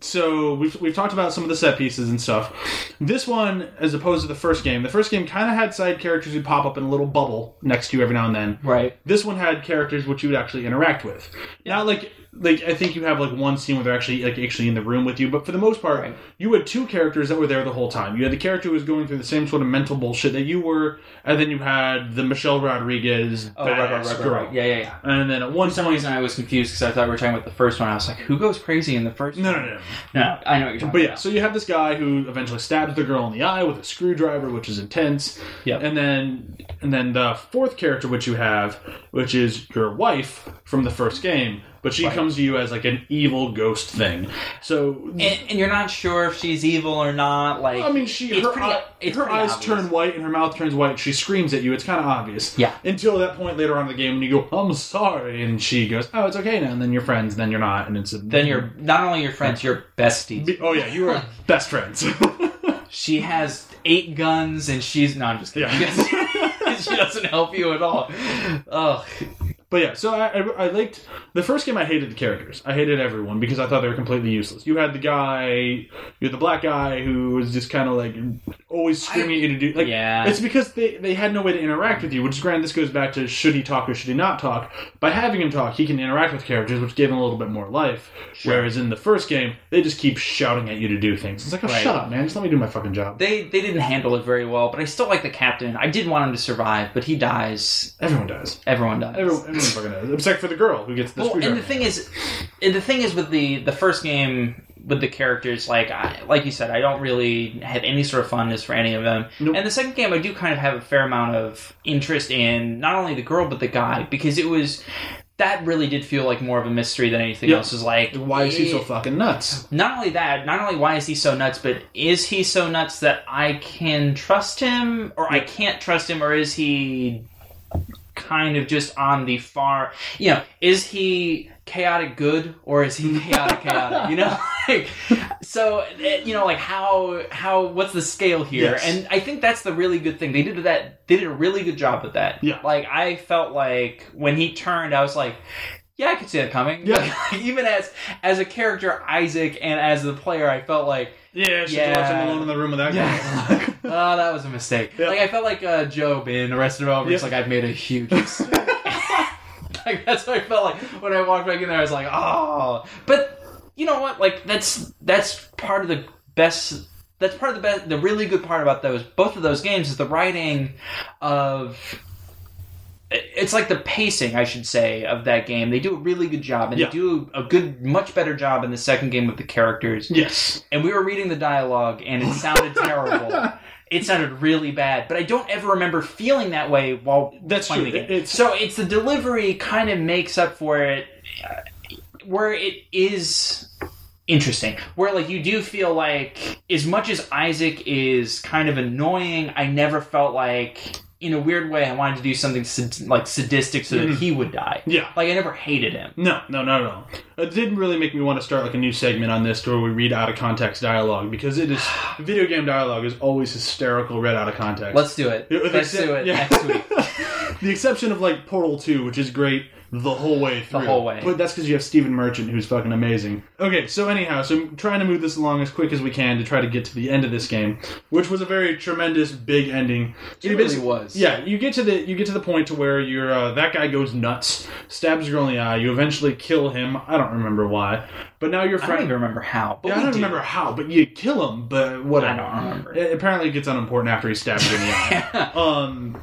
so 0.00 0.54
we've 0.54 0.74
we've 0.80 0.94
talked 0.94 1.12
about 1.12 1.32
some 1.32 1.44
of 1.44 1.48
the 1.48 1.54
set 1.56 1.78
pieces 1.78 2.10
and 2.10 2.20
stuff. 2.20 2.52
This 3.00 3.26
one, 3.28 3.68
as 3.78 3.94
opposed 3.94 4.22
to 4.22 4.28
the 4.28 4.34
first 4.34 4.64
game, 4.64 4.82
the 4.82 4.88
first 4.88 5.10
game 5.12 5.26
kind 5.26 5.48
of 5.48 5.56
had 5.56 5.72
side 5.74 6.00
characters 6.00 6.32
who 6.32 6.42
pop 6.42 6.64
up 6.64 6.76
in 6.76 6.82
a 6.82 6.88
little 6.88 7.06
bubble 7.06 7.56
next 7.62 7.90
to 7.90 7.96
you 7.96 8.02
every 8.02 8.14
now 8.14 8.26
and 8.26 8.34
then. 8.34 8.58
Right. 8.64 8.96
This 9.06 9.24
one 9.24 9.36
had 9.36 9.62
characters 9.62 10.04
which 10.06 10.22
you 10.24 10.28
would 10.28 10.36
actually 10.38 10.66
interact 10.66 11.04
with. 11.04 11.30
Not 11.64 11.86
like 11.86 12.10
like 12.34 12.62
I 12.64 12.74
think 12.74 12.96
you 12.96 13.04
have 13.04 13.20
like 13.20 13.36
one 13.36 13.58
scene 13.58 13.76
where 13.76 13.84
they're 13.84 13.94
actually 13.94 14.24
like 14.24 14.38
actually 14.38 14.66
in 14.68 14.74
the 14.74 14.80
room 14.82 15.04
with 15.04 15.20
you, 15.20 15.28
but 15.30 15.44
for 15.44 15.52
the 15.52 15.58
most 15.58 15.82
part, 15.82 16.00
Right. 16.00 16.16
you 16.38 16.50
had 16.54 16.66
two 16.66 16.86
characters 16.86 17.28
that 17.28 17.38
were 17.38 17.46
there 17.46 17.62
the 17.62 17.72
whole 17.72 17.90
time. 17.90 18.16
You 18.16 18.22
had 18.22 18.32
the 18.32 18.38
character 18.38 18.68
who 18.70 18.74
was 18.74 18.84
going 18.84 19.06
through 19.06 19.18
the 19.18 19.24
same 19.24 19.46
sort 19.46 19.60
of 19.60 19.68
mental 19.68 19.96
bullshit 19.96 20.32
that 20.32 20.42
you 20.42 20.60
were, 20.60 20.98
and 21.24 21.38
then 21.38 21.50
you 21.50 21.58
had 21.58 22.14
the 22.14 22.22
Michelle 22.24 22.58
Rodriguez 22.60 23.50
Oh, 23.56 23.66
right, 23.66 23.78
right, 23.78 24.04
right, 24.06 24.16
girl. 24.18 24.30
right. 24.30 24.52
Yeah, 24.52 24.64
yeah, 24.64 24.78
yeah. 24.78 24.94
And 25.02 25.30
then 25.30 25.42
at 25.42 25.52
one 25.52 25.68
For 25.68 25.74
some 25.74 25.84
point, 25.84 25.94
reason, 25.96 26.12
I 26.12 26.20
was 26.20 26.34
confused 26.34 26.72
because 26.72 26.82
I 26.82 26.90
thought 26.90 27.04
we 27.04 27.10
were 27.10 27.18
talking 27.18 27.34
about 27.34 27.44
the 27.44 27.52
first 27.52 27.78
one. 27.80 27.88
I 27.90 27.94
was 27.94 28.08
like, 28.08 28.16
who 28.18 28.38
goes 28.38 28.58
crazy 28.58 28.96
in 28.96 29.04
the 29.04 29.10
first 29.12 29.38
no, 29.38 29.52
one? 29.52 29.66
no, 29.66 29.74
no. 29.74 29.80
No, 30.14 30.38
I 30.46 30.58
know 30.58 30.64
what 30.66 30.70
you're 30.72 30.80
talking 30.80 30.92
But 30.92 30.98
yeah, 31.02 31.06
about. 31.08 31.20
so 31.20 31.28
you 31.28 31.40
have 31.40 31.52
this 31.52 31.66
guy 31.66 31.96
who 31.96 32.26
eventually 32.28 32.60
stabs 32.60 32.94
the 32.96 33.04
girl 33.04 33.26
in 33.26 33.32
the 33.34 33.42
eye 33.42 33.62
with 33.62 33.78
a 33.78 33.84
screwdriver, 33.84 34.48
which 34.50 34.68
is 34.70 34.78
intense. 34.78 35.38
Yep. 35.66 35.82
And 35.82 35.96
then 35.96 36.56
and 36.80 36.92
then 36.94 37.12
the 37.12 37.34
fourth 37.50 37.76
character 37.76 38.08
which 38.08 38.26
you 38.26 38.34
have, 38.36 38.76
which 39.10 39.34
is 39.34 39.68
your 39.74 39.92
wife 39.94 40.48
from 40.64 40.84
the 40.84 40.90
first 40.90 41.22
game, 41.22 41.60
but 41.82 41.92
she 41.92 42.06
Right. 42.06 42.14
comes 42.14 42.36
to 42.36 42.42
you 42.42 42.56
as 42.56 42.70
like 42.70 42.84
an 42.84 43.04
evil 43.08 43.52
ghost 43.52 43.90
thing. 43.90 44.28
So 44.62 45.02
and, 45.18 45.20
and 45.50 45.58
you're 45.58 45.68
not 45.68 45.90
sure 45.90 46.24
if 46.26 46.38
she's 46.38 46.64
evil 46.64 46.94
or 46.94 47.12
not. 47.12 47.60
Like, 47.60 47.82
I 47.82 47.90
mean, 47.90 48.06
she 48.06 48.30
it's 48.32 48.46
her, 48.46 48.52
pretty- 48.52 48.68
eye- 48.68 48.84
it's 49.00 49.16
her 49.16 49.28
eyes 49.30 49.50
obvious. 49.52 49.66
turn 49.66 49.90
white 49.90 50.14
and 50.14 50.22
her 50.24 50.30
mouth 50.30 50.56
turns 50.56 50.74
white. 50.74 50.98
She 50.98 51.12
screams 51.12 51.52
at 51.54 51.62
you. 51.62 51.72
It's 51.72 51.84
kind 51.84 51.98
of 52.00 52.06
obvious. 52.06 52.56
Yeah. 52.56 52.72
Until 52.84 53.18
that 53.18 53.36
point 53.36 53.56
later 53.58 53.76
on 53.76 53.82
in 53.82 53.88
the 53.88 53.94
game 53.94 54.14
when 54.14 54.22
you 54.22 54.30
go, 54.30 54.56
"I'm 54.56 54.72
sorry," 54.74 55.42
and 55.42 55.60
she 55.62 55.88
goes, 55.88 56.08
"Oh, 56.14 56.26
it's 56.26 56.36
okay 56.36 56.60
now." 56.60 56.70
And 56.72 56.80
then 56.80 56.92
you're 56.92 57.02
friends. 57.02 57.34
Then 57.36 57.50
you're 57.50 57.60
not, 57.60 57.88
and 57.88 57.96
it's 57.96 58.12
a, 58.12 58.18
Then 58.18 58.46
you're 58.46 58.70
not 58.78 59.02
only 59.04 59.22
your 59.22 59.32
friends, 59.32 59.62
you're 59.64 59.84
besties. 59.98 60.56
Oh 60.60 60.72
yeah, 60.72 60.86
you 60.86 61.08
are 61.10 61.22
best 61.46 61.68
friends. 61.68 62.04
She 62.94 63.22
has 63.22 63.66
eight 63.86 64.16
guns 64.16 64.68
and 64.68 64.84
she's 64.84 65.16
no, 65.16 65.24
I'm 65.24 65.38
just 65.38 65.54
kidding. 65.54 65.70
she 66.78 66.94
doesn't 66.94 67.24
help 67.24 67.56
you 67.56 67.72
at 67.72 67.80
all. 67.82 68.10
Ugh. 68.70 69.02
But 69.72 69.80
yeah, 69.80 69.94
so 69.94 70.14
I, 70.14 70.26
I, 70.28 70.66
I 70.66 70.68
liked 70.68 71.08
the 71.32 71.42
first 71.42 71.64
game. 71.64 71.78
I 71.78 71.86
hated 71.86 72.10
the 72.10 72.14
characters. 72.14 72.62
I 72.66 72.74
hated 72.74 73.00
everyone 73.00 73.40
because 73.40 73.58
I 73.58 73.66
thought 73.66 73.80
they 73.80 73.88
were 73.88 73.94
completely 73.94 74.30
useless. 74.30 74.66
You 74.66 74.76
had 74.76 74.92
the 74.92 74.98
guy, 74.98 75.48
you 75.48 75.88
had 76.20 76.30
the 76.32 76.36
black 76.36 76.60
guy 76.62 77.02
who 77.02 77.30
was 77.30 77.54
just 77.54 77.70
kind 77.70 77.88
of 77.88 77.96
like 77.96 78.14
always 78.68 79.02
screaming 79.02 79.36
at 79.36 79.40
you 79.40 79.48
to 79.48 79.58
do. 79.58 79.72
Like, 79.72 79.86
Yeah. 79.88 80.26
it's 80.26 80.40
because 80.40 80.74
they 80.74 80.98
they 80.98 81.14
had 81.14 81.32
no 81.32 81.40
way 81.40 81.52
to 81.52 81.58
interact 81.58 82.02
with 82.02 82.12
you. 82.12 82.22
Which, 82.22 82.40
granted, 82.42 82.64
this 82.64 82.74
goes 82.74 82.90
back 82.90 83.14
to 83.14 83.26
should 83.26 83.54
he 83.54 83.62
talk 83.62 83.88
or 83.88 83.94
should 83.94 84.08
he 84.08 84.14
not 84.14 84.38
talk. 84.38 84.70
By 85.00 85.08
having 85.08 85.40
him 85.40 85.50
talk, 85.50 85.72
he 85.74 85.86
can 85.86 85.98
interact 85.98 86.34
with 86.34 86.44
characters, 86.44 86.78
which 86.78 86.94
gave 86.94 87.08
him 87.10 87.16
a 87.16 87.22
little 87.22 87.38
bit 87.38 87.48
more 87.48 87.66
life. 87.68 88.10
Whereas 88.44 88.76
in 88.76 88.90
the 88.90 88.96
first 88.96 89.26
game, 89.30 89.54
they 89.70 89.80
just 89.80 89.98
keep 89.98 90.18
shouting 90.18 90.68
at 90.68 90.76
you 90.76 90.88
to 90.88 90.98
do 91.00 91.16
things. 91.16 91.44
It's 91.44 91.52
like, 91.52 91.64
oh, 91.64 91.68
Right. 91.68 91.82
shut 91.82 91.96
up, 91.96 92.10
man! 92.10 92.24
Just 92.24 92.36
let 92.36 92.42
me 92.42 92.50
do 92.50 92.58
my 92.58 92.66
fucking 92.66 92.92
job. 92.92 93.18
They 93.18 93.44
they 93.44 93.62
didn't 93.62 93.80
handle 93.80 94.14
it 94.16 94.24
very 94.24 94.44
well, 94.44 94.68
but 94.70 94.80
I 94.80 94.84
still 94.84 95.08
like 95.08 95.22
the 95.22 95.30
captain. 95.30 95.76
I 95.78 95.86
did 95.86 96.06
want 96.06 96.26
him 96.28 96.32
to 96.36 96.38
survive, 96.40 96.90
but 96.92 97.04
he 97.04 97.16
dies. 97.16 97.94
Everyone 98.00 98.26
dies. 98.26 98.60
Everyone 98.66 99.00
dies. 99.00 99.16
Everyone, 99.16 99.40
everyone 99.40 99.61
fucking 99.70 99.90
dies, 99.90 100.10
except 100.10 100.40
for 100.40 100.48
the 100.48 100.56
girl 100.56 100.84
who 100.84 100.94
gets 100.94 101.12
the 101.12 101.22
well, 101.22 101.34
and 101.34 101.56
the 101.56 101.62
thing 101.62 101.82
is, 101.82 102.08
and 102.60 102.74
the 102.74 102.80
thing 102.80 103.02
is 103.02 103.14
with 103.14 103.30
the 103.30 103.58
the 103.58 103.72
first 103.72 104.02
game 104.02 104.62
with 104.84 105.00
the 105.00 105.08
characters, 105.08 105.68
like 105.68 105.90
I, 105.92 106.22
like 106.26 106.44
you 106.44 106.50
said, 106.50 106.70
I 106.72 106.80
don't 106.80 107.00
really 107.00 107.50
have 107.60 107.84
any 107.84 108.02
sort 108.02 108.24
of 108.24 108.30
fondness 108.30 108.64
for 108.64 108.72
any 108.72 108.94
of 108.94 109.04
them. 109.04 109.26
Nope. 109.38 109.54
And 109.54 109.64
the 109.64 109.70
second 109.70 109.94
game, 109.94 110.12
I 110.12 110.18
do 110.18 110.34
kind 110.34 110.52
of 110.52 110.58
have 110.58 110.74
a 110.74 110.80
fair 110.80 111.04
amount 111.04 111.36
of 111.36 111.72
interest 111.84 112.32
in 112.32 112.80
not 112.80 112.96
only 112.96 113.14
the 113.14 113.22
girl 113.22 113.48
but 113.48 113.60
the 113.60 113.68
guy 113.68 114.02
because 114.10 114.38
it 114.38 114.48
was 114.48 114.82
that 115.38 115.64
really 115.64 115.86
did 115.88 116.04
feel 116.04 116.24
like 116.24 116.42
more 116.42 116.60
of 116.60 116.66
a 116.66 116.70
mystery 116.70 117.08
than 117.10 117.20
anything 117.20 117.48
Yep. 117.48 117.58
else. 117.58 117.72
Is 117.72 117.82
like 117.82 118.14
Why 118.16 118.44
is 118.44 118.56
he 118.56 118.68
so 118.70 118.80
eh, 118.80 118.84
fucking 118.84 119.16
nuts? 119.16 119.70
not 119.72 119.98
only 119.98 120.10
that, 120.10 120.46
not 120.46 120.60
only 120.60 120.76
why 120.76 120.96
is 120.96 121.06
he 121.06 121.14
so 121.14 121.34
nuts, 121.36 121.58
but 121.58 121.82
is 121.94 122.26
he 122.26 122.42
so 122.42 122.68
nuts 122.68 123.00
that 123.00 123.24
I 123.28 123.54
can 123.54 124.14
trust 124.14 124.60
him, 124.60 125.12
or 125.16 125.32
I 125.32 125.40
can't 125.40 125.80
trust 125.80 126.08
him, 126.10 126.22
or 126.22 126.32
is 126.34 126.54
he 126.54 127.24
kind 128.14 128.56
of 128.56 128.66
just 128.66 128.96
on 128.98 129.24
the 129.26 129.38
far? 129.38 129.92
You 130.18 130.30
know, 130.30 130.42
is 130.60 130.86
he 130.86 131.50
chaotic 131.64 132.16
good, 132.16 132.54
or 132.64 132.84
is 132.84 132.96
he 132.96 133.18
chaotic 133.20 133.60
chaotic? 133.60 134.10
You 134.10 134.16
know, 134.16 134.38
like 134.68 134.88
so. 135.42 135.80
eh, 136.00 136.22
You 136.24 136.34
know, 136.34 136.44
like 136.44 136.58
how 136.58 137.22
how 137.30 137.66
what's 137.66 137.92
the 137.92 138.02
scale 138.02 138.44
here? 138.44 138.72
Yes. 138.72 138.84
And 138.84 139.08
I 139.10 139.20
think 139.20 139.40
that's 139.40 139.62
the 139.62 139.72
really 139.72 139.98
good 139.98 140.18
thing. 140.18 140.32
They 140.32 140.42
did 140.42 140.62
that. 140.64 141.06
They 141.06 141.16
did 141.16 141.24
a 141.26 141.30
really 141.30 141.62
good 141.64 141.76
job 141.76 142.02
with 142.02 142.14
that. 142.14 142.42
Yeah. 142.42 142.60
Like 142.62 142.86
I 142.90 143.16
felt 143.16 143.52
like 143.52 144.06
when 144.14 144.36
he 144.36 144.54
turned, 144.54 144.94
I 144.94 145.02
was 145.02 145.16
like. 145.16 145.36
Yeah, 145.98 146.08
I 146.08 146.14
could 146.16 146.28
see 146.30 146.38
that 146.38 146.50
coming. 146.50 146.86
Yeah. 146.86 147.14
Like, 147.32 147.42
even 147.42 147.66
as 147.66 147.92
as 148.22 148.38
a 148.38 148.46
character, 148.46 149.02
Isaac, 149.06 149.58
and 149.60 149.78
as 149.78 150.02
the 150.02 150.14
player, 150.14 150.48
I 150.48 150.62
felt 150.62 150.88
like, 150.88 151.12
Yeah, 151.34 151.66
she 151.66 151.76
Yeah. 151.76 151.92
left 151.94 152.10
him 152.12 152.28
alone 152.28 152.42
in 152.42 152.48
the 152.48 152.56
room 152.56 152.70
with 152.70 152.78
that 152.78 152.94
guy. 152.94 153.58
oh, 153.84 153.88
that 154.16 154.32
was 154.32 154.44
a 154.44 154.48
mistake. 154.48 154.92
Yeah. 154.98 155.08
Like 155.08 155.20
I 155.20 155.28
felt 155.28 155.44
like 155.44 155.62
uh, 155.62 155.84
Gob 155.84 156.28
in 156.28 156.52
Arrested 156.52 156.82
Development. 156.84 157.14
It's 157.14 157.22
Yeah. 157.22 157.28
like 157.30 157.38
I've 157.38 157.48
made 157.48 157.64
a 157.64 157.68
huge 157.68 158.10
mistake. 158.12 158.50
like 159.86 160.04
that's 160.06 160.26
what 160.26 160.36
I 160.38 160.40
felt 160.40 160.64
like 160.64 160.76
when 161.02 161.12
I 161.12 161.22
walked 161.22 161.46
back 161.46 161.60
in 161.60 161.68
there. 161.68 161.78
I 161.78 161.80
was 161.80 161.90
like, 161.92 162.08
oh, 162.10 162.84
but 163.06 163.42
you 163.76 163.86
know 163.86 164.00
what? 164.00 164.20
Like 164.20 164.44
that's 164.44 164.92
that's 165.00 165.46
part 165.56 165.82
of 165.82 165.88
the 165.88 166.04
best. 166.34 166.88
That's 167.18 167.36
part 167.36 167.50
of 167.50 167.56
the 167.56 167.62
best. 167.62 167.88
The 167.88 167.98
really 167.98 168.26
good 168.26 168.42
part 168.42 168.62
about 168.62 168.82
those 168.82 169.02
both 169.02 169.36
of 169.36 169.42
those 169.42 169.60
games 169.60 169.88
is 169.88 169.96
the 169.96 170.06
writing 170.06 170.74
of 171.20 171.78
it's 173.12 173.52
like 173.52 173.68
the 173.68 173.76
pacing, 173.76 174.36
I 174.36 174.44
should 174.44 174.66
say, 174.66 175.04
of 175.04 175.24
that 175.24 175.46
game. 175.46 175.70
They 175.70 175.80
do 175.80 175.94
a 175.94 175.98
really 175.98 176.28
good 176.28 176.42
job, 176.42 176.70
and 176.72 176.80
Yeah. 176.80 176.86
they 176.86 176.92
do 176.92 177.30
a 177.34 177.42
good, 177.42 177.84
much 177.84 178.14
better 178.14 178.34
job 178.34 178.64
in 178.64 178.70
the 178.70 178.76
second 178.76 179.10
game 179.10 179.26
with 179.26 179.36
the 179.36 179.44
characters. 179.44 180.10
yes. 180.10 180.64
And 180.72 180.82
we 180.84 180.92
were 180.92 181.02
reading 181.02 181.28
the 181.28 181.36
dialogue, 181.36 182.02
and 182.06 182.22
it 182.22 182.32
sounded 182.34 182.74
terrible. 182.82 183.52
It 183.90 184.06
sounded 184.06 184.40
really 184.40 184.70
bad, 184.72 185.06
but 185.08 185.16
I 185.18 185.22
don't 185.22 185.48
ever 185.50 185.68
remember 185.72 186.00
feeling 186.00 186.50
that 186.50 186.70
way 186.70 186.94
while 186.94 187.34
That's 187.44 187.66
playing 187.68 187.84
true. 187.84 187.92
the 187.92 187.98
game. 187.98 188.10
It's- 188.10 188.30
so 188.30 188.54
it's 188.54 188.76
the 188.76 188.84
delivery 188.84 189.54
kind 189.54 189.90
of 189.90 189.98
makes 189.98 190.38
up 190.38 190.56
for 190.56 190.82
it, 190.82 191.06
uh, 191.44 191.56
where 192.24 192.52
it 192.54 192.84
is 192.92 193.68
interesting. 194.28 194.76
Where 194.94 195.12
like 195.12 195.28
you 195.28 195.42
do 195.42 195.60
feel 195.60 195.92
like, 195.92 196.58
as 196.70 196.86
much 196.86 197.10
as 197.10 197.28
Isaac 197.30 197.86
is 197.86 198.40
kind 198.40 198.68
of 198.70 198.78
annoying, 198.78 199.52
I 199.56 199.66
never 199.66 200.00
felt 200.00 200.32
like. 200.32 200.78
In 201.22 201.32
a 201.34 201.38
weird 201.38 201.70
way, 201.70 201.84
I 201.84 201.94
wanted 201.94 202.16
to 202.16 202.22
do 202.24 202.34
something 202.34 202.64
sad- 202.64 203.08
like 203.08 203.28
sadistic 203.28 203.84
so 203.84 203.96
that 203.96 204.08
Mhm. 204.08 204.16
he 204.18 204.32
would 204.32 204.50
die. 204.50 204.82
Yeah. 204.86 205.06
Like 205.16 205.30
I 205.30 205.34
never 205.34 205.52
hated 205.52 205.92
him. 205.92 206.10
No, 206.16 206.40
no, 206.48 206.64
no, 206.64 206.82
no. 206.82 207.04
It 207.36 207.54
didn't 207.54 207.76
really 207.76 207.96
make 207.96 208.12
me 208.12 208.20
want 208.20 208.40
to 208.40 208.44
start 208.44 208.64
like 208.64 208.74
a 208.74 208.78
new 208.78 208.90
segment 208.90 209.30
on 209.30 209.44
this 209.44 209.64
where 209.64 209.78
we 209.78 209.90
read 209.90 210.12
out 210.12 210.28
of 210.28 210.34
context 210.34 210.82
dialogue 210.82 211.30
because 211.30 211.58
it 211.58 211.70
is 211.70 211.80
video 212.18 212.46
game 212.46 212.66
dialogue 212.66 213.04
is 213.04 213.14
always 213.20 213.52
hysterical 213.52 214.20
read 214.20 214.34
out 214.34 214.48
of 214.48 214.56
context. 214.56 214.96
Let's 214.96 215.14
do 215.14 215.28
it. 215.28 215.46
Let's 215.48 215.92
do 215.92 216.12
it 216.16 216.26
yeah. 216.26 216.48
next 216.50 216.64
week. 216.64 216.82
the 217.62 217.70
exception 217.70 218.10
of 218.10 218.20
like 218.20 218.46
Portal 218.46 218.76
2, 218.78 219.04
which 219.04 219.16
is 219.16 219.30
great 219.30 219.66
the 219.94 220.10
whole 220.14 220.40
way 220.40 220.62
through. 220.62 220.80
The 220.80 220.86
whole 220.86 221.04
way. 221.04 221.20
But 221.22 221.36
that's 221.36 221.52
because 221.52 221.68
you 221.68 221.74
have 221.74 221.82
Stephen 221.84 222.14
Merchant, 222.14 222.48
who's 222.48 222.64
fucking 222.64 222.92
amazing. 222.92 223.42
Okay, 223.60 223.86
so 223.86 224.08
anyhow, 224.08 224.40
so 224.40 224.54
I'm 224.56 224.74
trying 224.76 225.00
to 225.00 225.04
move 225.04 225.20
this 225.20 225.36
along 225.36 225.60
as 225.60 225.70
quick 225.70 225.92
as 225.92 226.00
we 226.00 226.10
can 226.10 226.38
to 226.38 226.44
try 226.44 226.62
to 226.62 226.66
get 226.66 226.86
to 226.86 226.94
the 226.94 227.10
end 227.10 227.26
of 227.26 227.30
this 227.30 227.46
game, 227.46 227.78
which 228.08 228.30
was 228.30 228.40
a 228.40 228.46
very 228.46 228.76
tremendous 228.78 229.32
big 229.32 229.68
ending. 229.68 230.14
It 230.42 230.50
You 230.52 230.56
really 230.56 230.78
was. 230.78 231.14
Yeah, 231.14 231.44
you 231.44 231.58
get 231.58 231.74
to 231.74 231.82
the 231.82 232.00
you 232.00 232.16
get 232.16 232.24
to 232.26 232.32
the 232.32 232.40
point 232.40 232.68
to 232.68 232.74
where 232.74 233.00
you're 233.00 233.32
uh, 233.32 233.52
that 233.52 233.74
guy 233.74 233.86
goes 233.86 234.14
nuts, 234.14 234.66
stabs 234.88 235.28
a 235.28 235.30
girl 235.30 235.46
in 235.46 235.54
the 235.54 235.60
eye. 235.60 235.76
You 235.76 235.92
eventually 235.92 236.34
kill 236.34 236.70
him. 236.70 236.96
I 236.96 237.18
don't 237.18 237.32
remember 237.32 237.68
why, 237.68 238.08
but 238.38 238.50
now 238.50 238.62
your 238.62 238.82
I 238.82 238.86
don't 238.86 238.96
even 239.02 239.12
remember 239.12 239.42
how. 239.42 239.78
But 239.82 239.90
Yeah, 239.90 239.98
I 239.98 240.02
don't 240.04 240.12
do. 240.12 240.16
remember 240.16 240.40
how, 240.40 240.72
but 240.72 240.88
you 240.88 241.04
kill 241.04 241.50
him. 241.52 241.68
But 241.68 242.02
whatever. 242.02 242.40
I 242.40 242.56
don't 242.60 242.64
remember. 242.70 242.94
It 242.94 243.12
apparently 243.12 243.50
it 243.50 243.52
gets 243.52 243.68
unimportant 243.68 244.08
after 244.08 244.28
he 244.30 244.34
stabs 244.34 244.70
you 244.72 244.78
in 244.78 244.82
the 244.86 244.92
eye. 244.94 245.52
Um, 245.54 246.18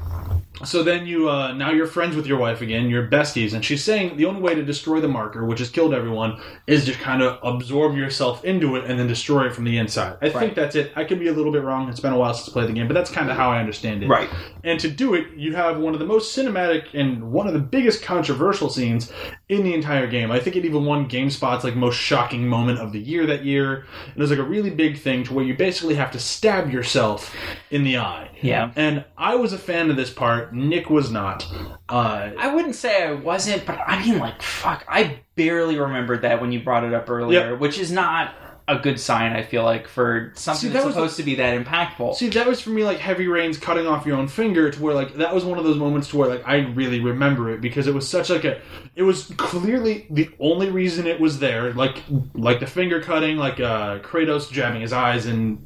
so 0.64 0.84
then 0.84 1.05
you 1.05 1.30
uh, 1.30 1.53
now 1.53 1.72
you're 1.72 1.88
friends 1.88 2.16
with 2.16 2.28
your 2.28 2.38
wife 2.38 2.62
again. 2.62 2.89
You're 2.89 3.07
besties, 3.07 3.53
and 3.53 3.64
she's 3.64 3.84
saying 3.84 4.18
the 4.18 4.26
only 4.26 4.41
way 4.41 4.55
to 4.55 4.64
destroy 4.64 4.99
the 4.99 5.07
marker, 5.07 5.45
which 5.45 5.60
has 5.60 5.70
killed 5.70 5.93
everyone, 5.93 6.41
is 6.68 6.86
to 6.86 6.93
kind 6.93 7.22
of 7.22 7.39
absorb 7.43 7.95
yourself 7.95 8.43
into 8.43 8.76
it 8.76 8.86
and 8.86 8.99
then 8.99 9.07
destroy 9.07 9.47
it 9.47 9.53
from 9.53 9.64
the 9.64 9.78
inside. 9.78 10.18
I 10.22 10.30
think 10.30 10.55
that's 10.55 10.76
it. 10.76 10.91
I 10.95 11.03
could 11.03 11.20
be 11.20 11.28
a 11.28 11.34
little 11.34 11.51
bit 11.51 11.64
wrong. 11.64 11.89
It's 11.89 11.99
been 11.99 12.14
a 12.14 12.18
while 12.18 12.34
since 12.34 12.49
I 12.49 12.51
played 12.51 12.70
the 12.70 12.74
game, 12.74 12.88
but 12.88 12.93
that's 12.93 13.12
kind 13.12 13.30
of 13.30 13.38
how 13.38 13.51
I 13.51 13.60
understand 13.60 14.03
it. 14.03 14.07
Right. 14.07 14.30
And 14.64 14.80
to 14.80 14.89
do 14.89 15.14
it, 15.14 15.28
you 15.36 15.55
have 15.55 15.80
one 15.80 15.93
of 15.93 15.99
the 15.99 16.05
most 16.05 16.38
cinematic 16.38 16.93
and 16.93 17.32
one 17.32 17.47
of 17.47 17.53
the 17.53 17.60
biggest 17.60 18.03
controversial 18.03 18.70
scenes 18.70 19.12
in 19.47 19.64
the 19.64 19.74
entire 19.74 20.07
game. 20.07 20.32
I 20.32 20.39
think 20.39 20.55
it 20.55 20.66
even 20.66 20.86
won 20.86 21.10
GameSpot's 21.10 21.64
like 21.64 21.76
most 21.76 21.95
shocking 21.95 22.47
moment 22.47 22.80
of 22.80 22.91
the 22.91 22.99
year 22.99 23.26
that 23.26 23.45
year. 23.45 23.86
It 24.16 24.20
was 24.20 24.30
like 24.30 24.39
a 24.39 24.43
really 24.43 24.70
big 24.70 24.99
thing 24.99 25.24
to 25.26 25.34
where 25.34 25.45
you 25.45 25.55
basically 25.55 25.95
have 25.95 26.12
to 26.12 26.20
stab 26.20 26.72
yourself 26.72 27.36
in 27.72 27.84
the 27.84 27.97
eye. 27.97 28.30
Yeah. 28.41 28.72
And 28.76 29.05
I 29.18 29.36
was 29.36 29.53
a 29.53 29.57
fan 29.57 29.89
of 29.89 29.95
this 29.95 30.12
part. 30.12 30.49
Nick 30.54 30.89
was 30.89 31.12
not. 31.12 31.45
Uh, 31.88 32.32
I 32.38 32.54
wouldn't 32.54 32.76
say 32.76 33.04
I 33.04 33.14
wasn't, 33.14 33.66
but 33.66 33.80
I 33.86 34.04
mean, 34.06 34.20
like, 34.20 34.41
fuck. 34.41 34.86
I 34.88 35.20
barely 35.36 35.80
remembered 35.80 36.22
that 36.24 36.41
when 36.41 36.52
you 36.52 36.62
brought 36.62 36.84
it 36.84 36.93
up 36.93 37.10
earlier, 37.10 37.56
which 37.56 37.78
is 37.80 37.91
not 37.91 38.34
a 38.70 38.78
good 38.78 38.99
sign, 38.99 39.34
I 39.34 39.41
feel 39.41 39.63
like, 39.63 39.88
for 39.88 40.32
something 40.36 40.61
See, 40.61 40.67
that 40.67 40.74
that's 40.74 40.86
was 40.86 40.93
supposed 40.95 41.17
to 41.17 41.24
be 41.24 41.36
that 41.36 41.59
impactful. 41.59 42.15
See, 42.15 42.30
that 42.30 42.47
was 42.47 42.61
for 42.61 42.70
me 42.70 42.84
like 42.84 42.99
Heavy 42.99 43.28
Rain's 43.28 43.57
cutting 43.57 43.88
off 43.88 44.05
your 44.05 44.17
own 44.17 44.28
finger 44.28 44.70
to 44.70 44.82
where 44.82 44.93
like 44.93 45.15
that 45.15 45.34
was 45.34 45.43
one 45.43 45.57
of 45.57 45.63
those 45.63 45.78
moments 45.78 46.09
to 46.09 46.17
where 46.17 46.30
like 46.30 46.47
I 46.47 46.59
really 46.59 46.99
remember 46.99 47.49
it 47.51 47.61
because 47.61 47.88
it 47.88 47.93
was 47.93 48.07
such 48.07 48.30
like 48.30 48.45
a 48.45 48.61
it 48.95 49.03
was 49.03 49.34
clearly 49.38 50.05
the 50.09 50.30
only 50.39 50.70
reason 50.70 51.07
it 51.07 51.20
was 51.20 51.39
there 51.39 51.74
like 51.74 52.03
like 52.34 52.59
the 52.59 52.67
finger 52.67 53.01
cutting 53.01 53.38
like 53.38 53.59
uh 53.59 53.99
Kratos 53.99 54.51
jabbing 54.51 54.82
his 54.82 54.93
eyes 54.93 55.26
in 55.26 55.65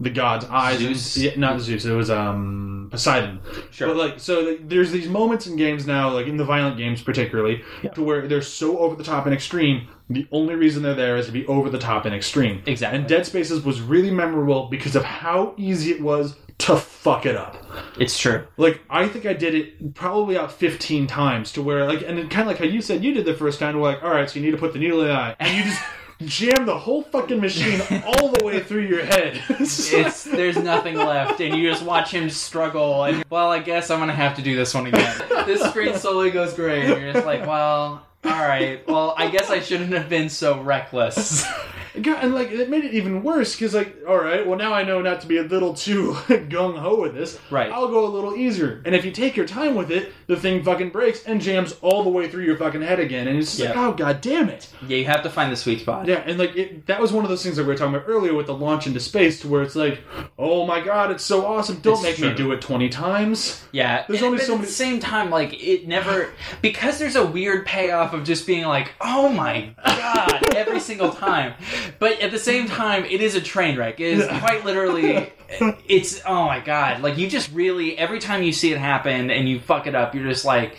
the 0.00 0.10
god's 0.10 0.44
eyes 0.46 0.78
Zeus? 0.78 1.16
and, 1.16 1.24
yeah, 1.24 1.32
not 1.36 1.60
Zeus 1.60 1.84
it 1.84 1.92
was 1.92 2.10
um 2.10 2.88
Poseidon 2.90 3.40
Sure. 3.70 3.88
but 3.88 3.96
like 3.96 4.20
so 4.20 4.40
like, 4.40 4.68
there's 4.68 4.90
these 4.90 5.08
moments 5.08 5.46
in 5.46 5.56
games 5.56 5.86
now 5.86 6.10
like 6.10 6.26
in 6.26 6.36
the 6.36 6.44
violent 6.44 6.76
games 6.76 7.02
particularly 7.02 7.62
to 7.94 8.02
where 8.02 8.26
they're 8.26 8.42
so 8.42 8.78
over 8.78 8.96
the 8.96 9.04
top 9.04 9.26
and 9.26 9.34
extreme 9.34 9.88
the 10.10 10.26
only 10.32 10.54
reason 10.56 10.82
they're 10.82 10.94
there 10.94 11.16
is 11.16 11.26
to 11.26 11.32
be 11.32 11.46
over 11.46 11.70
the 11.70 11.78
top 11.78 12.04
and 12.04 12.14
extreme 12.14 12.62
Exactly. 12.66 12.98
and 12.98 13.08
Dead 13.08 13.24
Spaces 13.24 13.64
was 13.64 13.80
really 13.80 14.10
memorable 14.10 14.66
because 14.68 14.94
of 14.96 15.04
how 15.04 15.54
easy 15.56 15.92
it 15.92 16.00
was 16.02 16.36
to 16.58 16.76
fuck 16.76 17.24
it 17.24 17.36
up. 17.36 17.56
it's 17.98 18.18
true. 18.18 18.44
Like 18.58 18.80
I 18.90 19.08
think 19.08 19.24
I 19.24 19.32
did 19.32 19.54
it 19.54 19.94
probably 19.94 20.34
about 20.36 20.52
fifteen 20.52 21.06
times 21.06 21.52
to 21.52 21.62
where 21.62 21.86
like 21.86 22.02
and 22.02 22.18
kind 22.30 22.42
of 22.42 22.46
like 22.48 22.58
how 22.58 22.66
you 22.66 22.82
said 22.82 23.02
you 23.02 23.14
did 23.14 23.24
the 23.24 23.32
first 23.34 23.58
time. 23.58 23.76
We're 23.76 23.92
like, 23.92 24.02
all 24.02 24.10
right, 24.10 24.28
so 24.28 24.38
you 24.38 24.44
need 24.44 24.50
to 24.52 24.58
put 24.58 24.74
the 24.74 24.78
needle 24.78 25.00
in 25.00 25.06
the 25.08 25.14
eye, 25.14 25.36
and 25.40 25.56
you 25.56 25.62
just 25.64 25.82
jam 26.26 26.66
the 26.66 26.76
whole 26.76 27.00
fucking 27.02 27.40
machine 27.40 27.80
all 28.04 28.28
the 28.28 28.44
way 28.44 28.60
through 28.60 28.82
your 28.82 29.02
head. 29.06 29.42
It's 29.58 29.90
It's 29.90 30.24
there's 30.24 30.58
nothing 30.58 30.96
left, 30.96 31.40
and 31.40 31.56
you 31.56 31.70
just 31.70 31.82
watch 31.82 32.10
him 32.10 32.28
struggle. 32.28 33.04
And 33.04 33.24
well, 33.30 33.50
I 33.50 33.60
guess 33.60 33.90
I'm 33.90 33.98
gonna 33.98 34.12
have 34.12 34.36
to 34.36 34.42
do 34.42 34.54
this 34.54 34.74
one 34.74 34.86
again. 34.86 35.18
this 35.46 35.62
screen 35.70 35.94
slowly 35.96 36.30
goes 36.30 36.52
gray, 36.52 36.82
and 36.92 37.00
you're 37.00 37.12
just 37.14 37.24
like, 37.24 37.46
well, 37.46 38.04
all 38.24 38.30
right. 38.30 38.86
Well, 38.86 39.14
I 39.16 39.30
guess 39.30 39.50
I 39.50 39.60
shouldn't 39.60 39.92
have 39.92 40.08
been 40.08 40.28
so 40.28 40.60
reckless. 40.60 41.44
God, 42.00 42.22
and 42.24 42.34
like 42.34 42.50
it 42.50 42.68
made 42.70 42.84
it 42.84 42.94
even 42.94 43.22
worse 43.22 43.54
because 43.56 43.74
like, 43.74 43.96
all 44.06 44.18
right, 44.18 44.46
well 44.46 44.58
now 44.58 44.72
I 44.72 44.82
know 44.84 45.00
not 45.02 45.20
to 45.22 45.26
be 45.26 45.38
a 45.38 45.42
little 45.42 45.74
too 45.74 46.12
gung 46.28 46.78
ho 46.78 47.00
with 47.00 47.14
this. 47.14 47.38
Right. 47.50 47.70
I'll 47.70 47.88
go 47.88 48.04
a 48.06 48.08
little 48.08 48.36
easier, 48.36 48.82
and 48.84 48.94
if 48.94 49.04
you 49.04 49.10
take 49.10 49.36
your 49.36 49.46
time 49.46 49.74
with 49.74 49.90
it, 49.90 50.12
the 50.26 50.36
thing 50.36 50.62
fucking 50.62 50.90
breaks 50.90 51.24
and 51.24 51.40
jams 51.40 51.74
all 51.82 52.02
the 52.04 52.10
way 52.10 52.28
through 52.28 52.44
your 52.44 52.56
fucking 52.56 52.82
head 52.82 53.00
again, 53.00 53.26
and 53.28 53.38
it's 53.38 53.56
just 53.56 53.68
like, 53.68 53.76
oh 53.76 53.92
god 53.92 54.20
damn 54.20 54.48
it. 54.48 54.68
Yeah, 54.86 54.96
you 54.98 55.04
have 55.06 55.22
to 55.24 55.30
find 55.30 55.50
the 55.52 55.56
sweet 55.56 55.80
spot. 55.80 56.06
Yeah, 56.06 56.22
and 56.26 56.38
like 56.38 56.56
it, 56.56 56.86
that 56.86 57.00
was 57.00 57.12
one 57.12 57.24
of 57.24 57.30
those 57.30 57.42
things 57.42 57.56
that 57.56 57.62
we 57.64 57.68
were 57.68 57.76
talking 57.76 57.94
about 57.94 58.08
earlier 58.08 58.34
with 58.34 58.46
the 58.46 58.54
launch 58.54 58.86
into 58.86 59.00
space, 59.00 59.40
to 59.40 59.48
where 59.48 59.62
it's 59.62 59.76
like, 59.76 60.00
oh 60.38 60.66
my 60.66 60.80
god, 60.80 61.10
it's 61.10 61.24
so 61.24 61.44
awesome. 61.46 61.80
Don't 61.80 61.94
It's 61.94 62.02
make 62.02 62.16
true. 62.16 62.30
me 62.30 62.34
do 62.36 62.52
it 62.52 62.60
twenty 62.60 62.88
times. 62.88 63.64
Yeah, 63.72 64.04
There's 64.06 64.20
and- 64.20 64.26
only 64.26 64.38
but 64.38 64.46
so 64.46 64.52
at 64.54 64.56
many- 64.58 64.66
the 64.66 64.72
same 64.72 65.00
time, 65.00 65.30
like 65.30 65.54
it 65.62 65.88
never 65.88 66.30
because 66.62 66.98
there's 66.98 67.16
a 67.16 67.26
weird 67.26 67.66
payoff 67.66 68.12
of 68.12 68.24
just 68.24 68.46
being 68.46 68.64
like, 68.64 68.92
oh 69.00 69.28
my 69.28 69.74
god, 69.84 70.54
every 70.54 70.80
single 70.80 71.10
time. 71.10 71.54
But 71.98 72.20
at 72.20 72.30
the 72.30 72.38
same 72.38 72.66
time, 72.66 73.04
it 73.04 73.20
is 73.20 73.34
a 73.34 73.40
train 73.40 73.76
wreck. 73.76 74.00
It 74.00 74.18
is 74.18 74.26
quite 74.40 74.64
literally. 74.64 75.32
It's 75.88 76.22
oh 76.24 76.44
my 76.44 76.60
god! 76.60 77.02
Like 77.02 77.18
you 77.18 77.28
just 77.28 77.50
really 77.50 77.98
every 77.98 78.20
time 78.20 78.44
you 78.44 78.52
see 78.52 78.70
it 78.70 78.78
happen 78.78 79.32
and 79.32 79.48
you 79.48 79.58
fuck 79.58 79.88
it 79.88 79.96
up, 79.96 80.14
you're 80.14 80.28
just 80.28 80.44
like, 80.44 80.76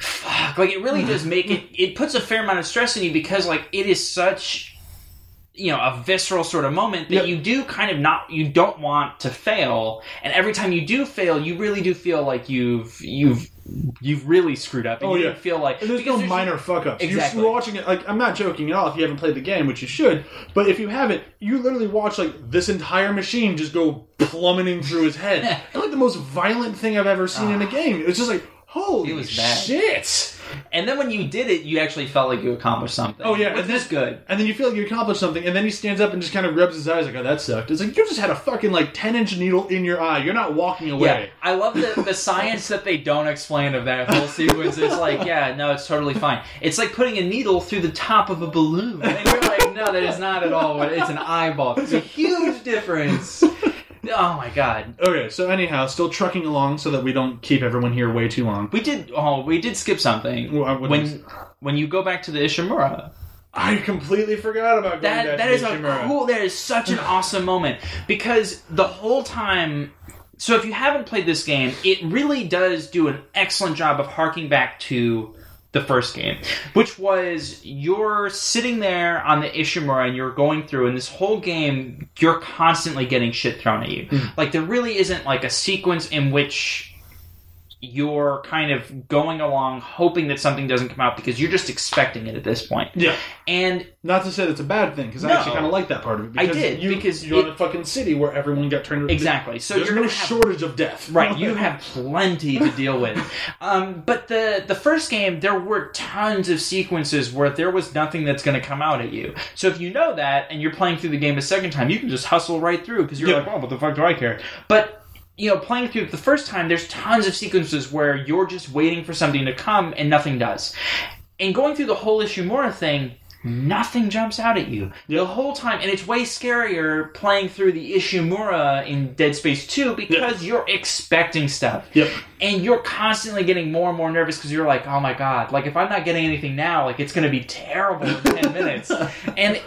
fuck. 0.00 0.58
Like 0.58 0.70
it 0.70 0.82
really 0.82 1.04
mm. 1.04 1.06
does 1.06 1.24
make 1.24 1.48
it. 1.48 1.62
It 1.80 1.94
puts 1.94 2.16
a 2.16 2.20
fair 2.20 2.42
amount 2.42 2.58
of 2.58 2.66
stress 2.66 2.96
in 2.96 3.04
you 3.04 3.12
because 3.12 3.46
like 3.46 3.68
it 3.70 3.86
is 3.86 4.10
such 4.10 4.74
you 5.54 5.70
know 5.70 5.78
a 5.78 6.02
visceral 6.04 6.42
sort 6.44 6.64
of 6.64 6.72
moment 6.72 7.08
that 7.08 7.14
Yep. 7.14 7.26
you 7.28 7.36
do 7.38 7.64
kind 7.64 7.90
of 7.90 7.98
not 7.98 8.28
you 8.30 8.48
don't 8.48 8.80
want 8.80 9.20
to 9.20 9.30
fail 9.30 10.02
and 10.22 10.32
every 10.32 10.52
time 10.52 10.72
you 10.72 10.84
do 10.84 11.06
fail 11.06 11.40
you 11.40 11.56
really 11.56 11.80
do 11.80 11.94
feel 11.94 12.24
like 12.24 12.48
you've 12.48 13.00
you've 13.00 13.48
you've 14.00 14.28
really 14.28 14.56
screwed 14.56 14.86
up 14.86 15.00
and 15.00 15.10
Oh, 15.10 15.14
you 15.14 15.26
yeah. 15.26 15.34
feel 15.34 15.58
like 15.58 15.80
And 15.80 15.90
there's 15.90 16.04
no 16.04 16.18
minor 16.18 16.58
fuck 16.58 16.86
ups. 16.86 17.02
Exactly. 17.02 17.40
You're 17.40 17.50
watching 17.50 17.76
it 17.76 17.86
like 17.86 18.06
I'm 18.08 18.18
not 18.18 18.34
joking 18.34 18.70
at 18.70 18.76
all 18.76 18.88
if 18.88 18.96
you 18.96 19.02
haven't 19.02 19.18
played 19.18 19.34
the 19.34 19.40
game, 19.40 19.66
which 19.66 19.82
you 19.82 19.88
should. 19.88 20.24
But 20.52 20.68
if 20.68 20.78
you 20.78 20.88
haven't, 20.88 21.22
you 21.40 21.58
literally 21.58 21.86
watch 21.86 22.18
like 22.18 22.50
this 22.50 22.68
entire 22.68 23.12
machine 23.12 23.56
just 23.56 23.72
go 23.72 24.06
plummeting 24.18 24.82
through 24.82 25.04
his 25.04 25.16
head. 25.16 25.44
and 25.72 25.82
like 25.82 25.90
the 25.90 25.96
most 25.96 26.16
violent 26.16 26.76
thing 26.76 26.98
I've 26.98 27.06
ever 27.06 27.26
seen 27.26 27.50
in 27.50 27.62
a 27.62 27.66
ah. 27.66 27.70
game. 27.70 28.00
It 28.00 28.06
was 28.06 28.18
just 28.18 28.30
like 28.30 28.46
holy 28.66 29.10
It 29.10 29.14
was 29.14 29.34
bad. 29.36 29.56
shit. 29.58 30.33
And 30.72 30.88
then 30.88 30.98
when 30.98 31.10
you 31.10 31.26
did 31.26 31.48
it 31.48 31.62
you 31.62 31.78
actually 31.78 32.06
felt 32.06 32.28
like 32.28 32.42
you 32.42 32.52
accomplished 32.52 32.94
something. 32.94 33.24
Oh 33.24 33.34
yeah, 33.34 33.54
which 33.54 33.64
and 33.64 33.74
is 33.74 33.86
good. 33.86 34.20
And 34.28 34.38
then 34.38 34.46
you 34.46 34.54
feel 34.54 34.68
like 34.68 34.76
you 34.76 34.86
accomplished 34.86 35.20
something, 35.20 35.44
and 35.44 35.54
then 35.54 35.64
he 35.64 35.70
stands 35.70 36.00
up 36.00 36.12
and 36.12 36.20
just 36.20 36.34
kind 36.34 36.46
of 36.46 36.56
rubs 36.56 36.74
his 36.74 36.88
eyes 36.88 37.06
like, 37.06 37.14
"Oh, 37.14 37.22
that 37.22 37.40
sucked." 37.40 37.70
It's 37.70 37.80
like 37.80 37.96
you 37.96 38.04
just 38.06 38.18
had 38.18 38.30
a 38.30 38.36
fucking 38.36 38.72
like 38.72 38.90
ten 38.92 39.16
inch 39.16 39.36
needle 39.36 39.66
in 39.68 39.84
your 39.84 40.00
eye. 40.00 40.24
You're 40.24 40.34
not 40.34 40.54
walking 40.54 40.88
yeah 40.88 40.94
away. 40.94 41.30
i 41.42 41.54
love 41.54 41.74
the, 41.74 42.02
the 42.02 42.14
science 42.14 42.68
that 42.68 42.84
they 42.84 42.96
don't 42.96 43.28
explain 43.28 43.74
of 43.74 43.84
that 43.84 44.08
whole 44.08 44.26
sequence. 44.28 44.78
It's 44.78 44.96
like 44.96 45.24
yeah 45.24 45.54
no 45.54 45.72
it's 45.72 45.86
totally 45.86 46.14
fine. 46.14 46.42
It's 46.60 46.78
like 46.78 46.92
putting 46.92 47.18
a 47.18 47.22
needle 47.22 47.60
through 47.60 47.80
the 47.80 47.92
top 47.92 48.30
of 48.30 48.42
a 48.42 48.46
balloon. 48.46 49.02
And 49.02 49.24
you're 49.26 49.40
like 49.42 49.74
no 49.74 49.92
that 49.92 50.02
is 50.02 50.18
not 50.18 50.42
at 50.42 50.52
all 50.52 50.78
what 50.78 50.92
it's 50.92 51.08
an 51.08 51.18
eyeball. 51.18 51.78
It's 51.78 51.92
a 51.92 52.00
huge 52.00 52.62
difference 52.64 53.44
oh 54.10 54.34
my 54.34 54.50
god 54.50 54.94
Okay, 55.00 55.28
so 55.30 55.50
anyhow, 55.50 55.86
still 55.86 56.08
trucking 56.08 56.44
along 56.46 56.78
so 56.78 56.90
that 56.90 57.02
we 57.04 57.12
don't 57.12 57.40
keep 57.42 57.62
everyone 57.62 57.92
here 57.92 58.12
way 58.12 58.28
too 58.28 58.44
long. 58.44 58.68
We 58.72 58.80
did. 58.80 59.10
Oh, 59.14 59.42
we 59.42 59.60
did 59.60 59.76
skip 59.76 60.00
something 60.00 60.52
Well, 60.52 60.64
I 60.64 60.72
wouldn't- 60.72 60.90
when 60.90 61.24
when 61.60 61.76
you 61.76 61.86
go 61.86 62.02
back 62.02 62.22
to 62.24 62.30
the 62.30 62.40
Ishimura. 62.40 63.10
I 63.56 63.76
completely 63.76 64.34
forgot 64.36 64.78
about 64.78 65.00
going 65.00 65.02
That 65.02 65.26
back 65.26 65.36
that 65.38 65.46
to 65.46 65.52
is 65.52 65.62
a 65.62 65.66
Ishimura. 65.68 66.06
cool. 66.08 66.26
That 66.26 66.40
is 66.42 66.58
such 66.58 66.90
an 66.90 66.98
awesome 66.98 67.44
moment 67.44 67.78
because 68.08 68.62
the 68.70 68.84
whole 68.86 69.22
time. 69.22 69.92
So 70.36 70.56
if 70.56 70.64
you 70.64 70.72
haven't 70.72 71.06
played 71.06 71.26
this 71.26 71.44
game, 71.44 71.72
it 71.84 72.02
really 72.02 72.42
does 72.48 72.88
do 72.90 73.06
an 73.06 73.20
excellent 73.36 73.76
job 73.76 74.00
of 74.00 74.08
harking 74.08 74.48
back 74.48 74.80
to 74.80 75.34
the 75.74 75.82
first 75.82 76.14
game, 76.14 76.38
which 76.72 76.98
was 76.98 77.60
you're 77.64 78.30
sitting 78.30 78.78
there 78.78 79.22
on 79.22 79.40
the 79.40 79.50
Ishimura 79.50 80.06
and 80.06 80.16
you're 80.16 80.30
going 80.30 80.66
through, 80.66 80.86
and 80.86 80.96
this 80.96 81.08
whole 81.08 81.40
game 81.40 82.08
you're 82.18 82.40
constantly 82.40 83.04
getting 83.04 83.32
shit 83.32 83.60
thrown 83.60 83.82
at 83.82 83.90
you. 83.90 84.06
Hmm. 84.06 84.28
Like 84.38 84.52
there 84.52 84.62
really 84.62 84.96
isn't 84.96 85.26
like 85.26 85.44
a 85.44 85.50
sequence 85.50 86.08
in 86.08 86.30
which 86.30 86.93
you're 87.84 88.42
kind 88.44 88.70
of 88.72 89.08
going 89.08 89.40
along 89.40 89.80
hoping 89.80 90.28
that 90.28 90.40
something 90.40 90.66
doesn't 90.66 90.88
come 90.88 91.00
out 91.00 91.16
because 91.16 91.40
you're 91.40 91.50
just 91.50 91.68
expecting 91.70 92.26
it 92.26 92.34
at 92.36 92.44
this 92.44 92.66
point. 92.66 92.90
Yeah. 92.94 93.14
And 93.46 93.86
Not 94.02 94.24
to 94.24 94.32
say 94.32 94.46
that's 94.46 94.60
a 94.60 94.64
bad 94.64 94.94
thing, 94.96 95.06
because 95.08 95.24
I 95.24 95.32
actually 95.32 95.52
kind 95.54 95.66
of 95.66 95.72
like 95.72 95.88
that 95.88 96.02
part 96.02 96.20
of 96.20 96.34
it. 96.36 96.40
I 96.40 96.46
did, 96.46 96.82
you, 96.82 96.94
because 96.94 97.26
you're 97.26 97.40
in 97.46 97.48
a 97.52 97.56
fucking 97.56 97.84
city 97.84 98.14
where 98.14 98.32
everyone 98.32 98.68
got 98.68 98.84
turned. 98.84 99.10
exactly. 99.10 99.58
So 99.58 99.74
There's 99.74 99.88
you're 99.88 99.96
no 99.96 100.08
shortage 100.08 100.62
of 100.62 100.76
death. 100.76 101.10
Right, 101.14 101.36
you 101.38 101.54
have 101.54 101.80
plenty 101.80 102.58
to 102.58 102.70
deal 102.72 103.00
with. 103.00 103.18
Um, 103.60 104.02
but 104.04 104.28
the 104.28 104.62
the 104.66 104.74
first 104.74 105.10
game, 105.10 105.40
there 105.40 105.58
were 105.58 105.88
tons 105.92 106.48
of 106.48 106.60
sequences 106.60 107.32
where 107.32 107.50
there 107.50 107.70
was 107.70 107.94
nothing 107.94 108.24
that's 108.24 108.42
going 108.42 108.60
to 108.60 108.66
come 108.66 108.82
out 108.82 109.00
at 109.00 109.12
you. 109.12 109.34
So 109.54 109.68
if 109.68 109.80
you 109.80 109.90
know 109.92 110.14
that 110.16 110.48
and 110.50 110.60
you're 110.60 110.72
playing 110.72 110.98
through 110.98 111.10
the 111.10 111.18
game 111.18 111.38
a 111.38 111.42
second 111.42 111.70
time, 111.70 111.88
you 111.90 111.98
can 111.98 112.08
just 112.08 112.26
hustle 112.26 112.60
right 112.60 112.84
through 112.84 113.02
because 113.04 113.20
you're 113.20 113.30
Yeah. 113.30 113.36
like, 113.36 113.46
"Well, 113.46 113.60
what 113.60 113.70
the 113.70 113.78
fuck 113.78 113.94
do 113.96 114.04
I 114.04 114.12
care?" 114.14 114.40
But 114.68 115.03
you 115.36 115.50
know, 115.50 115.58
playing 115.58 115.88
through 115.88 116.06
the 116.06 116.16
first 116.16 116.46
time, 116.46 116.68
there's 116.68 116.86
tons 116.88 117.26
of 117.26 117.34
sequences 117.34 117.90
where 117.90 118.16
you're 118.16 118.46
just 118.46 118.70
waiting 118.70 119.04
for 119.04 119.12
something 119.12 119.44
to 119.46 119.54
come 119.54 119.94
and 119.96 120.08
nothing 120.08 120.38
does. 120.38 120.74
And 121.40 121.54
going 121.54 121.74
through 121.74 121.86
the 121.86 121.94
whole 121.94 122.22
Ishimura 122.22 122.72
thing, 122.72 123.16
nothing 123.44 124.08
jumps 124.08 124.38
out 124.38 124.56
at 124.56 124.68
you 124.68 124.90
the 125.08 125.24
whole 125.24 125.52
time, 125.52 125.80
and 125.80 125.90
it's 125.90 126.06
way 126.06 126.22
scarier 126.22 127.12
playing 127.12 127.48
through 127.48 127.72
the 127.72 127.94
Ishimura 127.94 128.86
in 128.86 129.14
Dead 129.14 129.34
Space 129.36 129.66
2 129.66 129.96
because 129.96 130.44
you're 130.44 130.64
expecting 130.68 131.48
stuff. 131.48 131.86
Yep. 131.92 132.10
And 132.40 132.64
you're 132.64 132.78
constantly 132.78 133.44
getting 133.44 133.70
more 133.70 133.88
and 133.88 133.98
more 133.98 134.10
nervous 134.10 134.36
because 134.36 134.52
you're 134.52 134.66
like, 134.66 134.86
oh 134.86 135.00
my 135.00 135.12
god, 135.12 135.52
like 135.52 135.66
if 135.66 135.76
I'm 135.76 135.90
not 135.90 136.04
getting 136.04 136.24
anything 136.24 136.56
now, 136.56 136.86
like 136.86 137.00
it's 137.00 137.12
going 137.12 137.24
to 137.24 137.30
be 137.30 137.44
terrible 137.44 138.06
in 138.06 138.22
10 138.22 138.52
minutes. 138.52 138.90
And, 139.36 139.60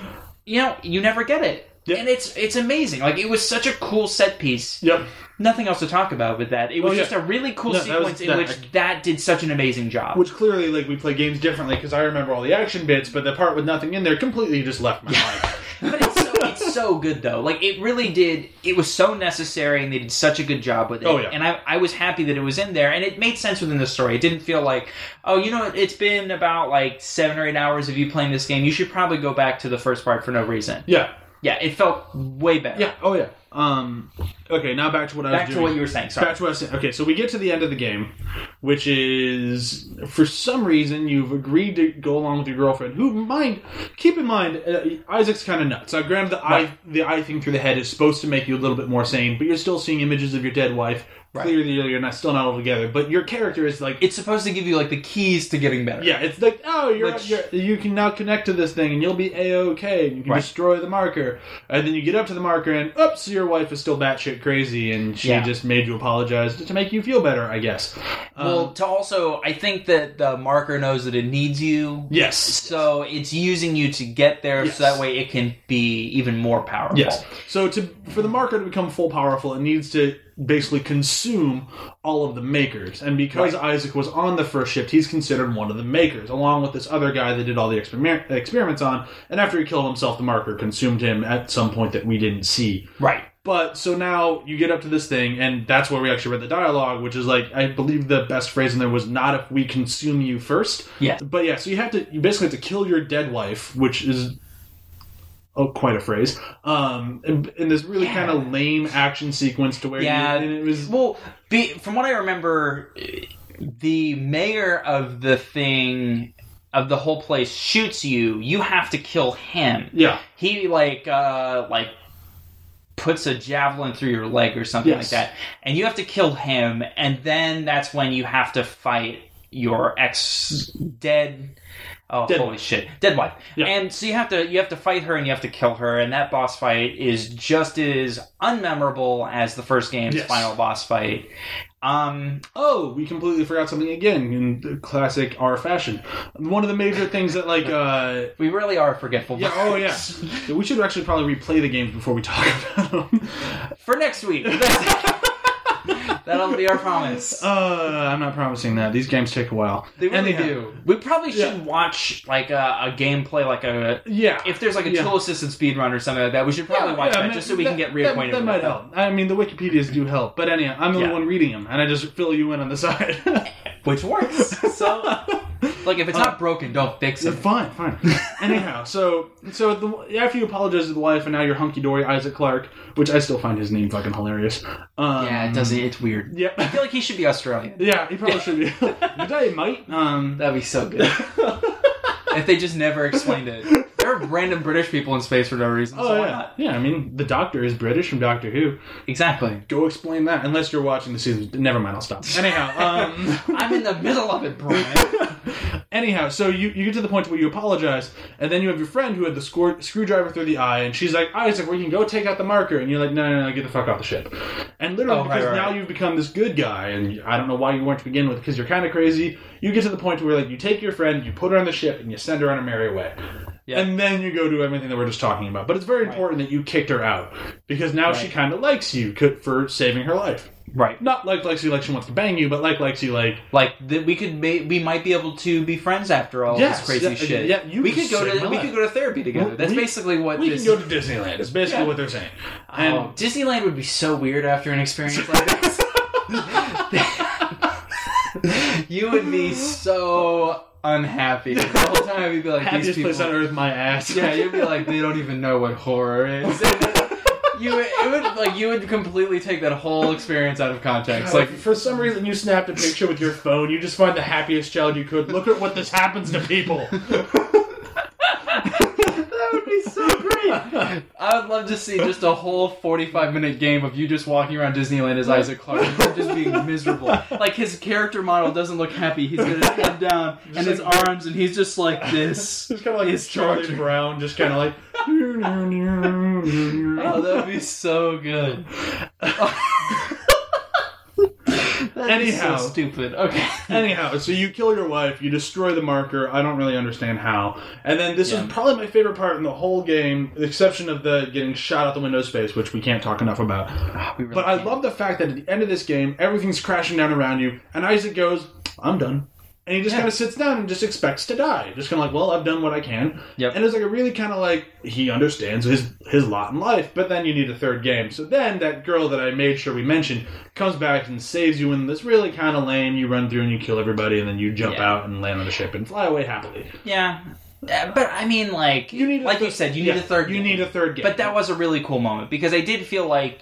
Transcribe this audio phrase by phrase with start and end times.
[0.46, 1.70] you know, you never get it.
[1.88, 1.98] Yep.
[2.00, 3.00] And it's it's amazing.
[3.02, 4.82] Like it was such a cool set piece.
[4.84, 5.08] Yep.
[5.40, 6.72] Nothing else to talk about with that.
[6.72, 7.02] It was Oh, yeah.
[7.04, 9.52] just a really cool No, that was- sequence in that- which that did such an
[9.52, 10.18] amazing job.
[10.18, 13.24] Which clearly, like, we play games differently because I remember all the action bits, but
[13.24, 15.54] the part with nothing in there completely just left my mind.
[15.80, 17.40] But it's so it's so good though.
[17.40, 18.50] Like it really did.
[18.64, 21.06] It was so necessary, and they did such a good job with it.
[21.06, 21.30] Oh, yeah.
[21.32, 23.78] And I I was happy that it was in there, and it made sense within
[23.78, 24.16] the story.
[24.16, 24.88] It didn't feel like
[25.24, 28.48] oh you know it's been about like seven or eight hours of you playing this
[28.48, 28.66] game.
[28.66, 30.84] You should probably go back to the first part for no reason.
[30.88, 31.12] Yeah.
[31.48, 32.80] Yeah, it felt way better.
[32.80, 32.94] Yeah.
[33.02, 33.30] Oh, yeah.
[33.52, 34.12] Um.
[34.52, 34.76] Okay.
[34.76, 35.58] Now back to what I was Back doing.
[35.58, 36.10] to what you were saying.
[36.10, 36.26] Sorry.
[36.28, 36.76] Back to what I was saying.
[36.76, 38.12] Okay, so we get to the end of the game,
[38.62, 42.96] which is for some reason you've agreed to go along with your girlfriend.
[42.96, 43.62] Who mind?
[43.96, 45.94] Keep in mind, uh, Isaac's kind of nuts.
[45.94, 48.56] Now, granted, the eye the eye thing through the head is supposed to make you
[48.58, 51.06] a little bit more sane, but you're still seeing images of your dead wife.
[51.38, 51.44] Right.
[51.44, 52.88] Clearly, you're not still not all together.
[52.88, 53.98] But your character is like.
[54.02, 56.04] It's supposed to give you like the keys to getting better.
[56.04, 59.02] yeah, it's like oh, you're, Which- you're you can now connect to this thing and
[59.02, 60.08] you'll be a okay.
[60.08, 60.42] and You can Right.
[60.42, 63.72] destroy the marker, and then you get up to the marker and oops, your wife
[63.72, 65.44] is still batshit crazy, and she Yeah.
[65.44, 67.98] just made you apologize to make you feel better, I guess.
[68.38, 72.06] Well, Um, to also, I think that the marker knows that it needs you.
[72.10, 74.78] yes, So it's using you to get there, Yes.
[74.78, 76.98] so that way it can be even more powerful.
[77.00, 77.24] yes.
[77.48, 80.16] So to for the marker to become full powerful, it needs to
[80.46, 81.68] basically consume
[82.04, 83.64] all of the makers, and because Right.
[83.64, 86.88] Isaac was on the first shift, he's considered one of the makers, along with this
[86.92, 89.08] other guy that did all the experiment, experiments on.
[89.30, 92.44] And after he killed himself, the marker consumed him at some point that we didn't
[92.44, 92.88] see.
[93.00, 93.24] Right.
[93.44, 96.42] But so now you get up to this thing, and that's where we actually read
[96.42, 99.50] the dialogue, which is like I believe the best phrase in there was "not if
[99.50, 100.88] we consume you first.
[101.00, 101.18] Yeah.
[101.24, 104.04] But yeah, so you have to you basically have to kill your dead wife, which
[104.04, 104.38] is
[105.58, 106.40] oh quite a phrase.
[106.64, 108.14] Um, in, in this really Yeah.
[108.14, 110.36] kind of lame action sequence to where Yeah.
[110.38, 111.18] you, and it was Well,
[111.50, 112.94] be, from what I remember,
[113.60, 116.34] the mayor of the thing
[116.74, 119.90] of the whole place shoots you, you have to kill him.
[119.94, 120.20] Yeah.
[120.36, 121.88] He like uh like
[122.96, 125.12] puts a javelin through your leg or something Yes.
[125.12, 125.34] like that,
[125.64, 129.98] and you have to kill him, and then that's when you have to fight your
[130.00, 130.66] ex
[131.00, 131.60] dead.
[132.10, 132.62] Oh Dead holy wife.
[132.62, 133.34] shit, dead wife!
[133.58, 133.66] Yeah.
[133.66, 135.76] And so you have to you have to fight her and you have to kill
[135.76, 140.26] her, and that boss fight is just as unmemorable as the first game's Yes.
[140.28, 141.30] final boss fight.
[141.84, 146.02] Um, Oh, we completely forgot something again in the classic R fashion.
[146.38, 149.40] One of the major things that like uh we really are forgetful.
[149.40, 149.96] yeah, oh yeah.
[150.54, 152.48] We should actually probably replay the games before we talk
[152.78, 153.20] about them.
[153.80, 154.46] For next week,
[156.28, 157.42] that'll be our promise.
[157.44, 158.94] Uh, I'm not promising that.
[158.94, 159.88] These games take a while.
[159.98, 160.44] They really Anyhow.
[160.48, 160.74] do.
[160.86, 161.64] We probably should Yeah.
[161.64, 164.42] watch like a, a gameplay, like a Yeah.
[164.46, 165.04] if there's like a Yeah.
[165.04, 166.46] tool assisted speedrun or something like that.
[166.46, 168.04] We should probably watch that man, just so we can get reacquainted.
[168.04, 168.64] That, that with might it.
[168.64, 168.94] help.
[168.98, 171.12] I mean, the Wikipedias do help, but anyhow, I'm the Yeah.
[171.14, 173.18] one reading them, and I just fill you in on the side.
[173.84, 174.58] which works.
[174.76, 175.02] So,
[175.88, 177.32] like, if it's Uh, not broken, don't fix it.
[177.34, 177.98] fine, fine.
[178.42, 182.04] Anyhow, so so the, after you apologize to the wife, and now you're hunky dory
[182.06, 184.64] Isaac Clarke, which I still find his name fucking hilarious.
[184.98, 185.78] Um, Yeah, it doesn't.
[185.80, 186.34] It's weird.
[186.38, 187.76] Yeah, I feel like he should be Australian.
[187.80, 188.72] yeah, he probably should be.
[188.80, 189.86] Good day, mate.
[189.90, 191.10] Um, That'd be so good.
[192.36, 193.66] if they just never explained it.
[193.98, 195.98] There are random British people in space for no reason.
[196.00, 196.54] oh so why yeah, not?
[196.56, 196.72] yeah.
[196.72, 198.78] I mean, the Doctor is British from Doctor Who.
[199.08, 199.62] Exactly.
[199.68, 201.50] Go explain that, unless you're watching the season.
[201.62, 202.24] Never mind, I'll stop.
[202.38, 204.86] Anyhow, um, I'm in the middle of it, Brian.
[205.90, 208.78] Anyhow, so you, you get to the point where you apologize, and then you have
[208.78, 211.82] your friend who had the screw, screwdriver through the eye, and she's like, Isaac, we
[211.82, 212.80] can go take out the marker.
[212.80, 214.34] And you're like, no, no, no, get the fuck off the ship.
[214.80, 217.56] And literally, Oh, because right, now you've become this good guy, and I don't know
[217.56, 219.40] why you weren't to begin with, because you're kind of crazy.
[219.62, 221.64] You get to the point where, like, you take your friend, you put her on
[221.64, 223.14] the ship, and you send her on a merry way.
[223.68, 223.80] Yeah.
[223.82, 225.68] And then you go do everything that we're just talking about.
[225.68, 226.14] But it's very Right.
[226.14, 227.34] important that you kicked her out,
[227.68, 229.14] because now she kind of likes you
[229.44, 230.50] for saving her life.
[230.74, 231.02] Right.
[231.02, 233.38] Not like likes you like she wants to bang you, but like likes you like
[233.54, 236.80] Like that, we could ma- we might be able to be friends after all Yes,
[236.80, 237.46] this crazy yeah, shit.
[237.48, 238.62] yeah, you we could go to we life.
[238.62, 239.56] could go to therapy together.
[239.56, 240.66] That's We- basically what we this.
[240.66, 241.40] can go to Disneyland.
[241.40, 241.88] Is basically Yeah.
[241.88, 242.30] what they're saying.
[242.70, 245.80] Oh, and oh, Disneyland would be so weird after an experience like this.
[248.90, 252.34] you would be so unhappy the whole time.
[252.34, 253.12] You'd be like, these happiest people.
[253.12, 254.16] place on earth, my ass.
[254.16, 256.62] Yeah, you'd be like, they don't even know what horror is.
[257.60, 261.34] you would, it would like you would completely take that whole experience out of context.
[261.34, 263.70] like Like for some reason you snapped a picture with your phone.
[263.70, 265.32] You just find the happiest child you could.
[265.32, 266.88] Look at what this happens to people.
[269.68, 271.04] That be so great.
[271.20, 274.58] I would love to see just a whole 45 minute game of you just walking
[274.58, 277.08] around Disneyland as Isaac Clarke and him just being miserable.
[277.32, 279.28] Like his character model doesn't look happy.
[279.28, 282.70] He's got his head down and his like- arms, and he's just like this.
[282.72, 283.76] It's kind of like His Charlie torture.
[283.76, 284.74] Brown, just kind of like.
[287.00, 288.66] Oh, that would be so good.
[291.96, 292.58] Anyhow.
[292.58, 293.14] so stupid.
[293.14, 293.48] Okay.
[293.70, 296.30] Anyhow, so you kill your wife, you destroy the marker.
[296.30, 297.62] I don't really understand how.
[297.84, 298.44] And then this Yeah.
[298.46, 301.88] is probably my favorite part in the whole game, the exception of the getting shot
[301.88, 303.70] out the window space, which we can't talk enough about.
[304.18, 306.98] Really But I love the fact that at the end of this game, everything's crashing
[306.98, 308.48] down around you, and Isaac goes,
[308.80, 309.28] "I'm done,"
[309.68, 310.00] and he just Yeah.
[310.00, 312.46] kind of sits down and just expects to die, just kind of like, "Well, I've
[312.46, 313.54] done what I can." Yep.
[313.56, 316.92] And it's like a really kind of like he understands his his lot in life,
[316.96, 318.10] but then you need a third game.
[318.10, 321.74] So then that girl that I made sure we mentioned comes back and saves you
[321.74, 322.96] in this really kind of lame.
[322.96, 324.90] You run through and you kill everybody, and then you jump Yeah.
[324.90, 326.66] out and land on the ship and fly away happily.
[326.86, 327.20] Yeah.
[327.64, 330.04] Uh, But I mean, like, You need like thir- you said, you yeah, need a
[330.04, 330.30] third.
[330.30, 330.44] You game.
[330.44, 331.04] need a third game.
[331.04, 333.40] But that was a really cool moment because I did feel like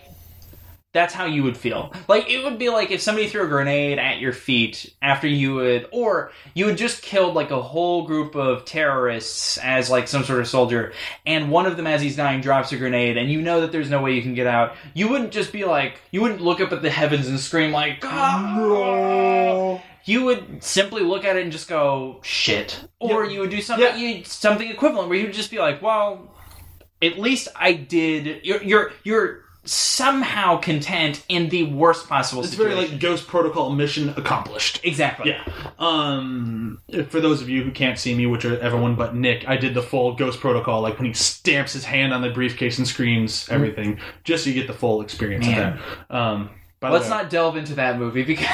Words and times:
that's 0.96 1.14
how 1.14 1.26
you 1.26 1.44
would 1.44 1.58
feel. 1.58 1.92
Like 2.08 2.30
it 2.30 2.44
would 2.44 2.58
be 2.58 2.70
like 2.70 2.90
if 2.90 3.02
somebody 3.02 3.28
threw 3.28 3.44
a 3.44 3.48
grenade 3.48 4.00
at 4.00 4.20
your 4.20 4.32
feet 4.32 4.96
after 5.02 5.28
you 5.28 5.56
would, 5.56 5.88
or 5.92 6.32
you 6.54 6.68
had 6.68 6.78
just 6.78 7.02
killed 7.02 7.36
like 7.36 7.52
a 7.52 7.62
whole 7.62 8.08
group 8.08 8.34
of 8.36 8.64
terrorists 8.64 9.58
as 9.58 9.90
like 9.90 10.08
some 10.08 10.24
sort 10.24 10.40
of 10.40 10.48
soldier, 10.48 10.94
and 11.26 11.52
one 11.52 11.66
of 11.66 11.76
them 11.76 11.86
as 11.86 12.02
he's 12.02 12.16
dying 12.16 12.40
drops 12.42 12.72
a 12.72 12.78
grenade, 12.78 13.18
and 13.18 13.30
you 13.30 13.42
know 13.42 13.62
that 13.62 13.72
there's 13.74 13.90
no 13.90 14.02
way 14.02 14.14
you 14.14 14.22
can 14.22 14.34
get 14.36 14.48
out. 14.48 14.76
You 14.94 15.10
wouldn't 15.10 15.32
just 15.34 15.52
be 15.52 15.66
like, 15.66 16.00
you 16.12 16.22
wouldn't 16.22 16.40
look 16.42 16.62
up 16.62 16.72
at 16.72 16.82
the 16.82 16.90
heavens 16.90 17.28
and 17.28 17.40
scream 17.40 17.72
like, 17.74 18.00
"Ah!" 18.04 19.82
you 20.06 20.24
would 20.24 20.64
simply 20.64 21.02
look 21.02 21.26
at 21.26 21.36
it 21.36 21.44
and 21.44 21.52
just 21.52 21.68
go 21.68 22.20
shit 22.24 22.80
or 23.00 23.26
Yeah. 23.26 23.32
you 23.32 23.40
would 23.42 23.50
do 23.50 23.62
something 23.62 23.86
Yeah. 23.86 23.96
you, 23.96 24.24
something 24.24 24.70
equivalent 24.70 25.10
where 25.10 25.18
you 25.18 25.26
would 25.26 25.34
just 25.34 25.50
be 25.52 25.58
like 25.58 25.82
well 25.82 26.32
at 27.02 27.18
least 27.18 27.48
i 27.56 27.74
did 27.74 28.46
you're 28.46 28.62
you're, 28.64 28.92
you're 29.04 29.45
somehow 29.66 30.58
content 30.58 31.24
in 31.28 31.50
the 31.50 31.64
worst 31.64 32.08
possible 32.08 32.42
It's 32.42 32.52
situation 32.52 32.78
very 32.78 32.88
like 32.90 33.00
Ghost 33.00 33.28
Protocol 33.28 33.72
mission 33.72 34.10
accomplished. 34.10 34.80
exactly 34.84 35.32
Yeah. 35.32 35.44
Um, 35.80 36.80
for 37.10 37.20
those 37.20 37.42
of 37.42 37.50
you 37.50 37.64
who 37.64 37.72
can't 37.72 37.98
see 37.98 38.16
me, 38.16 38.26
which 38.26 38.46
are 38.46 38.58
everyone 38.60 38.96
but 38.96 39.16
Nick, 39.16 39.48
I 39.48 39.58
did 39.58 39.74
the 39.74 39.82
full 39.82 40.14
Ghost 40.16 40.40
Protocol, 40.40 40.82
like 40.82 40.98
when 40.98 41.08
he 41.08 41.14
stamps 41.14 41.74
his 41.74 41.86
hand 41.86 42.14
on 42.14 42.22
the 42.22 42.30
briefcase 42.30 42.78
and 42.78 42.88
screams 42.88 43.50
everything, 43.50 44.00
just 44.24 44.44
so 44.44 44.50
you 44.50 44.56
get 44.56 44.68
the 44.68 44.74
full 44.74 45.02
experience 45.02 45.46
Man. 45.46 45.74
of 45.74 45.80
that. 46.10 46.16
Um, 46.16 46.50
let's 46.82 47.06
way, 47.06 47.10
not 47.10 47.30
delve 47.30 47.58
into 47.58 47.74
that 47.76 47.98
movie 47.98 48.24
because 48.24 48.48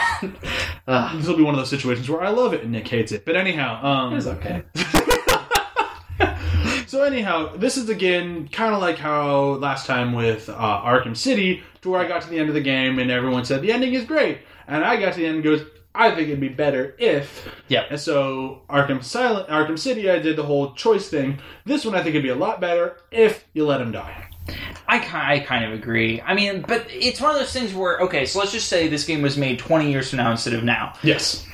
uh, 0.88 1.18
This 1.18 1.28
will 1.28 1.38
be 1.38 1.44
one 1.44 1.54
of 1.54 1.60
those 1.60 1.70
situations 1.70 2.10
where 2.10 2.24
I 2.24 2.30
love 2.30 2.54
it 2.54 2.64
and 2.64 2.72
Nick 2.72 2.88
hates 2.88 3.12
it. 3.12 3.26
But 3.26 3.36
anyhow, 3.36 3.84
um, 3.86 4.14
it's 4.16 4.28
okay 4.28 4.64
So 6.92 7.04
anyhow, 7.04 7.56
this 7.56 7.78
is 7.78 7.88
again 7.88 8.50
kind 8.50 8.76
of 8.76 8.82
like 8.82 8.98
how 8.98 9.52
last 9.62 9.86
time 9.86 10.12
with 10.12 10.50
uh, 10.50 10.54
Arkham 10.54 11.16
City, 11.16 11.64
to 11.84 11.90
where 11.90 12.02
I 12.02 12.06
got 12.06 12.22
to 12.24 12.30
the 12.30 12.38
end 12.38 12.50
of 12.50 12.54
the 12.54 12.60
game 12.60 13.00
and 13.00 13.10
everyone 13.10 13.46
said 13.46 13.62
the 13.62 13.72
ending 13.72 13.94
is 13.94 14.04
great, 14.04 14.40
and 14.68 14.84
I 14.84 15.00
got 15.00 15.14
to 15.14 15.22
the 15.22 15.26
end 15.26 15.36
and 15.36 15.44
goes, 15.46 15.66
I 15.96 16.10
think 16.10 16.28
it'd 16.28 16.42
be 16.42 16.50
better 16.50 16.94
if. 17.00 17.48
Yep. 17.70 17.86
And 17.92 17.98
so 17.98 18.64
Arkham 18.70 19.00
Asylum, 19.00 19.46
Arkham 19.50 19.80
City, 19.80 20.12
I 20.12 20.20
did 20.20 20.36
the 20.36 20.44
whole 20.44 20.74
choice 20.74 21.08
thing. 21.08 21.40
This 21.64 21.86
one 21.86 21.96
I 21.96 22.00
think 22.00 22.10
it'd 22.10 22.24
be 22.24 22.28
a 22.30 22.36
lot 22.36 22.60
better 22.60 22.98
if 23.10 23.46
you 23.54 23.66
let 23.66 23.80
him 23.80 23.94
die. 23.94 24.28
I, 24.90 24.98
I 25.36 25.40
kind 25.42 25.64
of 25.64 25.72
agree 25.72 26.20
i 26.22 26.34
mean 26.34 26.66
but 26.68 26.88
it's 26.90 27.22
one 27.22 27.30
of 27.30 27.38
those 27.38 27.54
things 27.54 27.76
where 27.76 28.00
okay 28.00 28.26
so 28.26 28.40
let's 28.40 28.52
just 28.52 28.68
say 28.68 28.88
this 28.88 29.06
game 29.06 29.22
was 29.22 29.38
made 29.38 29.60
20 29.60 29.92
years 29.92 30.10
from 30.10 30.18
now 30.18 30.32
instead 30.32 30.56
of 30.56 30.64
now 30.64 30.94
Yes. 31.04 31.46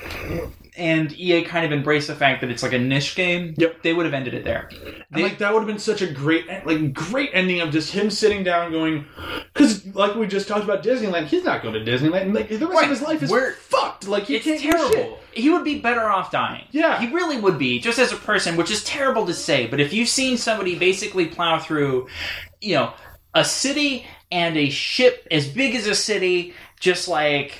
And 0.78 1.12
EA 1.18 1.42
kind 1.44 1.66
of 1.66 1.72
embraced 1.72 2.08
the 2.08 2.16
fact 2.16 2.42
that 2.42 2.50
it's 2.52 2.62
like 2.64 2.74
a 2.74 2.78
niche 2.78 3.16
game, 3.16 3.56
Yep. 3.58 3.82
they 3.82 3.94
would 3.94 4.06
have 4.06 4.14
ended 4.14 4.34
it 4.36 4.44
there. 4.44 4.70
They- 5.12 5.24
like 5.24 5.40
that 5.40 5.52
would 5.54 5.60
have 5.62 5.68
been 5.68 5.80
such 5.80 6.02
a 6.02 6.08
great, 6.08 6.46
like 6.66 6.94
great 6.94 7.32
ending 7.34 7.62
of 7.62 7.72
just 7.72 7.92
him 7.92 8.10
sitting 8.10 8.44
down, 8.44 8.72
going, 8.72 9.06
because 9.54 9.86
like 9.96 10.16
we 10.16 10.28
just 10.28 10.48
talked 10.48 10.64
about 10.64 10.84
Disneyland, 10.84 11.26
he's 11.26 11.44
not 11.44 11.62
going 11.64 11.74
to 11.74 11.80
Disneyland. 11.92 12.22
And, 12.22 12.34
like 12.36 12.50
the 12.50 12.58
rest 12.60 12.72
Right. 12.72 12.84
of 12.86 12.90
his 12.92 13.02
life 13.02 13.24
is 13.24 13.32
We're- 13.32 13.54
fucked. 13.60 14.08
Like 14.08 14.26
he 14.26 14.36
it's 14.36 14.46
can't 14.46 14.62
terrible. 14.62 15.20
He 15.34 15.50
would 15.50 15.64
be 15.64 15.80
better 15.80 16.04
off 16.10 16.32
dying. 16.32 16.64
Yeah. 16.72 17.00
He 17.00 17.14
really 17.14 17.40
would 17.40 17.58
be, 17.60 17.80
just 17.80 18.00
as 18.00 18.12
a 18.12 18.16
person, 18.16 18.56
which 18.58 18.72
is 18.72 18.84
terrible 18.84 19.26
to 19.28 19.34
say. 19.34 19.68
But 19.68 19.80
if 19.80 19.94
you've 19.94 20.10
seen 20.10 20.38
somebody 20.38 20.78
basically 20.78 21.26
plow 21.28 21.60
through, 21.60 22.08
you 22.62 22.76
know, 22.76 22.94
a 23.34 23.44
city 23.46 24.06
and 24.32 24.58
a 24.58 24.70
ship 24.70 25.28
as 25.32 25.48
big 25.48 25.76
as 25.76 25.86
a 25.88 25.94
city, 25.96 26.54
just 26.80 27.08
like 27.08 27.54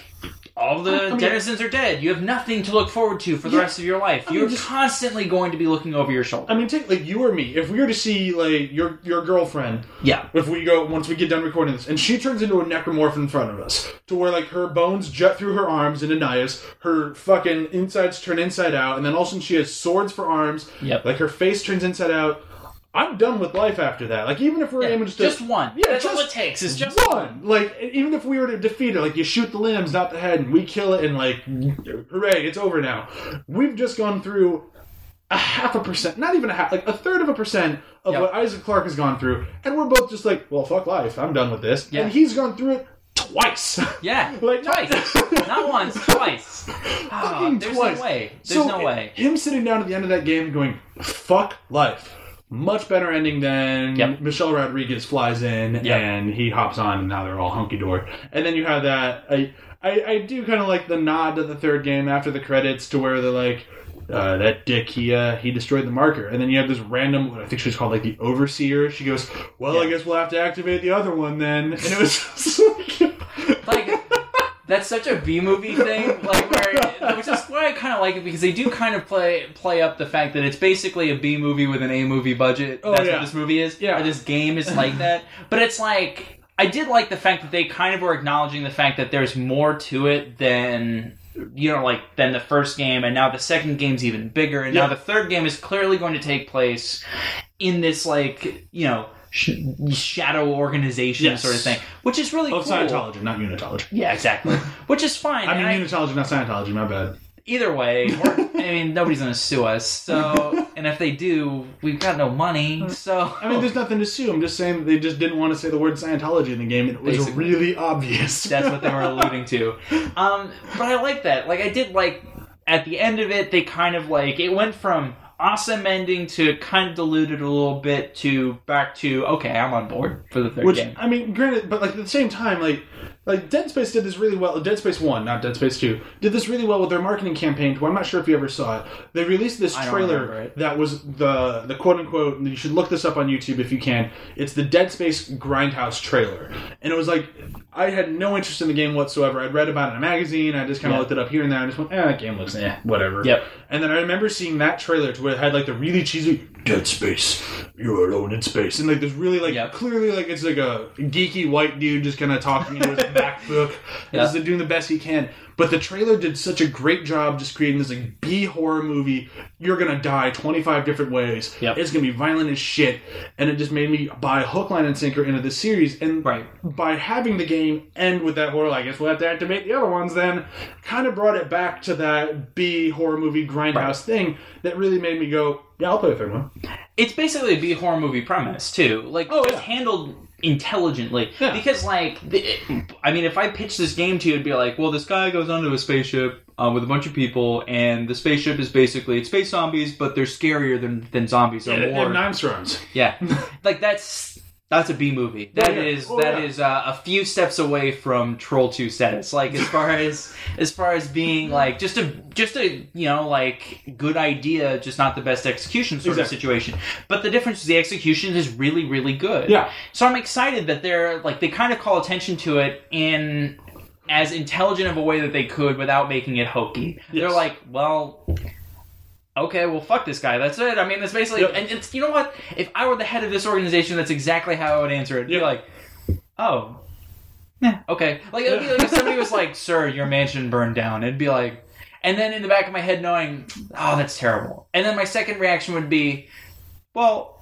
all 0.58 0.82
the 0.82 0.92
I 0.92 1.10
mean- 1.10 1.18
denizens 1.20 1.62
are 1.62 1.70
dead, 1.70 2.02
you 2.02 2.10
have 2.14 2.24
nothing 2.24 2.64
to 2.64 2.72
look 2.72 2.90
forward 2.90 3.20
to 3.22 3.38
for 3.38 3.48
the 3.50 3.56
Yeah. 3.58 3.62
rest 3.64 3.78
of 3.80 3.86
your 3.86 4.00
life. 4.00 4.26
I 4.28 4.34
You're 4.34 4.50
just- 4.50 4.66
constantly 4.66 5.26
going 5.26 5.52
to 5.52 5.58
be 5.58 5.68
looking 5.68 5.94
over 5.94 6.12
your 6.12 6.24
shoulder. 6.24 6.52
I 6.52 6.56
mean, 6.56 6.68
take 6.68 6.90
like 6.90 7.06
you 7.06 7.24
or 7.24 7.32
me. 7.32 7.56
If 7.56 7.70
we 7.70 7.80
were 7.80 7.88
to 7.88 7.94
see 7.94 8.32
like 8.32 8.72
your 8.74 9.00
your 9.04 9.24
girlfriend, 9.24 9.82
yeah. 10.02 10.24
if 10.34 10.48
we 10.48 10.64
go 10.64 10.84
once 10.86 11.08
we 11.08 11.16
get 11.16 11.30
done 11.30 11.44
recording 11.44 11.76
this, 11.76 11.88
and 11.88 12.00
she 12.00 12.18
turns 12.18 12.42
into 12.42 12.60
a 12.60 12.66
necromorph 12.66 13.16
in 13.16 13.28
front 13.28 13.52
of 13.52 13.60
us, 13.60 13.92
to 14.08 14.16
where 14.16 14.32
like 14.32 14.46
her 14.48 14.68
bones 14.68 15.10
jut 15.10 15.38
through 15.38 15.54
her 15.54 15.70
arms 15.70 16.02
into 16.02 16.16
Nias, 16.16 16.64
her 16.80 17.14
fucking 17.14 17.68
insides 17.72 18.20
turn 18.22 18.40
inside 18.40 18.74
out, 18.74 18.98
and 18.98 19.06
then 19.06 19.14
all 19.14 19.22
of 19.22 19.28
a 19.28 19.30
sudden 19.30 19.42
she 19.42 19.56
has 19.56 19.74
swords 19.74 20.12
for 20.12 20.26
arms. 20.26 20.70
Yep. 20.82 21.06
Like 21.06 21.18
her 21.18 21.30
face 21.30 21.62
turns 21.64 21.84
inside 21.84 22.10
out. 22.12 22.42
I'm 22.98 23.18
done 23.18 23.40
with 23.40 23.54
life 23.54 23.78
after 23.80 24.08
that. 24.08 24.26
Like 24.26 24.42
even 24.42 24.62
if 24.62 24.74
we're 24.74 24.84
Yeah, 24.84 24.90
aiming 24.96 25.06
just 25.06 25.18
just 25.20 25.42
one. 25.42 25.72
Yeah, 25.76 25.92
That's 25.92 26.06
all 26.06 26.18
it 26.20 26.30
takes. 26.32 26.62
Is 26.64 26.76
just 26.76 26.98
one. 27.08 27.42
Like 27.44 27.76
even 27.80 28.14
if 28.14 28.26
we 28.26 28.40
were 28.40 28.48
to 28.48 28.58
defeat 28.58 28.96
it, 28.96 29.02
like 29.02 29.16
you 29.16 29.24
shoot 29.24 29.52
the 29.52 29.60
limbs, 29.60 29.94
not 29.94 30.12
the 30.12 30.20
head, 30.20 30.40
and 30.40 30.52
we 30.52 30.64
kill 30.66 30.94
it, 30.96 31.06
and 31.06 31.16
like 31.18 31.38
hooray, 31.44 32.46
it's 32.48 32.58
over 32.58 32.82
now. 32.82 33.08
We've 33.48 33.76
just 33.76 33.98
gone 33.98 34.22
through 34.22 34.64
a 35.30 35.38
half 35.38 35.76
a 35.76 35.80
percent, 35.82 36.18
not 36.18 36.36
even 36.36 36.50
a 36.50 36.54
half, 36.54 36.72
like 36.72 36.88
a 36.88 36.94
third 36.94 37.22
of 37.22 37.30
a 37.30 37.34
percent 37.34 37.80
of 38.06 38.14
Yep. 38.14 38.22
what 38.22 38.34
Isaac 38.34 38.64
Clarke 38.64 38.86
has 38.86 38.96
gone 38.96 39.20
through, 39.20 39.46
and 39.66 39.78
we're 39.78 39.86
both 39.86 40.10
just 40.10 40.24
like, 40.24 40.50
well, 40.50 40.64
fuck 40.64 40.88
life, 40.88 41.20
I'm 41.20 41.34
done 41.34 41.52
with 41.52 41.62
this. 41.62 41.90
Yeah. 41.92 42.04
And 42.04 42.12
he's 42.12 42.34
gone 42.34 42.56
through 42.56 42.72
it 42.78 42.88
twice. 43.14 43.80
Yeah, 44.02 44.36
Like- 44.42 44.64
twice, 44.64 44.90
not 45.48 45.68
once, 45.70 45.96
twice. 46.06 46.64
Fucking 46.64 47.08
ah, 47.12 47.56
there's 47.60 47.76
twice. 47.76 47.98
no 47.98 48.04
way. 48.04 48.32
There's 48.46 48.64
So, 48.64 48.68
no 48.70 48.84
way. 48.86 49.12
Him 49.16 49.36
sitting 49.38 49.64
down 49.66 49.82
at 49.82 49.88
the 49.88 49.96
end 49.96 50.04
of 50.06 50.10
that 50.12 50.24
game 50.24 50.52
going, 50.54 50.80
fuck 51.02 51.58
life. 51.70 52.16
Much 52.50 52.88
better 52.88 53.12
ending 53.12 53.42
than 53.42 53.96
Yep. 53.98 54.22
Michelle 54.22 54.54
Rodriguez 54.54 55.04
flies 55.06 55.44
in 55.44 55.76
Yep. 55.84 55.86
and 56.02 56.34
he 56.34 56.50
hops 56.50 56.78
on 56.78 57.00
and 57.00 57.10
now 57.10 57.24
they're 57.26 57.40
all 57.40 57.50
hunky 57.52 57.78
dory. 57.78 58.10
And 58.32 58.46
then 58.46 58.56
you 58.56 58.66
have 58.66 58.84
that. 58.84 59.26
I 59.30 59.54
I, 59.84 60.04
I 60.08 60.18
do 60.20 60.44
kind 60.46 60.60
of 60.62 60.68
like 60.68 60.88
the 60.88 60.98
nod 60.98 61.36
to 61.36 61.44
the 61.44 61.56
third 61.56 61.84
game 61.84 62.08
after 62.08 62.32
the 62.32 62.40
credits 62.40 62.90
to 62.90 63.00
where 63.00 63.22
they're 63.22 63.32
like, 63.32 63.66
uh, 64.10 64.38
that 64.38 64.66
dick 64.66 64.90
he 64.90 65.14
uh, 65.14 65.36
he 65.36 65.52
destroyed 65.52 65.86
the 65.86 65.92
marker. 65.92 66.28
And 66.28 66.42
then 66.42 66.50
you 66.50 66.58
have 66.60 66.70
this 66.70 66.80
random 66.80 67.32
what 67.32 67.42
I 67.42 67.46
think 67.48 67.60
she's 67.62 67.76
called 67.76 67.92
like 67.92 68.04
the 68.04 68.18
overseer. 68.20 68.90
She 68.90 69.04
goes, 69.04 69.30
well, 69.60 69.82
I 69.82 69.90
guess 69.90 70.06
we'll 70.06 70.16
have 70.16 70.30
to 70.30 70.40
activate 70.40 70.82
the 70.82 70.92
other 70.92 71.14
one 71.14 71.38
then. 71.40 71.74
And 71.74 71.84
it 71.84 72.00
was 72.00 72.14
just 72.36 72.60
like, 73.00 73.68
like 73.68 74.04
that's 74.68 74.88
such 74.88 75.08
a 75.08 75.18
B 75.18 75.42
movie 75.42 75.76
thing, 75.76 76.22
like 76.24 76.47
which 77.18 77.28
is 77.28 77.44
why 77.46 77.68
I 77.68 77.72
kind 77.74 77.94
of 77.94 78.02
like 78.02 78.16
it 78.16 78.24
because 78.24 78.42
they 78.42 78.52
do 78.52 78.70
kind 78.70 78.96
of 78.96 79.06
play 79.06 79.48
play 79.54 79.82
up 79.82 79.98
the 79.98 80.06
fact 80.06 80.34
that 80.36 80.44
it's 80.44 80.58
basically 80.58 81.10
a 81.12 81.16
B 81.16 81.38
movie 81.38 81.68
with 81.68 81.82
an 81.82 81.92
A 81.92 82.04
movie 82.06 82.34
budget. 82.34 82.82
Oh, 82.84 82.92
That's 82.92 83.06
yeah. 83.06 83.14
what 83.14 83.22
this 83.22 83.34
movie 83.34 83.60
is. 83.60 83.80
Yeah. 83.82 84.00
or 84.00 84.04
this 84.04 84.22
game 84.24 84.58
is 84.58 84.74
like 84.76 84.98
that. 85.00 85.24
But 85.50 85.60
it's 85.62 85.80
like 85.80 86.42
I 86.60 86.66
did 86.68 86.88
like 86.88 87.10
the 87.10 87.18
fact 87.18 87.44
that 87.44 87.52
they 87.52 87.66
kind 87.66 87.94
of 87.96 88.02
were 88.02 88.14
acknowledging 88.14 88.64
the 88.64 88.70
fact 88.72 88.98
that 88.98 89.12
there's 89.12 89.36
more 89.36 89.76
to 89.80 90.08
it 90.08 90.38
than 90.38 91.18
you 91.54 91.72
know 91.72 91.84
like 91.84 92.02
than 92.16 92.32
the 92.34 92.40
first 92.40 92.78
game 92.78 93.04
and 93.04 93.14
now 93.14 93.30
the 93.30 93.38
second 93.38 93.78
game's 93.78 94.04
even 94.04 94.28
bigger 94.30 94.64
and 94.64 94.74
Yeah. 94.74 94.82
now 94.82 94.88
the 94.88 94.96
third 94.96 95.30
game 95.30 95.46
is 95.46 95.56
clearly 95.56 95.98
going 95.98 96.14
to 96.14 96.20
take 96.20 96.50
place 96.50 97.04
in 97.60 97.80
this 97.80 98.08
like 98.08 98.68
you 98.72 98.88
know 98.88 99.08
sh- 99.30 99.52
shadow 99.92 100.50
organization 100.54 101.26
Yes. 101.26 101.42
sort 101.42 101.56
of 101.56 101.62
thing 101.62 101.80
which 102.04 102.18
is 102.20 102.34
really 102.34 102.52
of 102.52 102.64
cool 102.64 102.74
Scientology, 102.74 103.22
not 103.22 103.40
Unitology. 103.40 103.86
yeah, 103.92 104.14
exactly. 104.14 104.56
Which 104.88 105.04
is 105.04 105.18
fine. 105.18 105.48
I 105.50 105.56
mean, 105.58 105.66
I- 105.66 105.78
Unitology, 105.80 106.16
not 106.16 106.28
Scientology, 106.28 106.70
my 106.70 106.86
bad. 106.86 107.18
either 107.46 107.74
way, 107.74 108.08
I 108.24 108.72
mean, 108.72 108.94
nobody's 108.94 109.20
going 109.20 109.32
to 109.32 109.38
sue 109.38 109.66
us. 109.66 109.86
So, 109.86 110.68
and 110.76 110.86
if 110.88 110.98
they 111.00 111.12
do, 111.12 111.66
we've 111.82 112.00
got 112.00 112.18
no 112.18 112.30
money. 112.30 112.88
So, 112.90 113.34
I 113.42 113.50
mean, 113.50 113.60
there's 113.62 113.76
nothing 113.76 114.00
to 114.00 114.06
sue. 114.06 114.32
I'm 114.32 114.42
just 114.42 114.56
saying 114.58 114.86
they 114.86 115.00
just 115.00 115.20
didn't 115.20 115.38
want 115.38 115.54
to 115.54 115.60
say 115.60 115.70
the 115.70 115.78
word 115.78 115.94
Scientology 115.96 116.54
in 116.54 116.60
the 116.60 116.66
game, 116.66 116.90
it 116.90 117.02
was 117.02 117.18
Basically. 117.18 117.34
really 117.46 117.76
obvious. 117.76 118.44
that's 118.44 118.70
what 118.70 118.82
they 118.82 118.90
were 118.90 119.02
alluding 119.12 119.46
to. 119.46 119.76
Um, 120.16 120.52
but 120.78 120.88
I 120.88 121.02
like 121.02 121.24
that. 121.24 121.48
Like, 121.48 121.60
I 121.62 121.70
did 121.70 121.92
like 121.94 122.24
at 122.66 122.84
the 122.86 123.00
end 123.00 123.20
of 123.20 123.32
it, 123.32 123.52
they 123.52 123.62
kind 123.62 123.96
of 123.96 124.10
like 124.10 124.40
it 124.40 124.50
went 124.50 124.76
from 124.76 125.16
awesome 125.40 125.86
ending 125.86 126.28
to 126.28 126.58
kind 126.58 126.90
of 126.90 126.96
dilute 126.96 127.32
it 127.32 127.42
a 127.42 127.50
little 127.50 127.80
bit 127.80 128.16
to 128.16 128.54
back 128.66 128.96
to 128.96 129.26
okay, 129.26 129.52
I'm 129.52 129.74
on 129.74 129.88
board 129.88 130.24
for 130.32 130.42
the 130.42 130.50
third 130.50 130.66
Which 130.66 130.78
game. 130.78 130.94
I 130.98 131.08
mean, 131.08 131.34
granted, 131.34 131.70
but 131.70 131.82
like 131.82 131.92
at 131.92 131.98
the 131.98 132.08
same 132.08 132.30
time, 132.30 132.62
like 132.62 132.84
like 133.26 133.50
Dead 133.50 133.70
Space 133.70 133.92
did 133.92 134.04
this 134.06 134.18
really 134.18 134.38
well. 134.38 134.60
Dead 134.62 134.78
Space 134.80 135.02
One, 135.02 135.26
not 135.26 135.42
Dead 135.42 135.56
Space 135.56 135.80
Two, 135.80 136.00
did 136.22 136.32
this 136.32 136.48
really 136.48 136.64
well 136.66 136.80
with 136.80 136.90
their 136.90 137.02
marketing 137.02 137.36
campaign. 137.36 137.78
To 137.78 137.86
I'm 137.86 137.94
not 137.94 138.06
sure 138.06 138.20
if 138.20 138.28
you 138.28 138.36
ever 138.36 138.48
saw 138.48 138.80
it. 138.80 138.86
They 139.14 139.26
released 139.26 139.60
this 139.60 139.76
trailer 139.76 140.52
that 140.56 140.78
was 140.78 141.04
the 141.04 141.62
the 141.68 141.76
quote 141.76 142.00
unquote. 142.00 142.42
You 142.42 142.56
should 142.56 142.72
look 142.72 142.90
this 142.90 143.06
up 143.06 143.18
on 143.18 143.28
YouTube 143.28 143.60
if 143.60 143.72
you 143.72 143.80
can. 143.80 144.12
It's 144.36 144.54
the 144.54 144.64
Dead 144.64 144.92
Space 144.92 145.30
Grindhouse 145.30 146.02
trailer, 146.02 146.52
and 146.82 146.92
it 146.92 146.96
was 146.96 147.08
like 147.08 147.28
I 147.74 147.90
had 147.92 148.12
no 148.12 148.36
interest 148.36 148.62
in 148.62 148.70
the 148.70 148.74
game 148.74 148.96
whatsoever. 148.96 149.40
I'd 149.42 149.54
read 149.54 149.70
about 149.70 149.90
it 149.90 149.92
in 149.92 149.98
a 149.98 150.02
magazine. 150.02 150.56
I 150.56 150.66
just 150.66 150.82
kind 150.82 150.94
of 150.94 150.96
Yeah. 150.96 151.00
looked 151.00 151.12
it 151.12 151.20
up 151.20 151.30
here 151.30 151.44
and 151.44 151.52
there. 151.52 151.60
and 151.60 151.70
just 151.70 151.78
went, 151.78 151.92
eh, 151.92 152.04
that 152.04 152.20
game 152.20 152.38
looks 152.38 152.56
eh, 152.56 152.76
whatever. 152.84 153.22
Yep. 153.24 153.44
And 153.70 153.84
then 153.84 153.92
I 153.92 154.00
remember 154.00 154.30
seeing 154.30 154.58
that 154.60 154.80
trailer 154.80 155.12
to 155.12 155.27
where 155.28 155.36
it 155.36 155.40
had 155.40 155.54
like 155.54 155.66
the 155.66 155.74
really 155.74 156.04
cheesy 156.04 156.48
Dead 156.68 156.88
Space, 156.88 157.44
you're 157.78 158.10
alone 158.12 158.34
in 158.34 158.42
space, 158.42 158.80
and 158.80 158.88
like 158.88 159.00
this 159.00 159.14
really 159.14 159.40
like 159.40 159.54
Yep. 159.54 159.74
clearly 159.74 160.12
like 160.12 160.28
it's 160.28 160.44
like 160.44 160.58
a 160.58 160.88
geeky 160.98 161.50
white 161.50 161.80
dude 161.80 162.04
just 162.04 162.18
kind 162.18 162.32
of 162.32 162.42
talking 162.42 162.76
into 162.78 162.90
his 162.90 162.98
MacBook, 163.16 163.74
and 164.12 164.22
just 164.22 164.34
doing 164.46 164.58
the 164.60 164.66
best 164.66 164.90
he 164.90 165.00
can. 165.00 165.30
But 165.56 165.72
the 165.72 165.80
trailer 165.80 166.18
did 166.18 166.38
such 166.38 166.62
a 166.62 166.68
great 166.68 167.04
job 167.04 167.40
just 167.40 167.56
creating 167.56 167.80
this 167.80 167.90
like 167.90 168.22
B 168.22 168.46
horror 168.46 168.84
movie. 168.84 169.28
You're 169.58 169.78
gonna 169.78 170.00
die 170.00 170.30
25 170.30 170.86
different 170.86 171.12
ways. 171.12 171.56
Yep. 171.62 171.78
It's 171.80 171.92
gonna 171.92 172.04
be 172.04 172.12
violent 172.12 172.52
as 172.52 172.60
shit, 172.60 173.00
and 173.40 173.50
it 173.50 173.56
just 173.56 173.72
made 173.72 173.90
me 173.90 174.10
buy 174.22 174.44
hook, 174.44 174.70
line, 174.70 174.86
and 174.86 174.96
sinker 174.98 175.24
into 175.24 175.42
this 175.42 175.58
series. 175.58 176.00
And 176.02 176.24
Right. 176.24 176.46
by 176.76 176.94
having 176.96 177.38
the 177.38 177.46
game 177.46 177.84
end 177.96 178.22
with 178.22 178.36
that 178.36 178.50
horror, 178.50 178.70
I 178.70 178.84
guess 178.84 179.00
we'll 179.00 179.10
have 179.10 179.20
to 179.20 179.28
activate 179.28 179.66
the 179.66 179.74
other 179.74 179.90
ones. 179.90 180.14
Then, 180.14 180.46
kind 180.84 181.08
of 181.08 181.16
brought 181.16 181.36
it 181.36 181.50
back 181.50 181.82
to 181.84 181.96
that 181.96 182.54
B 182.54 182.90
horror 182.90 183.18
movie 183.18 183.48
grindhouse 183.48 184.02
thing 184.04 184.38
that 184.62 184.78
really 184.78 185.00
made 185.00 185.20
me 185.20 185.28
go, 185.30 185.62
yeah, 185.80 185.90
I'll 185.90 186.00
play 186.00 186.10
the 186.12 186.16
third 186.18 186.34
one. 186.34 186.50
it's 186.98 187.14
basically 187.14 187.56
a 187.58 187.60
B 187.62 187.74
horror 187.74 188.00
movie 188.00 188.22
premise 188.22 188.72
too. 188.72 189.02
Like 189.04 189.28
Oh, 189.32 189.44
it's 189.44 189.54
yeah. 189.54 189.60
handled 189.60 190.16
intelligently. 190.44 191.32
Yeah. 191.40 191.54
Because 191.54 191.84
like, 191.84 192.20
the, 192.28 192.46
I 193.04 193.12
mean, 193.12 193.26
if 193.26 193.38
I 193.38 193.50
pitched 193.50 193.78
this 193.78 193.94
game 193.94 194.20
to 194.20 194.28
you, 194.28 194.36
it'd 194.36 194.46
be 194.46 194.54
like, 194.54 194.78
well, 194.78 194.92
this 194.92 195.06
guy 195.06 195.30
goes 195.32 195.50
onto 195.50 195.74
a 195.74 195.78
spaceship 195.78 196.44
uh, 196.60 196.72
with 196.74 196.84
a 196.84 196.88
bunch 196.88 197.06
of 197.06 197.14
people, 197.14 197.64
and 197.68 198.08
the 198.08 198.16
spaceship 198.16 198.60
is 198.60 198.70
basically 198.70 199.20
it's 199.20 199.30
space 199.30 199.50
zombies, 199.50 199.96
but 199.96 200.16
they're 200.16 200.26
scarier 200.26 200.80
than 200.80 201.08
than 201.12 201.28
zombies. 201.28 201.66
They're 201.66 201.82
And, 201.84 201.94
more, 201.94 202.06
and 202.08 202.16
Armstrongs. 202.18 202.80
yeah, 202.94 203.16
like 203.64 203.80
that's. 203.82 204.37
That's 204.70 204.90
a 204.90 204.94
B 204.94 205.14
movie. 205.14 205.50
That 205.56 205.76
yeah. 205.76 205.82
is 205.82 206.08
Oh, 206.10 206.20
that 206.20 206.40
yeah. 206.40 206.46
is 206.46 206.60
uh, 206.60 206.84
a 206.88 206.94
few 206.96 207.24
steps 207.24 207.58
away 207.58 207.92
from 207.94 208.36
Troll 208.38 208.68
Two 208.70 208.90
status. 208.90 209.32
Like 209.32 209.56
as 209.56 209.66
far 209.70 209.90
as 209.92 210.34
as 210.58 210.72
far 210.72 210.92
as 210.94 211.08
being 211.08 211.50
like 211.52 211.80
just 211.80 211.96
a 211.98 212.04
just 212.34 212.58
a 212.58 212.86
you 212.94 213.06
know 213.06 213.30
like 213.30 213.82
good 213.98 214.18
idea, 214.18 214.78
just 214.80 214.98
not 214.98 215.16
the 215.16 215.22
best 215.22 215.46
execution 215.46 216.02
sort 216.02 216.18
Exactly. 216.18 216.36
of 216.36 216.42
situation. 216.42 216.80
But 217.08 217.24
the 217.24 217.30
difference 217.30 217.62
is 217.62 217.68
the 217.68 217.78
execution 217.78 218.36
is 218.36 218.50
really 218.54 218.84
really 218.84 219.16
good. 219.16 219.50
Yeah. 219.50 219.72
So 219.94 220.06
I'm 220.06 220.18
excited 220.18 220.68
that 220.68 220.82
they're 220.82 221.20
like 221.22 221.40
they 221.40 221.48
kind 221.48 221.72
of 221.72 221.80
call 221.80 222.02
attention 222.02 222.36
to 222.38 222.60
it 222.60 222.82
in 222.92 223.58
as 224.10 224.34
intelligent 224.34 224.90
of 224.90 224.98
a 224.98 225.02
way 225.02 225.22
that 225.22 225.32
they 225.32 225.46
could 225.46 225.78
without 225.78 226.10
making 226.10 226.38
it 226.38 226.48
hokey. 226.48 227.00
They're 227.14 227.30
like, 227.32 227.58
well, 227.70 228.26
okay, 229.38 229.66
well, 229.66 229.82
fuck 229.82 230.06
this 230.06 230.20
guy. 230.20 230.38
That's 230.38 230.58
it. 230.60 230.78
I 230.78 230.88
mean, 230.88 231.00
that's 231.00 231.14
basically. 231.14 231.42
Yep. 231.42 231.52
And 231.56 231.72
it's 231.72 231.94
you 231.94 232.02
know 232.02 232.12
what? 232.12 232.36
If 232.56 232.70
I 232.76 232.88
were 232.88 232.96
the 232.96 233.04
head 233.04 233.24
of 233.24 233.32
this 233.32 233.46
organization, 233.46 233.98
that's 233.98 234.12
exactly 234.12 234.56
how 234.56 234.80
I 234.80 234.82
would 234.82 234.92
answer 234.92 235.20
it. 235.20 235.30
Yep. 235.30 235.40
Be 235.40 235.44
like, 235.44 235.66
oh, 236.38 236.80
yeah, 237.62 237.82
okay. 237.90 238.22
Like 238.32 238.46
it'd 238.46 238.60
be 238.60 238.68
like 238.68 238.82
if 238.82 238.90
somebody 238.90 239.18
was 239.18 239.32
like, 239.32 239.56
"Sir, 239.56 239.88
your 239.88 240.06
mansion 240.06 240.50
burned 240.50 240.76
down." 240.76 241.04
It'd 241.04 241.18
be 241.18 241.30
like, 241.30 241.66
and 242.04 242.18
then 242.18 242.34
in 242.34 242.42
the 242.42 242.48
back 242.48 242.68
of 242.68 242.74
my 242.74 242.82
head, 242.82 243.02
knowing, 243.02 243.46
oh, 243.76 243.98
that's 243.98 244.18
terrible. 244.18 244.68
And 244.74 244.86
then 244.86 244.96
my 244.96 245.06
second 245.06 245.40
reaction 245.40 245.74
would 245.74 245.90
be, 245.90 246.30
well, 246.94 247.42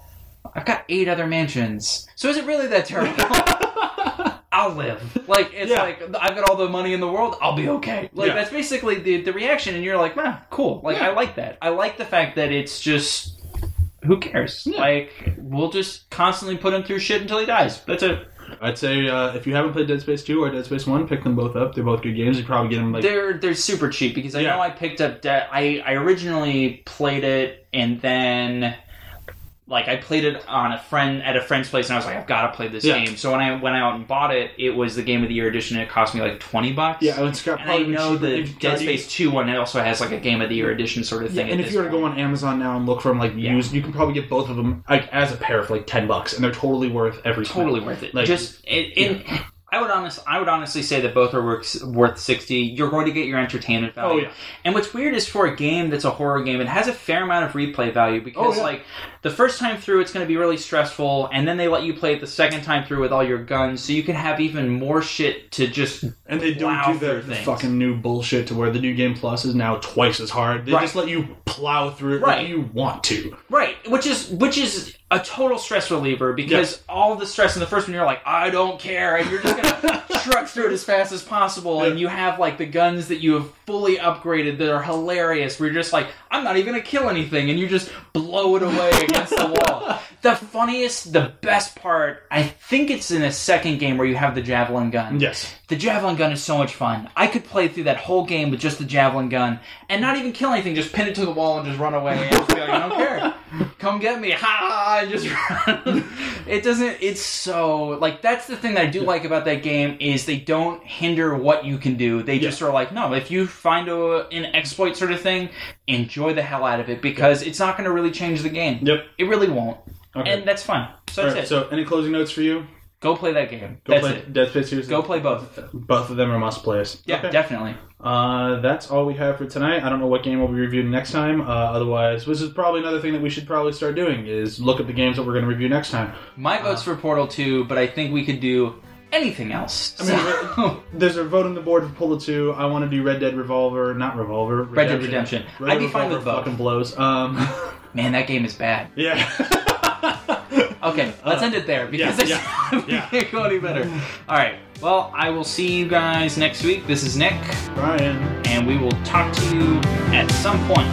I've 0.54 0.66
got 0.66 0.86
eight 0.90 1.08
other 1.08 1.28
mansions, 1.28 2.08
so 2.16 2.30
is 2.30 2.38
it 2.38 2.46
really 2.46 2.68
that 2.68 2.86
terrible? 2.86 3.62
I'll 4.56 4.72
live. 4.74 5.28
Like 5.28 5.52
it's 5.54 5.70
Yeah. 5.72 5.84
like 5.84 6.02
I've 6.20 6.36
got 6.36 6.50
all 6.50 6.56
the 6.56 6.70
money 6.70 6.94
in 6.94 7.00
the 7.02 7.12
world. 7.12 7.36
I'll 7.42 7.56
be 7.56 7.68
okay. 7.70 8.10
Like 8.14 8.30
Yeah. 8.30 8.36
that's 8.36 8.52
basically 8.52 8.96
the 9.00 9.22
the 9.22 9.34
reaction, 9.34 9.76
and 9.76 9.84
you're 9.84 9.98
like, 9.98 10.16
man, 10.16 10.38
cool. 10.50 10.82
Like 10.84 10.98
Yeah. 10.98 11.10
I 11.10 11.14
like 11.14 11.36
that. 11.36 11.58
I 11.62 11.70
like 11.70 11.98
the 11.98 12.06
fact 12.06 12.36
that 12.38 12.52
it's 12.52 12.80
just 12.80 13.42
who 14.06 14.18
cares? 14.20 14.66
Like 14.68 15.34
we'll 15.38 15.72
just 15.72 16.10
constantly 16.10 16.58
put 16.58 16.74
him 16.74 16.84
through 16.84 17.00
shit 17.00 17.22
until 17.22 17.40
he 17.40 17.46
dies. 17.46 17.82
That's 17.86 18.04
it. 18.04 18.28
I'd 18.62 18.78
say 18.78 19.08
uh, 19.10 19.34
if 19.34 19.48
you 19.48 19.56
haven't 19.56 19.74
played 19.74 19.88
Dead 19.88 20.00
Space 20.02 20.24
2 20.24 20.44
or 20.44 20.52
Dead 20.52 20.64
Space 20.66 20.86
1, 20.86 21.08
pick 21.08 21.24
them 21.24 21.36
both 21.36 21.56
up. 21.56 21.74
They're 21.74 21.84
both 21.84 22.04
good 22.04 22.16
games. 22.16 22.38
You 22.38 22.46
probably 22.46 22.70
get 22.70 22.76
them 22.78 22.92
like 22.92 23.02
They're 23.02 23.34
they're 23.40 23.56
super 23.56 23.90
cheap 23.90 24.14
because 24.16 24.36
I 24.36 24.42
Yeah. 24.42 24.52
know 24.56 24.62
I 24.62 24.70
picked 24.70 25.02
up 25.02 25.22
De- 25.22 25.48
I 25.52 25.82
I 25.86 25.94
originally 25.94 26.84
played 26.86 27.24
it 27.24 27.66
and 27.74 28.00
then 28.02 28.76
like 29.68 29.88
I 29.88 29.96
played 29.96 30.26
it 30.26 30.48
on 30.48 30.74
a 30.74 30.78
friend 30.80 31.24
at 31.24 31.36
a 31.36 31.42
friend's 31.42 31.70
place 31.70 31.88
and 31.88 31.94
I 31.96 31.98
was 31.98 32.06
like 32.06 32.16
I've 32.16 32.28
got 32.28 32.52
to 32.52 32.54
play 32.56 32.68
this 32.68 32.84
Yeah. 32.86 33.04
game. 33.04 33.18
So 33.18 33.32
when 33.32 33.40
I 33.42 33.60
went 33.60 33.76
out 33.76 33.96
and 33.96 34.08
bought 34.08 34.34
it, 34.36 34.52
it 34.60 34.70
was 34.70 34.96
the 34.96 35.02
game 35.02 35.24
of 35.24 35.30
the 35.30 35.34
year 35.34 35.48
edition. 35.48 35.78
and 35.78 35.84
It 35.88 35.90
cost 35.90 36.14
me 36.14 36.22
like 36.22 36.40
twenty 36.40 36.72
bucks. 36.72 37.02
yeah, 37.02 37.20
it's 37.28 37.42
got 37.42 37.60
and 37.62 37.72
I 37.72 37.80
know 37.80 38.16
the 38.16 38.44
Dead 38.60 38.78
Space 38.78 39.08
Two 39.08 39.32
one 39.32 39.50
also 39.56 39.82
has 39.82 40.00
like 40.02 40.12
a 40.12 40.20
game 40.20 40.42
of 40.42 40.50
the 40.50 40.56
year 40.56 40.72
edition 40.72 41.04
sort 41.04 41.24
of 41.26 41.34
Yeah, 41.34 41.44
thing. 41.44 41.52
and 41.54 41.62
if 41.62 41.72
you 41.72 41.80
were 41.80 41.86
to 41.86 41.90
go 41.92 42.06
on 42.06 42.18
Amazon 42.20 42.60
now 42.60 42.78
and 42.78 42.86
look 42.86 43.02
for 43.02 43.10
them 43.10 43.18
like 43.20 43.34
Yeah. 43.36 43.54
used, 43.54 43.74
you 43.74 43.82
can 43.82 43.92
probably 43.92 44.14
get 44.14 44.30
both 44.30 44.50
of 44.50 44.56
them 44.56 44.84
like 44.90 45.08
as 45.12 45.32
a 45.34 45.38
pair 45.38 45.64
for 45.64 45.74
like 45.78 45.88
ten 45.88 46.06
bucks, 46.08 46.34
and 46.34 46.44
they're 46.44 46.52
totally 46.52 46.90
worth 46.90 47.20
every 47.26 47.46
totally 47.46 47.80
worth 47.80 48.04
it. 48.04 48.14
Like- 48.14 48.26
Just 48.28 48.64
it, 48.66 48.98
it, 48.98 49.26
I 49.72 49.82
would 49.82 49.92
honest, 49.92 50.20
I 50.26 50.40
would 50.40 50.48
honestly 50.48 50.82
say 50.84 51.02
that 51.02 51.14
both 51.14 51.34
are 51.34 51.44
worth, 51.44 51.84
worth 51.84 52.18
sixty. 52.18 52.58
You're 52.60 52.90
going 52.90 53.08
to 53.08 53.12
get 53.12 53.26
your 53.26 53.40
entertainment 53.40 53.94
oh, 53.98 54.02
value. 54.02 54.20
Oh 54.22 54.24
yeah, 54.28 54.32
And 54.64 54.74
what's 54.74 54.94
weird 54.94 55.16
is 55.16 55.28
for 55.28 55.48
a 55.48 55.56
game 55.56 55.90
that's 55.90 56.06
a 56.06 56.12
horror 56.12 56.44
game, 56.44 56.62
it 56.62 56.68
has 56.68 56.88
a 56.88 56.94
fair 56.94 57.24
amount 57.24 57.46
of 57.48 57.52
replay 57.54 57.94
value 57.94 58.22
because, 58.24 58.54
Oh, 58.54 58.58
yeah. 58.58 58.64
like, 58.64 58.84
the 59.26 59.32
first 59.32 59.58
time 59.58 59.78
through, 59.82 60.02
it's 60.02 60.14
going 60.14 60.24
to 60.24 60.28
be 60.28 60.38
really 60.38 60.56
stressful, 60.56 61.30
and 61.34 61.48
then 61.48 61.58
they 61.58 61.68
let 61.68 61.82
you 61.82 61.96
play 61.96 62.14
it 62.14 62.22
the 62.22 62.28
second 62.28 62.62
time 62.62 62.86
through 62.86 63.02
with 63.02 63.12
all 63.12 63.24
your 63.24 63.44
guns, 63.44 63.82
so 63.82 63.92
you 63.92 64.04
can 64.04 64.14
have 64.14 64.40
even 64.40 64.70
more 64.70 65.02
shit 65.02 65.52
to 65.54 65.66
just. 65.66 66.04
and 66.28 66.40
they 66.40 66.54
don't 66.54 66.94
do 66.94 67.00
their 67.00 67.22
the 67.22 67.34
fucking 67.38 67.76
new 67.76 67.96
bullshit 67.98 68.46
to 68.48 68.54
where 68.54 68.70
the 68.70 68.80
new 68.80 68.94
game 68.94 69.16
plus 69.16 69.44
is 69.44 69.56
now 69.56 69.78
twice 69.78 70.20
as 70.20 70.30
hard. 70.30 70.68
They 70.68 70.74
Right. 70.74 70.82
just 70.82 70.96
let 70.96 71.08
you 71.08 71.36
plow 71.46 71.90
through 71.90 72.18
it 72.18 72.22
Right. 72.22 72.40
like 72.42 72.48
you 72.50 72.70
want 72.72 73.04
to. 73.06 73.36
Right, 73.50 73.76
which 73.90 74.06
is 74.06 74.30
which 74.30 74.60
is 74.60 74.96
a 75.10 75.20
total 75.20 75.58
stress 75.58 75.90
reliever 75.90 76.34
because 76.34 76.82
all 76.90 77.16
the 77.16 77.26
stress 77.26 77.56
in 77.56 77.60
the 77.62 77.68
first 77.68 77.88
one, 77.88 77.96
you're 77.96 78.06
like, 78.06 78.22
I 78.28 78.50
don't 78.52 78.80
care, 78.80 79.16
and 79.18 79.30
you're 79.32 79.42
just 79.42 79.56
gonna 79.82 80.04
truck 80.24 80.48
through 80.48 80.68
it 80.68 80.72
as 80.74 80.84
fast 80.84 81.12
as 81.12 81.24
possible, 81.24 81.84
and 81.84 82.00
you 82.00 82.08
have 82.08 82.38
like 82.40 82.58
the 82.60 82.66
guns 82.66 83.08
that 83.08 83.18
you 83.18 83.34
have 83.36 83.52
fully 83.66 83.98
upgraded 83.98 84.58
that 84.60 84.72
are 84.72 84.82
hilarious. 84.84 85.60
Where 85.60 85.68
you're 85.70 85.82
just 85.82 85.94
like, 85.94 86.08
I'm 86.32 86.44
not 86.44 86.58
even 86.58 86.74
gonna 86.74 86.84
kill 86.84 87.10
anything, 87.10 87.50
and 87.50 87.60
you 87.60 87.68
just 87.68 87.92
blow 88.14 88.56
it 88.56 88.64
away 88.64 88.92
against 89.16 89.36
the 89.36 89.48
wall. 89.48 90.00
The 90.22 90.36
funniest, 90.36 91.14
the 91.14 91.34
best 91.42 91.76
part, 91.76 92.24
I 92.32 92.44
think 92.44 92.90
it's 92.90 93.12
in 93.12 93.22
a 93.22 93.32
second 93.32 93.78
game 93.78 93.98
where 93.98 94.08
you 94.08 94.16
have 94.16 94.34
the 94.34 94.42
javelin 94.42 94.90
gun. 94.90 95.20
Yes. 95.20 95.54
The 95.68 95.76
javelin 95.76 96.16
gun 96.16 96.32
is 96.32 96.42
so 96.42 96.58
much 96.58 96.74
fun. 96.74 97.10
I 97.16 97.28
could 97.28 97.44
play 97.46 97.68
through 97.68 97.84
that 97.84 97.98
whole 97.98 98.26
game 98.26 98.50
with 98.50 98.60
just 98.60 98.80
the 98.80 98.86
javelin 98.86 99.30
gun 99.30 99.60
and 99.88 100.02
not 100.02 100.18
even 100.18 100.32
kill 100.32 100.52
anything, 100.52 100.74
just 100.74 100.94
pin 100.94 101.08
it 101.08 101.16
to 101.16 101.26
the 101.26 101.32
wall 101.32 101.60
and 101.60 101.68
just 101.68 101.80
run 101.80 101.94
away 101.94 102.18
and 102.18 102.32
just 102.32 102.48
be 102.50 102.56
like, 102.56 102.70
I 102.70 102.80
don't 102.88 102.98
care. 102.98 103.34
Come 103.80 104.00
get 104.00 104.20
me. 104.20 104.32
Ha! 104.32 105.00
And 105.02 105.10
just 105.12 105.28
run. 105.68 106.04
It 106.48 106.64
doesn't, 106.64 106.98
it's 107.02 107.22
so, 107.22 107.88
like, 108.00 108.22
that's 108.22 108.48
the 108.48 108.56
thing 108.56 108.76
that 108.76 108.84
I 108.84 108.88
do 108.88 109.02
like 109.02 109.26
about 109.26 109.46
that 109.46 109.64
game 109.64 109.98
is 110.00 110.26
they 110.26 110.38
don't 110.38 110.84
hinder 110.84 111.36
what 111.36 111.66
you 111.66 111.78
can 111.78 111.96
do. 111.96 112.24
They 112.24 112.40
just 112.40 112.62
are 112.62 112.72
like, 112.72 112.92
no, 112.94 113.14
if 113.14 113.32
you 113.32 113.48
find 113.48 113.90
a, 113.90 114.28
an 114.30 114.46
exploit 114.56 114.96
sort 114.96 115.12
of 115.12 115.22
thing, 115.22 115.50
enjoy 115.88 116.34
the 116.34 116.42
hell 116.42 116.66
out 116.66 116.80
of 116.80 116.90
it 116.90 117.02
because 117.02 117.42
it's 117.42 117.60
not 117.60 117.78
going 117.78 117.86
to 117.86 117.92
really 117.94 118.12
change 118.12 118.42
the 118.42 118.50
game. 118.50 118.86
Yep. 118.86 119.06
It 119.18 119.24
really 119.26 119.50
won't. 119.50 119.78
Okay. 120.16 120.32
And 120.32 120.48
that's 120.48 120.64
fine. 120.64 120.90
So 121.10 121.22
All 121.22 121.28
that's 121.28 121.36
right, 121.36 121.44
it. 121.44 121.48
so 121.48 121.68
any 121.70 121.84
closing 121.86 122.12
notes 122.12 122.32
for 122.32 122.42
you? 122.42 122.66
Go 123.02 123.16
play 123.16 123.34
that 123.34 123.50
game. 123.52 123.80
Go 123.84 123.94
that's 123.94 124.08
play 124.08 124.18
it. 124.18 124.34
Dead 124.34 124.50
Space 124.50 124.70
2. 124.70 124.84
Go 124.84 125.02
play 125.04 125.20
both. 125.20 125.60
Both 125.74 126.10
of 126.10 126.18
them 126.18 126.32
are 126.32 126.40
must 126.40 126.64
plays. 126.64 127.02
Yeah, 127.06 127.18
Okay. 127.18 127.30
definitely. 127.30 127.76
Uh, 128.02 128.60
that's 128.62 128.90
all 128.90 129.06
we 129.06 129.14
have 129.16 129.38
for 129.38 129.46
tonight. 129.46 129.84
I 129.84 129.90
don't 129.90 130.00
know 130.00 130.08
what 130.08 130.24
game 130.24 130.40
we'll 130.40 130.48
be 130.48 130.56
reviewing 130.56 130.90
next 130.92 131.12
time. 131.12 131.42
Uh, 131.42 131.46
otherwise, 131.46 132.26
this 132.26 132.42
is 132.42 132.52
probably 132.52 132.80
another 132.82 133.00
thing 133.02 133.14
that 133.14 133.22
we 133.22 133.30
should 133.30 133.46
probably 133.46 133.74
start 133.74 133.96
doing 133.96 134.26
is 134.28 134.60
look 134.60 134.80
at 134.80 134.88
the 134.88 134.94
games 134.94 135.18
that 135.18 135.24
we're 135.24 135.34
going 135.34 135.44
to 135.44 135.50
review 135.50 135.70
next 135.70 135.92
time. 135.92 136.14
My 136.36 136.60
vote's 136.62 136.82
for 136.84 136.96
Portal 136.96 137.28
2, 137.28 137.66
but 137.66 137.78
I 137.78 137.86
think 137.88 138.14
we 138.14 138.26
could 138.26 138.40
do 138.40 138.82
anything 139.12 139.52
else. 139.52 139.96
I 140.00 140.04
mean, 140.06 140.18
So- 140.56 140.84
There's 140.94 141.18
a 141.18 141.24
vote 141.24 141.46
on 141.46 141.54
the 141.54 141.62
board 141.62 141.84
for 141.84 141.90
Portal 141.94 142.20
2. 142.20 142.54
I 142.54 142.66
want 142.66 142.90
to 142.90 142.96
do 142.96 143.04
Red 143.04 143.20
Dead 143.20 143.36
Revolver, 143.36 143.94
not 143.94 144.16
Revolver. 144.16 144.64
Red 144.64 144.88
Dead 144.88 145.02
Redemption. 145.02 145.46
Red 145.60 145.72
I'd 145.72 145.74
Dead 145.76 145.80
be 145.80 145.88
fine 145.90 146.10
with 146.12 146.24
both. 146.26 146.38
Fucking 146.40 146.56
blows. 146.56 146.98
Um, 146.98 147.36
Man, 147.94 148.12
that 148.14 148.28
game 148.28 148.46
is 148.46 148.56
bad. 148.56 148.90
yeah. 148.96 149.30
Okay, 150.86 151.12
let's 151.26 151.42
Uh, 151.42 151.46
end 151.46 151.56
it 151.56 151.66
there 151.66 151.88
because 151.88 152.18
yeah, 152.30 152.38
it's- 152.72 152.84
yeah, 152.88 153.06
can't 153.12 153.32
go 153.32 153.44
any 153.44 153.60
better. 153.60 153.90
All 154.30 154.38
right. 154.38 154.56
Well, 154.82 155.12
I 155.16 155.30
will 155.32 155.44
see 155.46 155.72
you 155.72 155.88
guys 155.88 156.38
next 156.38 156.64
week. 156.64 156.86
This 156.86 157.04
is 157.04 157.16
Nick, 157.18 157.34
Brian. 157.76 158.18
and 158.46 158.68
we 158.68 158.78
will 158.78 158.92
talk 159.04 159.34
to 159.34 159.56
you 159.56 159.80
at 160.14 160.30
some 160.44 160.60
point. 160.68 160.88